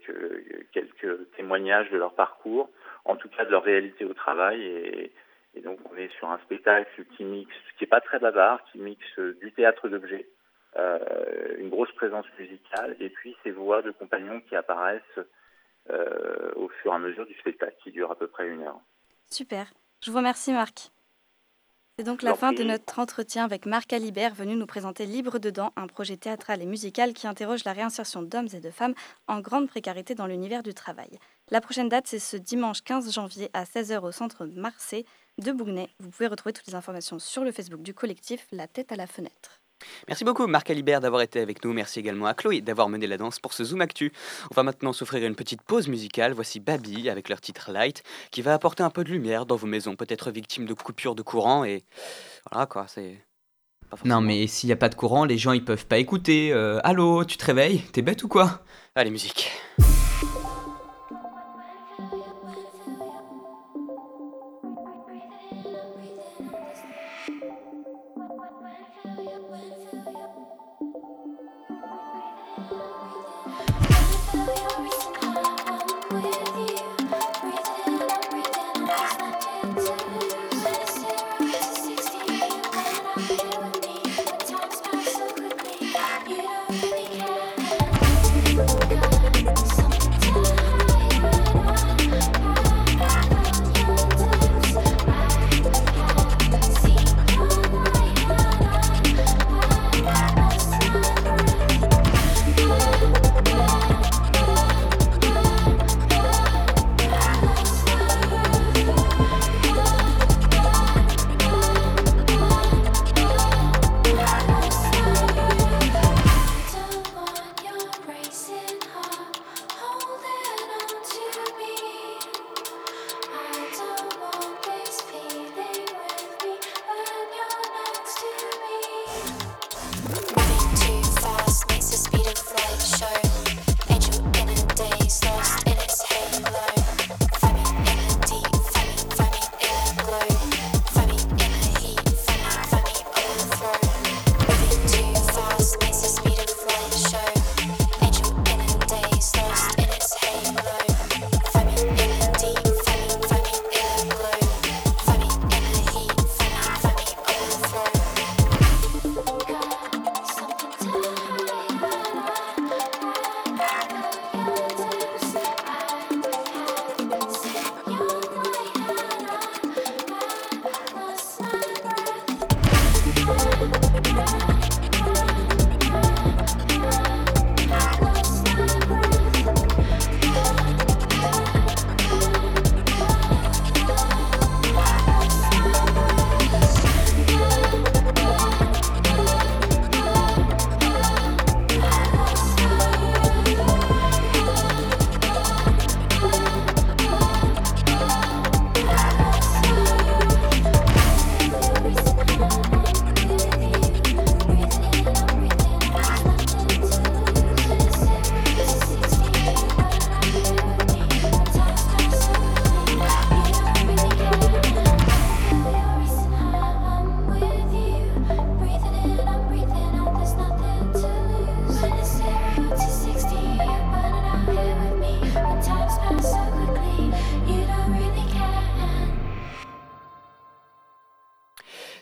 quelques 0.74 1.32
témoignages 1.38 1.90
de 1.92 1.98
leur 1.98 2.14
parcours, 2.14 2.70
en 3.06 3.16
tout 3.16 3.30
cas 3.30 3.46
de 3.46 3.52
leur 3.52 3.64
réalité 3.64 4.06
au 4.06 4.14
travail. 4.14 4.62
Et, 4.64 5.12
et 5.56 5.62
donc, 5.62 5.80
on 5.92 5.98
est 5.98 6.12
sur 6.18 6.30
un 6.30 6.38
spectacle 6.40 7.04
qui 7.16 7.24
mixe, 7.24 7.56
qui 7.78 7.84
est 7.84 7.88
pas 7.88 8.02
très 8.02 8.20
bavard, 8.20 8.64
qui 8.72 8.80
mixe 8.80 9.20
du 9.42 9.52
théâtre 9.52 9.90
d'objets 9.90 10.28
euh, 10.78 11.58
une 11.58 11.70
grosse 11.70 11.92
présence 11.92 12.26
musicale, 12.40 12.96
et 13.02 13.10
puis 13.10 13.36
ces 13.44 13.52
voix 13.52 13.82
de 13.82 13.92
compagnons 13.92 14.40
qui 14.48 14.56
apparaissent 14.56 15.20
euh, 15.90 16.52
au 16.56 16.70
fur 16.70 16.92
et 16.92 16.96
à 16.96 17.00
mesure 17.00 17.26
du 17.26 17.34
spectacle, 17.36 17.76
qui 17.84 17.92
dure 17.92 18.12
à 18.12 18.16
peu 18.16 18.28
près 18.28 18.48
une 18.48 18.62
heure. 18.62 18.80
Super. 19.30 19.68
Je 20.04 20.12
vous 20.12 20.18
remercie, 20.18 20.52
Marc. 20.52 20.92
C'est 21.98 22.06
donc 22.06 22.24
la 22.24 22.36
fin 22.36 22.54
de 22.54 22.64
notre 22.64 23.00
entretien 23.00 23.44
avec 23.44 23.66
Marc 23.66 23.94
Alibert, 23.94 24.34
venu 24.34 24.56
nous 24.56 24.66
présenter 24.66 25.06
Libre 25.06 25.40
dedans, 25.40 25.72
un 25.76 25.88
projet 25.88 26.18
théâtral 26.18 26.62
et 26.62 26.66
musical 26.66 27.14
qui 27.14 27.28
interroge 27.28 27.64
la 27.66 27.74
réinsertion 27.74 28.24
d'hommes 28.24 28.48
et 28.54 28.60
de 28.60 28.72
femmes 28.72 28.96
en 29.28 29.42
grande 29.42 29.68
précarité 29.68 30.16
dans 30.16 30.26
l'univers 30.26 30.64
du 30.64 30.74
travail. 30.74 31.20
La 31.52 31.62
prochaine 31.62 31.90
date, 31.90 32.08
c'est 32.08 32.18
ce 32.18 32.38
dimanche 32.38 32.82
15 32.82 33.14
janvier 33.14 33.50
à 33.54 33.66
16h 33.66 34.00
au 34.00 34.12
centre 34.12 34.46
Marseille 34.46 35.06
de 35.38 35.52
Bougnay. 35.52 35.90
Vous 36.00 36.10
pouvez 36.10 36.28
retrouver 36.28 36.54
toutes 36.54 36.68
les 36.68 36.76
informations 36.76 37.20
sur 37.20 37.44
le 37.44 37.52
Facebook 37.52 37.82
du 37.82 37.94
collectif 37.94 38.48
La 38.52 38.68
tête 38.68 38.92
à 38.92 38.96
la 38.96 39.06
fenêtre. 39.06 39.61
Merci 40.08 40.24
beaucoup 40.24 40.48
Marc 40.48 40.70
Alibert 40.70 41.02
d'avoir 41.02 41.22
été 41.22 41.40
avec 41.40 41.64
nous. 41.64 41.74
Merci 41.74 42.00
également 42.00 42.26
à 42.26 42.34
Chloé 42.34 42.62
d'avoir 42.62 42.90
mené 42.90 43.08
la 43.08 43.18
danse 43.18 43.40
pour 43.40 43.54
ce 43.54 43.64
Zoom 43.64 43.82
Actu. 43.82 44.12
On 44.52 44.56
va 44.56 44.64
maintenant 44.64 44.94
s'offrir 44.94 45.26
une 45.26 45.36
petite 45.36 45.62
pause 45.62 45.88
musicale. 45.88 46.34
Voici 46.34 46.60
Baby 46.60 47.10
avec 47.10 47.30
leur 47.30 47.42
titre 47.42 47.72
Light 47.72 48.04
qui 48.32 48.42
va 48.42 48.54
apporter 48.54 48.84
un 48.84 48.90
peu 48.90 49.04
de 49.04 49.10
lumière 49.10 49.46
dans 49.46 49.56
vos 49.56 49.68
maisons, 49.68 49.96
peut-être 49.96 50.32
victimes 50.32 50.66
de 50.66 50.74
coupures 50.74 51.16
de 51.16 51.22
courant 51.22 51.64
et 51.64 51.84
voilà 52.52 52.66
quoi, 52.66 52.86
c'est 52.88 53.26
non 54.06 54.22
mais 54.22 54.48
s'il 54.48 54.68
n'y 54.68 54.74
a 54.74 54.78
pas 54.78 54.90
de 54.90 54.96
courant, 54.96 55.26
les 55.26 55.38
gens 55.38 55.52
ils 55.52 55.66
peuvent 55.66 55.86
pas 55.86 55.98
écouter. 55.98 56.54
Euh, 56.54 56.80
allô, 56.84 57.26
tu 57.26 57.38
te 57.38 57.46
réveilles? 57.46 57.82
T'es 57.92 58.02
bête 58.02 58.24
ou 58.24 58.28
quoi? 58.28 58.62
Allez 58.96 59.12
musique. 59.12 59.52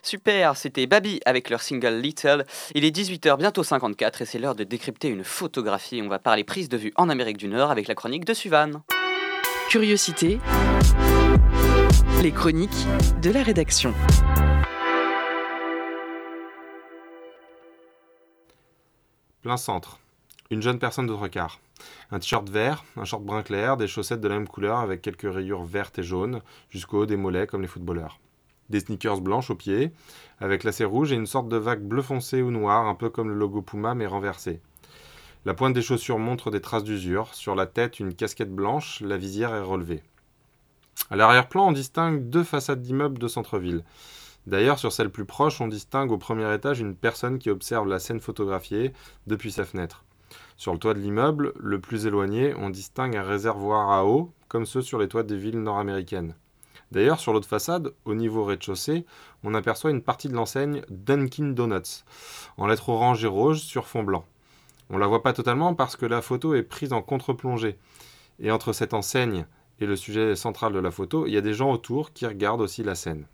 Super, 0.09 0.57
c'était 0.57 0.87
Baby 0.87 1.19
avec 1.23 1.51
leur 1.51 1.61
single 1.61 1.99
Little. 1.99 2.43
Il 2.73 2.83
est 2.83 2.89
18h, 2.89 3.37
bientôt 3.37 3.61
54, 3.61 4.23
et 4.23 4.25
c'est 4.25 4.39
l'heure 4.39 4.55
de 4.55 4.63
décrypter 4.63 5.07
une 5.07 5.23
photographie. 5.23 6.01
On 6.03 6.09
va 6.09 6.17
parler 6.17 6.43
prise 6.43 6.67
de 6.67 6.77
vue 6.77 6.91
en 6.95 7.09
Amérique 7.09 7.37
du 7.37 7.47
Nord 7.47 7.69
avec 7.69 7.87
la 7.87 7.93
chronique 7.93 8.25
de 8.25 8.33
Suvan. 8.33 8.81
Curiosité. 9.69 10.39
Les 12.23 12.31
chroniques 12.31 12.87
de 13.21 13.29
la 13.29 13.43
rédaction. 13.43 13.93
Plein 19.43 19.57
centre. 19.57 19.99
Une 20.49 20.63
jeune 20.63 20.79
personne 20.79 21.05
de 21.05 21.27
quarts. 21.27 21.59
Un 22.09 22.17
t-shirt 22.17 22.49
vert, 22.49 22.83
un 22.97 23.05
short 23.05 23.21
brun 23.21 23.43
clair, 23.43 23.77
des 23.77 23.87
chaussettes 23.87 24.21
de 24.21 24.27
la 24.27 24.39
même 24.39 24.47
couleur 24.47 24.79
avec 24.79 25.03
quelques 25.03 25.31
rayures 25.31 25.65
vertes 25.65 25.99
et 25.99 26.03
jaunes 26.03 26.41
jusqu'au 26.71 27.03
haut 27.03 27.05
des 27.05 27.15
mollets 27.15 27.45
comme 27.45 27.61
les 27.61 27.67
footballeurs. 27.67 28.17
Des 28.69 28.79
sneakers 28.79 29.21
blanches 29.21 29.49
aux 29.49 29.55
pieds, 29.55 29.91
avec 30.39 30.63
lacets 30.63 30.85
rouges 30.85 31.11
et 31.11 31.15
une 31.15 31.25
sorte 31.25 31.49
de 31.49 31.57
vague 31.57 31.81
bleu 31.81 32.01
foncé 32.01 32.41
ou 32.41 32.51
noir, 32.51 32.87
un 32.87 32.95
peu 32.95 33.09
comme 33.09 33.29
le 33.29 33.35
logo 33.35 33.61
Puma 33.61 33.95
mais 33.95 34.05
renversé. 34.05 34.61
La 35.45 35.53
pointe 35.53 35.73
des 35.73 35.81
chaussures 35.81 36.19
montre 36.19 36.51
des 36.51 36.61
traces 36.61 36.83
d'usure. 36.83 37.33
Sur 37.33 37.55
la 37.55 37.65
tête, 37.65 37.99
une 37.99 38.13
casquette 38.13 38.53
blanche, 38.53 39.01
la 39.01 39.17
visière 39.17 39.55
est 39.55 39.61
relevée. 39.61 40.03
À 41.09 41.15
l'arrière-plan, 41.15 41.69
on 41.69 41.71
distingue 41.71 42.29
deux 42.29 42.43
façades 42.43 42.81
d'immeubles 42.81 43.17
de 43.17 43.27
centre-ville. 43.27 43.83
D'ailleurs, 44.47 44.79
sur 44.79 44.91
celle 44.91 45.09
plus 45.09 45.25
proche, 45.25 45.61
on 45.61 45.67
distingue 45.67 46.11
au 46.11 46.17
premier 46.17 46.53
étage 46.53 46.81
une 46.81 46.95
personne 46.95 47.39
qui 47.39 47.49
observe 47.49 47.87
la 47.87 47.99
scène 47.99 48.19
photographiée 48.19 48.93
depuis 49.27 49.51
sa 49.51 49.63
fenêtre. 49.63 50.03
Sur 50.57 50.73
le 50.73 50.79
toit 50.79 50.93
de 50.93 50.99
l'immeuble, 50.99 51.53
le 51.57 51.79
plus 51.79 52.05
éloigné, 52.05 52.53
on 52.55 52.69
distingue 52.69 53.15
un 53.15 53.23
réservoir 53.23 53.91
à 53.91 54.05
eau, 54.05 54.33
comme 54.49 54.65
ceux 54.65 54.81
sur 54.81 54.99
les 54.99 55.07
toits 55.07 55.23
des 55.23 55.37
villes 55.37 55.61
nord-américaines. 55.61 56.35
D'ailleurs, 56.91 57.19
sur 57.19 57.33
l'autre 57.33 57.47
façade, 57.47 57.93
au 58.05 58.15
niveau 58.15 58.43
rez-de-chaussée, 58.43 59.05
on 59.43 59.53
aperçoit 59.53 59.91
une 59.91 60.01
partie 60.01 60.27
de 60.27 60.33
l'enseigne 60.33 60.81
Dunkin' 60.89 61.53
Donuts, 61.53 62.03
en 62.57 62.67
lettres 62.67 62.89
orange 62.89 63.23
et 63.23 63.27
rouge 63.27 63.59
sur 63.59 63.85
fond 63.85 64.03
blanc. 64.03 64.25
On 64.89 64.97
la 64.97 65.05
voit 65.05 65.21
pas 65.21 65.33
totalement 65.33 65.75
parce 65.75 65.95
que 65.95 66.07
la 66.07 66.21
photo 66.21 66.55
est 66.55 66.63
prise 66.63 66.93
en 66.93 67.03
contre-plongée. 67.03 67.77
Et 68.39 68.49
entre 68.49 68.73
cette 68.73 68.95
enseigne 68.95 69.45
et 69.79 69.85
le 69.85 69.95
sujet 69.95 70.35
central 70.35 70.73
de 70.73 70.79
la 70.79 70.89
photo, 70.89 71.27
il 71.27 71.33
y 71.33 71.37
a 71.37 71.41
des 71.41 71.53
gens 71.53 71.71
autour 71.71 72.11
qui 72.11 72.25
regardent 72.25 72.61
aussi 72.61 72.83
la 72.83 72.95
scène. 72.95 73.27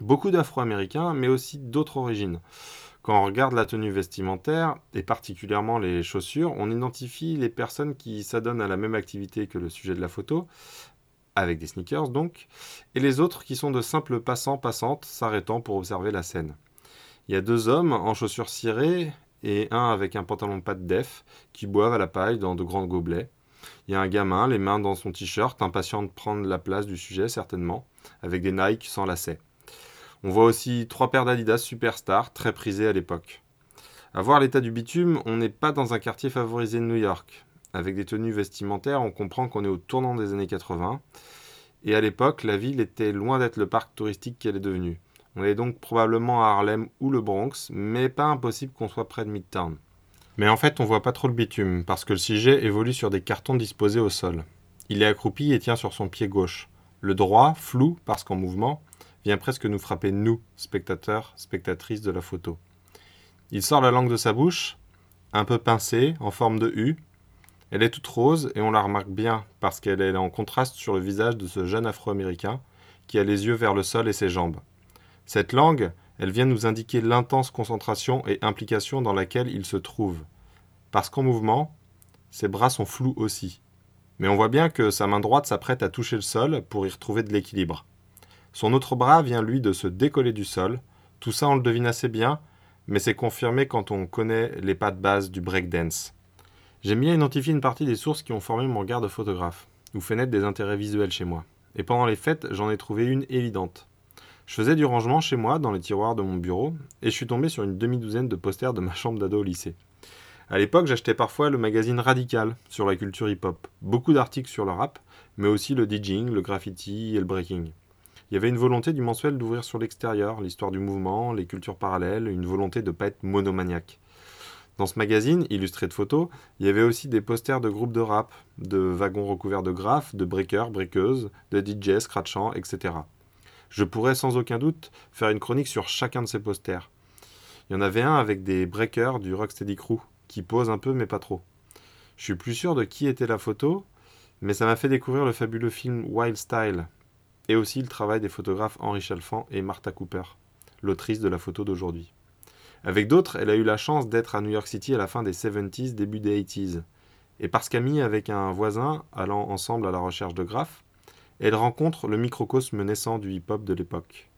Beaucoup 0.00 0.30
d'Afro-Américains, 0.30 1.14
mais 1.14 1.26
aussi 1.26 1.58
d'autres 1.58 1.96
origines. 1.96 2.40
Quand 3.02 3.22
on 3.22 3.24
regarde 3.24 3.54
la 3.54 3.64
tenue 3.64 3.90
vestimentaire, 3.90 4.76
et 4.94 5.02
particulièrement 5.02 5.78
les 5.78 6.02
chaussures, 6.02 6.54
on 6.56 6.70
identifie 6.70 7.36
les 7.36 7.48
personnes 7.48 7.96
qui 7.96 8.22
s'adonnent 8.22 8.60
à 8.60 8.68
la 8.68 8.76
même 8.76 8.94
activité 8.94 9.46
que 9.46 9.58
le 9.58 9.68
sujet 9.68 9.94
de 9.94 10.00
la 10.00 10.08
photo, 10.08 10.46
avec 11.40 11.58
des 11.58 11.66
sneakers 11.66 12.08
donc, 12.08 12.48
et 12.94 13.00
les 13.00 13.20
autres 13.20 13.44
qui 13.44 13.56
sont 13.56 13.70
de 13.70 13.80
simples 13.80 14.20
passants 14.20 14.58
passantes 14.58 15.04
s'arrêtant 15.04 15.60
pour 15.60 15.76
observer 15.76 16.10
la 16.10 16.22
scène. 16.22 16.56
Il 17.28 17.34
y 17.34 17.38
a 17.38 17.42
deux 17.42 17.68
hommes 17.68 17.92
en 17.92 18.14
chaussures 18.14 18.48
cirées 18.48 19.12
et 19.42 19.68
un 19.70 19.90
avec 19.90 20.16
un 20.16 20.24
pantalon 20.24 20.58
de 20.58 20.74
def 20.74 21.24
qui 21.52 21.66
boivent 21.66 21.92
à 21.92 21.98
la 21.98 22.06
paille 22.06 22.38
dans 22.38 22.54
de 22.54 22.62
grands 22.62 22.86
gobelets. 22.86 23.30
Il 23.86 23.92
y 23.92 23.94
a 23.94 24.00
un 24.00 24.08
gamin, 24.08 24.48
les 24.48 24.58
mains 24.58 24.78
dans 24.78 24.94
son 24.94 25.12
t-shirt, 25.12 25.60
impatient 25.62 26.02
de 26.02 26.08
prendre 26.08 26.46
la 26.46 26.58
place 26.58 26.86
du 26.86 26.96
sujet 26.96 27.28
certainement, 27.28 27.86
avec 28.22 28.42
des 28.42 28.52
Nike 28.52 28.86
sans 28.86 29.04
lacets. 29.04 29.38
On 30.24 30.30
voit 30.30 30.44
aussi 30.44 30.86
trois 30.88 31.10
paires 31.10 31.24
d'Adidas 31.24 31.58
Superstar, 31.58 32.32
très 32.32 32.52
prisées 32.52 32.88
à 32.88 32.92
l'époque. 32.92 33.42
À 34.14 34.22
voir 34.22 34.40
l'état 34.40 34.60
du 34.60 34.70
bitume, 34.70 35.20
on 35.26 35.36
n'est 35.36 35.48
pas 35.48 35.70
dans 35.70 35.94
un 35.94 35.98
quartier 35.98 36.30
favorisé 36.30 36.78
de 36.78 36.84
New 36.84 36.96
York. 36.96 37.46
Avec 37.72 37.96
des 37.96 38.04
tenues 38.04 38.32
vestimentaires, 38.32 39.02
on 39.02 39.10
comprend 39.10 39.48
qu'on 39.48 39.64
est 39.64 39.68
au 39.68 39.76
tournant 39.76 40.14
des 40.14 40.32
années 40.32 40.46
80. 40.46 41.00
Et 41.84 41.94
à 41.94 42.00
l'époque, 42.00 42.44
la 42.44 42.56
ville 42.56 42.80
était 42.80 43.12
loin 43.12 43.38
d'être 43.38 43.56
le 43.56 43.66
parc 43.66 43.94
touristique 43.94 44.38
qu'elle 44.38 44.56
est 44.56 44.60
devenue. 44.60 45.00
On 45.36 45.44
est 45.44 45.54
donc 45.54 45.78
probablement 45.78 46.44
à 46.44 46.48
Harlem 46.48 46.88
ou 47.00 47.10
le 47.10 47.20
Bronx, 47.20 47.70
mais 47.70 48.08
pas 48.08 48.24
impossible 48.24 48.72
qu'on 48.72 48.88
soit 48.88 49.08
près 49.08 49.24
de 49.24 49.30
Midtown. 49.30 49.76
Mais 50.36 50.48
en 50.48 50.56
fait, 50.56 50.80
on 50.80 50.84
voit 50.84 51.02
pas 51.02 51.12
trop 51.12 51.28
le 51.28 51.34
bitume, 51.34 51.84
parce 51.84 52.04
que 52.04 52.12
le 52.12 52.18
sujet 52.18 52.64
évolue 52.64 52.94
sur 52.94 53.10
des 53.10 53.20
cartons 53.20 53.56
disposés 53.56 54.00
au 54.00 54.08
sol. 54.08 54.44
Il 54.88 55.02
est 55.02 55.06
accroupi 55.06 55.52
et 55.52 55.58
tient 55.58 55.76
sur 55.76 55.92
son 55.92 56.08
pied 56.08 56.28
gauche. 56.28 56.68
Le 57.00 57.14
droit, 57.14 57.54
flou, 57.54 57.98
parce 58.04 58.24
qu'en 58.24 58.36
mouvement, 58.36 58.82
vient 59.24 59.36
presque 59.36 59.66
nous 59.66 59.78
frapper, 59.78 60.10
nous, 60.10 60.40
spectateurs, 60.56 61.32
spectatrices 61.36 62.02
de 62.02 62.10
la 62.10 62.20
photo. 62.20 62.56
Il 63.50 63.62
sort 63.62 63.80
la 63.80 63.90
langue 63.90 64.10
de 64.10 64.16
sa 64.16 64.32
bouche, 64.32 64.78
un 65.32 65.44
peu 65.44 65.58
pincée, 65.58 66.14
en 66.20 66.30
forme 66.30 66.58
de 66.58 66.68
U. 66.74 66.96
Elle 67.70 67.82
est 67.82 67.90
toute 67.90 68.06
rose 68.06 68.50
et 68.54 68.62
on 68.62 68.70
la 68.70 68.80
remarque 68.80 69.08
bien 69.08 69.44
parce 69.60 69.80
qu'elle 69.80 70.00
est 70.00 70.16
en 70.16 70.30
contraste 70.30 70.76
sur 70.76 70.94
le 70.94 71.00
visage 71.00 71.36
de 71.36 71.46
ce 71.46 71.66
jeune 71.66 71.86
afro-américain 71.86 72.60
qui 73.06 73.18
a 73.18 73.24
les 73.24 73.46
yeux 73.46 73.54
vers 73.54 73.74
le 73.74 73.82
sol 73.82 74.08
et 74.08 74.12
ses 74.12 74.28
jambes. 74.28 74.56
Cette 75.26 75.52
langue, 75.52 75.92
elle 76.18 76.30
vient 76.30 76.46
nous 76.46 76.66
indiquer 76.66 77.00
l'intense 77.00 77.50
concentration 77.50 78.26
et 78.26 78.38
implication 78.40 79.02
dans 79.02 79.12
laquelle 79.12 79.48
il 79.48 79.66
se 79.66 79.76
trouve. 79.76 80.18
Parce 80.90 81.10
qu'en 81.10 81.22
mouvement, 81.22 81.74
ses 82.30 82.48
bras 82.48 82.70
sont 82.70 82.86
flous 82.86 83.14
aussi. 83.16 83.60
Mais 84.18 84.28
on 84.28 84.36
voit 84.36 84.48
bien 84.48 84.68
que 84.68 84.90
sa 84.90 85.06
main 85.06 85.20
droite 85.20 85.46
s'apprête 85.46 85.82
à 85.82 85.90
toucher 85.90 86.16
le 86.16 86.22
sol 86.22 86.62
pour 86.68 86.86
y 86.86 86.90
retrouver 86.90 87.22
de 87.22 87.32
l'équilibre. 87.32 87.84
Son 88.52 88.72
autre 88.72 88.96
bras 88.96 89.22
vient 89.22 89.42
lui 89.42 89.60
de 89.60 89.72
se 89.72 89.86
décoller 89.86 90.32
du 90.32 90.44
sol. 90.44 90.80
Tout 91.20 91.32
ça 91.32 91.48
on 91.48 91.54
le 91.54 91.62
devine 91.62 91.86
assez 91.86 92.08
bien, 92.08 92.40
mais 92.86 92.98
c'est 92.98 93.14
confirmé 93.14 93.68
quand 93.68 93.90
on 93.90 94.06
connaît 94.06 94.52
les 94.60 94.74
pas 94.74 94.90
de 94.90 95.00
base 95.00 95.30
du 95.30 95.40
breakdance. 95.40 96.14
J'aime 96.82 97.00
bien 97.00 97.14
identifier 97.14 97.52
une 97.52 97.60
partie 97.60 97.84
des 97.84 97.96
sources 97.96 98.22
qui 98.22 98.32
ont 98.32 98.38
formé 98.38 98.64
mon 98.68 98.78
regard 98.78 99.00
de 99.00 99.08
photographe, 99.08 99.66
ou 99.94 100.00
fait 100.00 100.14
naître 100.14 100.30
des 100.30 100.44
intérêts 100.44 100.76
visuels 100.76 101.10
chez 101.10 101.24
moi. 101.24 101.44
Et 101.74 101.82
pendant 101.82 102.06
les 102.06 102.14
fêtes, 102.14 102.46
j'en 102.52 102.70
ai 102.70 102.76
trouvé 102.76 103.04
une 103.04 103.26
évidente. 103.28 103.88
Je 104.46 104.54
faisais 104.54 104.76
du 104.76 104.84
rangement 104.84 105.20
chez 105.20 105.34
moi 105.34 105.58
dans 105.58 105.72
les 105.72 105.80
tiroirs 105.80 106.14
de 106.14 106.22
mon 106.22 106.36
bureau, 106.36 106.74
et 107.02 107.06
je 107.06 107.14
suis 107.16 107.26
tombé 107.26 107.48
sur 107.48 107.64
une 107.64 107.78
demi-douzaine 107.78 108.28
de 108.28 108.36
posters 108.36 108.74
de 108.74 108.80
ma 108.80 108.94
chambre 108.94 109.18
d'ado 109.18 109.40
au 109.40 109.42
lycée. 109.42 109.74
À 110.48 110.56
l'époque, 110.56 110.86
j'achetais 110.86 111.14
parfois 111.14 111.50
le 111.50 111.58
magazine 111.58 111.98
Radical 111.98 112.56
sur 112.68 112.86
la 112.86 112.94
culture 112.94 113.28
hip-hop, 113.28 113.66
beaucoup 113.82 114.12
d'articles 114.12 114.48
sur 114.48 114.64
le 114.64 114.70
rap, 114.70 115.00
mais 115.36 115.48
aussi 115.48 115.74
le 115.74 115.84
DJing, 115.84 116.30
le 116.30 116.42
graffiti 116.42 117.16
et 117.16 117.18
le 117.18 117.24
breaking. 117.24 117.72
Il 118.30 118.34
y 118.34 118.36
avait 118.36 118.50
une 118.50 118.56
volonté 118.56 118.92
du 118.92 119.02
mensuel 119.02 119.36
d'ouvrir 119.36 119.64
sur 119.64 119.80
l'extérieur, 119.80 120.40
l'histoire 120.40 120.70
du 120.70 120.78
mouvement, 120.78 121.32
les 121.32 121.46
cultures 121.46 121.76
parallèles, 121.76 122.28
une 122.28 122.46
volonté 122.46 122.82
de 122.82 122.90
ne 122.90 122.96
pas 122.96 123.06
être 123.08 123.24
monomaniaque. 123.24 123.98
Dans 124.78 124.86
ce 124.86 124.96
magazine, 124.96 125.44
illustré 125.50 125.88
de 125.88 125.92
photos, 125.92 126.28
il 126.60 126.66
y 126.66 126.68
avait 126.68 126.82
aussi 126.82 127.08
des 127.08 127.20
posters 127.20 127.60
de 127.60 127.68
groupes 127.68 127.92
de 127.92 128.00
rap, 128.00 128.32
de 128.58 128.78
wagons 128.78 129.26
recouverts 129.26 129.64
de 129.64 129.72
graphes, 129.72 130.14
de 130.14 130.24
breakers, 130.24 130.70
breakeuses, 130.70 131.30
de 131.50 131.60
DJ 131.60 131.98
scratchants, 131.98 132.52
etc. 132.52 132.94
Je 133.70 133.82
pourrais 133.82 134.14
sans 134.14 134.36
aucun 134.36 134.58
doute 134.58 134.92
faire 135.10 135.30
une 135.30 135.40
chronique 135.40 135.66
sur 135.66 135.88
chacun 135.88 136.22
de 136.22 136.28
ces 136.28 136.38
posters. 136.38 136.90
Il 137.68 137.72
y 137.72 137.76
en 137.76 137.80
avait 137.80 138.02
un 138.02 138.14
avec 138.14 138.44
des 138.44 138.66
breakers 138.66 139.18
du 139.18 139.34
Rocksteady 139.34 139.74
Crew, 139.74 139.98
qui 140.28 140.42
posent 140.42 140.70
un 140.70 140.78
peu 140.78 140.92
mais 140.92 141.06
pas 141.06 141.18
trop. 141.18 141.42
Je 142.16 142.22
suis 142.22 142.36
plus 142.36 142.54
sûr 142.54 142.76
de 142.76 142.84
qui 142.84 143.08
était 143.08 143.26
la 143.26 143.38
photo, 143.38 143.84
mais 144.42 144.54
ça 144.54 144.64
m'a 144.64 144.76
fait 144.76 144.88
découvrir 144.88 145.24
le 145.24 145.32
fabuleux 145.32 145.70
film 145.70 146.04
Wild 146.06 146.36
Style, 146.36 146.86
et 147.48 147.56
aussi 147.56 147.82
le 147.82 147.88
travail 147.88 148.20
des 148.20 148.28
photographes 148.28 148.78
Henri 148.78 149.00
Chalfant 149.00 149.48
et 149.50 149.60
Martha 149.60 149.90
Cooper, 149.90 150.22
l'autrice 150.82 151.18
de 151.18 151.28
la 151.28 151.38
photo 151.38 151.64
d'aujourd'hui. 151.64 152.12
Avec 152.84 153.08
d'autres, 153.08 153.36
elle 153.36 153.50
a 153.50 153.56
eu 153.56 153.64
la 153.64 153.76
chance 153.76 154.08
d'être 154.08 154.34
à 154.34 154.40
New 154.40 154.50
York 154.50 154.66
City 154.66 154.94
à 154.94 154.98
la 154.98 155.06
fin 155.06 155.22
des 155.22 155.32
70s, 155.32 155.94
début 155.94 156.20
des 156.20 156.42
80s. 156.42 156.82
Et 157.40 157.48
parce 157.48 157.68
qu'amie 157.68 158.00
avec 158.00 158.30
un 158.30 158.52
voisin 158.52 159.04
allant 159.12 159.48
ensemble 159.48 159.86
à 159.86 159.90
la 159.90 159.98
recherche 159.98 160.34
de 160.34 160.44
graphes, 160.44 160.84
elle 161.40 161.54
rencontre 161.54 162.08
le 162.08 162.16
microcosme 162.16 162.82
naissant 162.82 163.18
du 163.18 163.32
hip-hop 163.32 163.64
de 163.64 163.74
l'époque, 163.74 164.28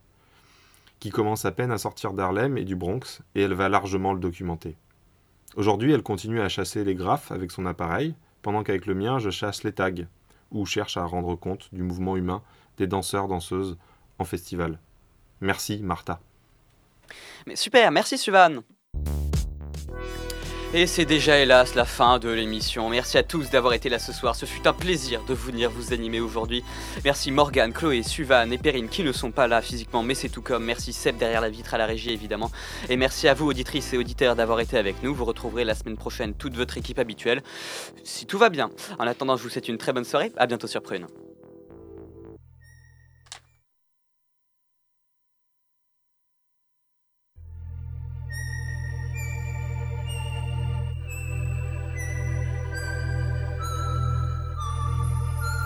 qui 0.98 1.10
commence 1.10 1.44
à 1.44 1.52
peine 1.52 1.70
à 1.70 1.78
sortir 1.78 2.12
d'Harlem 2.12 2.58
et 2.58 2.64
du 2.64 2.76
Bronx, 2.76 3.22
et 3.34 3.42
elle 3.42 3.54
va 3.54 3.68
largement 3.68 4.12
le 4.12 4.20
documenter. 4.20 4.76
Aujourd'hui, 5.56 5.92
elle 5.92 6.02
continue 6.02 6.40
à 6.40 6.48
chasser 6.48 6.84
les 6.84 6.94
graphes 6.94 7.32
avec 7.32 7.50
son 7.50 7.66
appareil, 7.66 8.14
pendant 8.42 8.62
qu'avec 8.62 8.86
le 8.86 8.94
mien, 8.94 9.18
je 9.18 9.30
chasse 9.30 9.64
les 9.64 9.72
tags, 9.72 10.06
ou 10.50 10.66
cherche 10.66 10.96
à 10.96 11.04
rendre 11.04 11.36
compte 11.36 11.68
du 11.72 11.82
mouvement 11.82 12.16
humain 12.16 12.42
des 12.76 12.86
danseurs, 12.86 13.28
danseuses 13.28 13.78
en 14.18 14.24
festival. 14.24 14.78
Merci, 15.40 15.80
Martha. 15.82 16.20
Mais 17.46 17.56
super, 17.56 17.90
merci 17.90 18.18
Suvan. 18.18 18.62
Et 20.72 20.86
c'est 20.86 21.04
déjà 21.04 21.36
hélas 21.36 21.74
la 21.74 21.84
fin 21.84 22.20
de 22.20 22.28
l'émission. 22.28 22.88
Merci 22.90 23.18
à 23.18 23.24
tous 23.24 23.50
d'avoir 23.50 23.72
été 23.72 23.88
là 23.88 23.98
ce 23.98 24.12
soir. 24.12 24.36
Ce 24.36 24.46
fut 24.46 24.68
un 24.68 24.72
plaisir 24.72 25.24
de 25.24 25.34
venir 25.34 25.68
vous 25.68 25.92
animer 25.92 26.20
aujourd'hui. 26.20 26.62
Merci 27.04 27.32
Morgane, 27.32 27.72
Chloé, 27.72 28.04
Suvan 28.04 28.48
et 28.52 28.58
Perrine 28.58 28.88
qui 28.88 29.02
ne 29.02 29.10
sont 29.10 29.32
pas 29.32 29.48
là 29.48 29.62
physiquement, 29.62 30.04
mais 30.04 30.14
c'est 30.14 30.28
tout 30.28 30.42
comme. 30.42 30.64
Merci 30.64 30.92
Seb 30.92 31.16
derrière 31.16 31.40
la 31.40 31.50
vitre 31.50 31.74
à 31.74 31.78
la 31.78 31.86
régie 31.86 32.10
évidemment. 32.10 32.52
Et 32.88 32.96
merci 32.96 33.26
à 33.26 33.34
vous 33.34 33.46
auditrices 33.46 33.92
et 33.94 33.98
auditeurs 33.98 34.36
d'avoir 34.36 34.60
été 34.60 34.78
avec 34.78 35.02
nous. 35.02 35.12
Vous 35.12 35.24
retrouverez 35.24 35.64
la 35.64 35.74
semaine 35.74 35.96
prochaine 35.96 36.34
toute 36.34 36.54
votre 36.54 36.78
équipe 36.78 37.00
habituelle, 37.00 37.42
si 38.04 38.26
tout 38.26 38.38
va 38.38 38.48
bien. 38.48 38.70
En 39.00 39.08
attendant, 39.08 39.36
je 39.36 39.42
vous 39.42 39.48
souhaite 39.48 39.68
une 39.68 39.78
très 39.78 39.92
bonne 39.92 40.04
soirée. 40.04 40.30
À 40.36 40.46
bientôt 40.46 40.68
sur 40.68 40.82
Prune. 40.82 41.08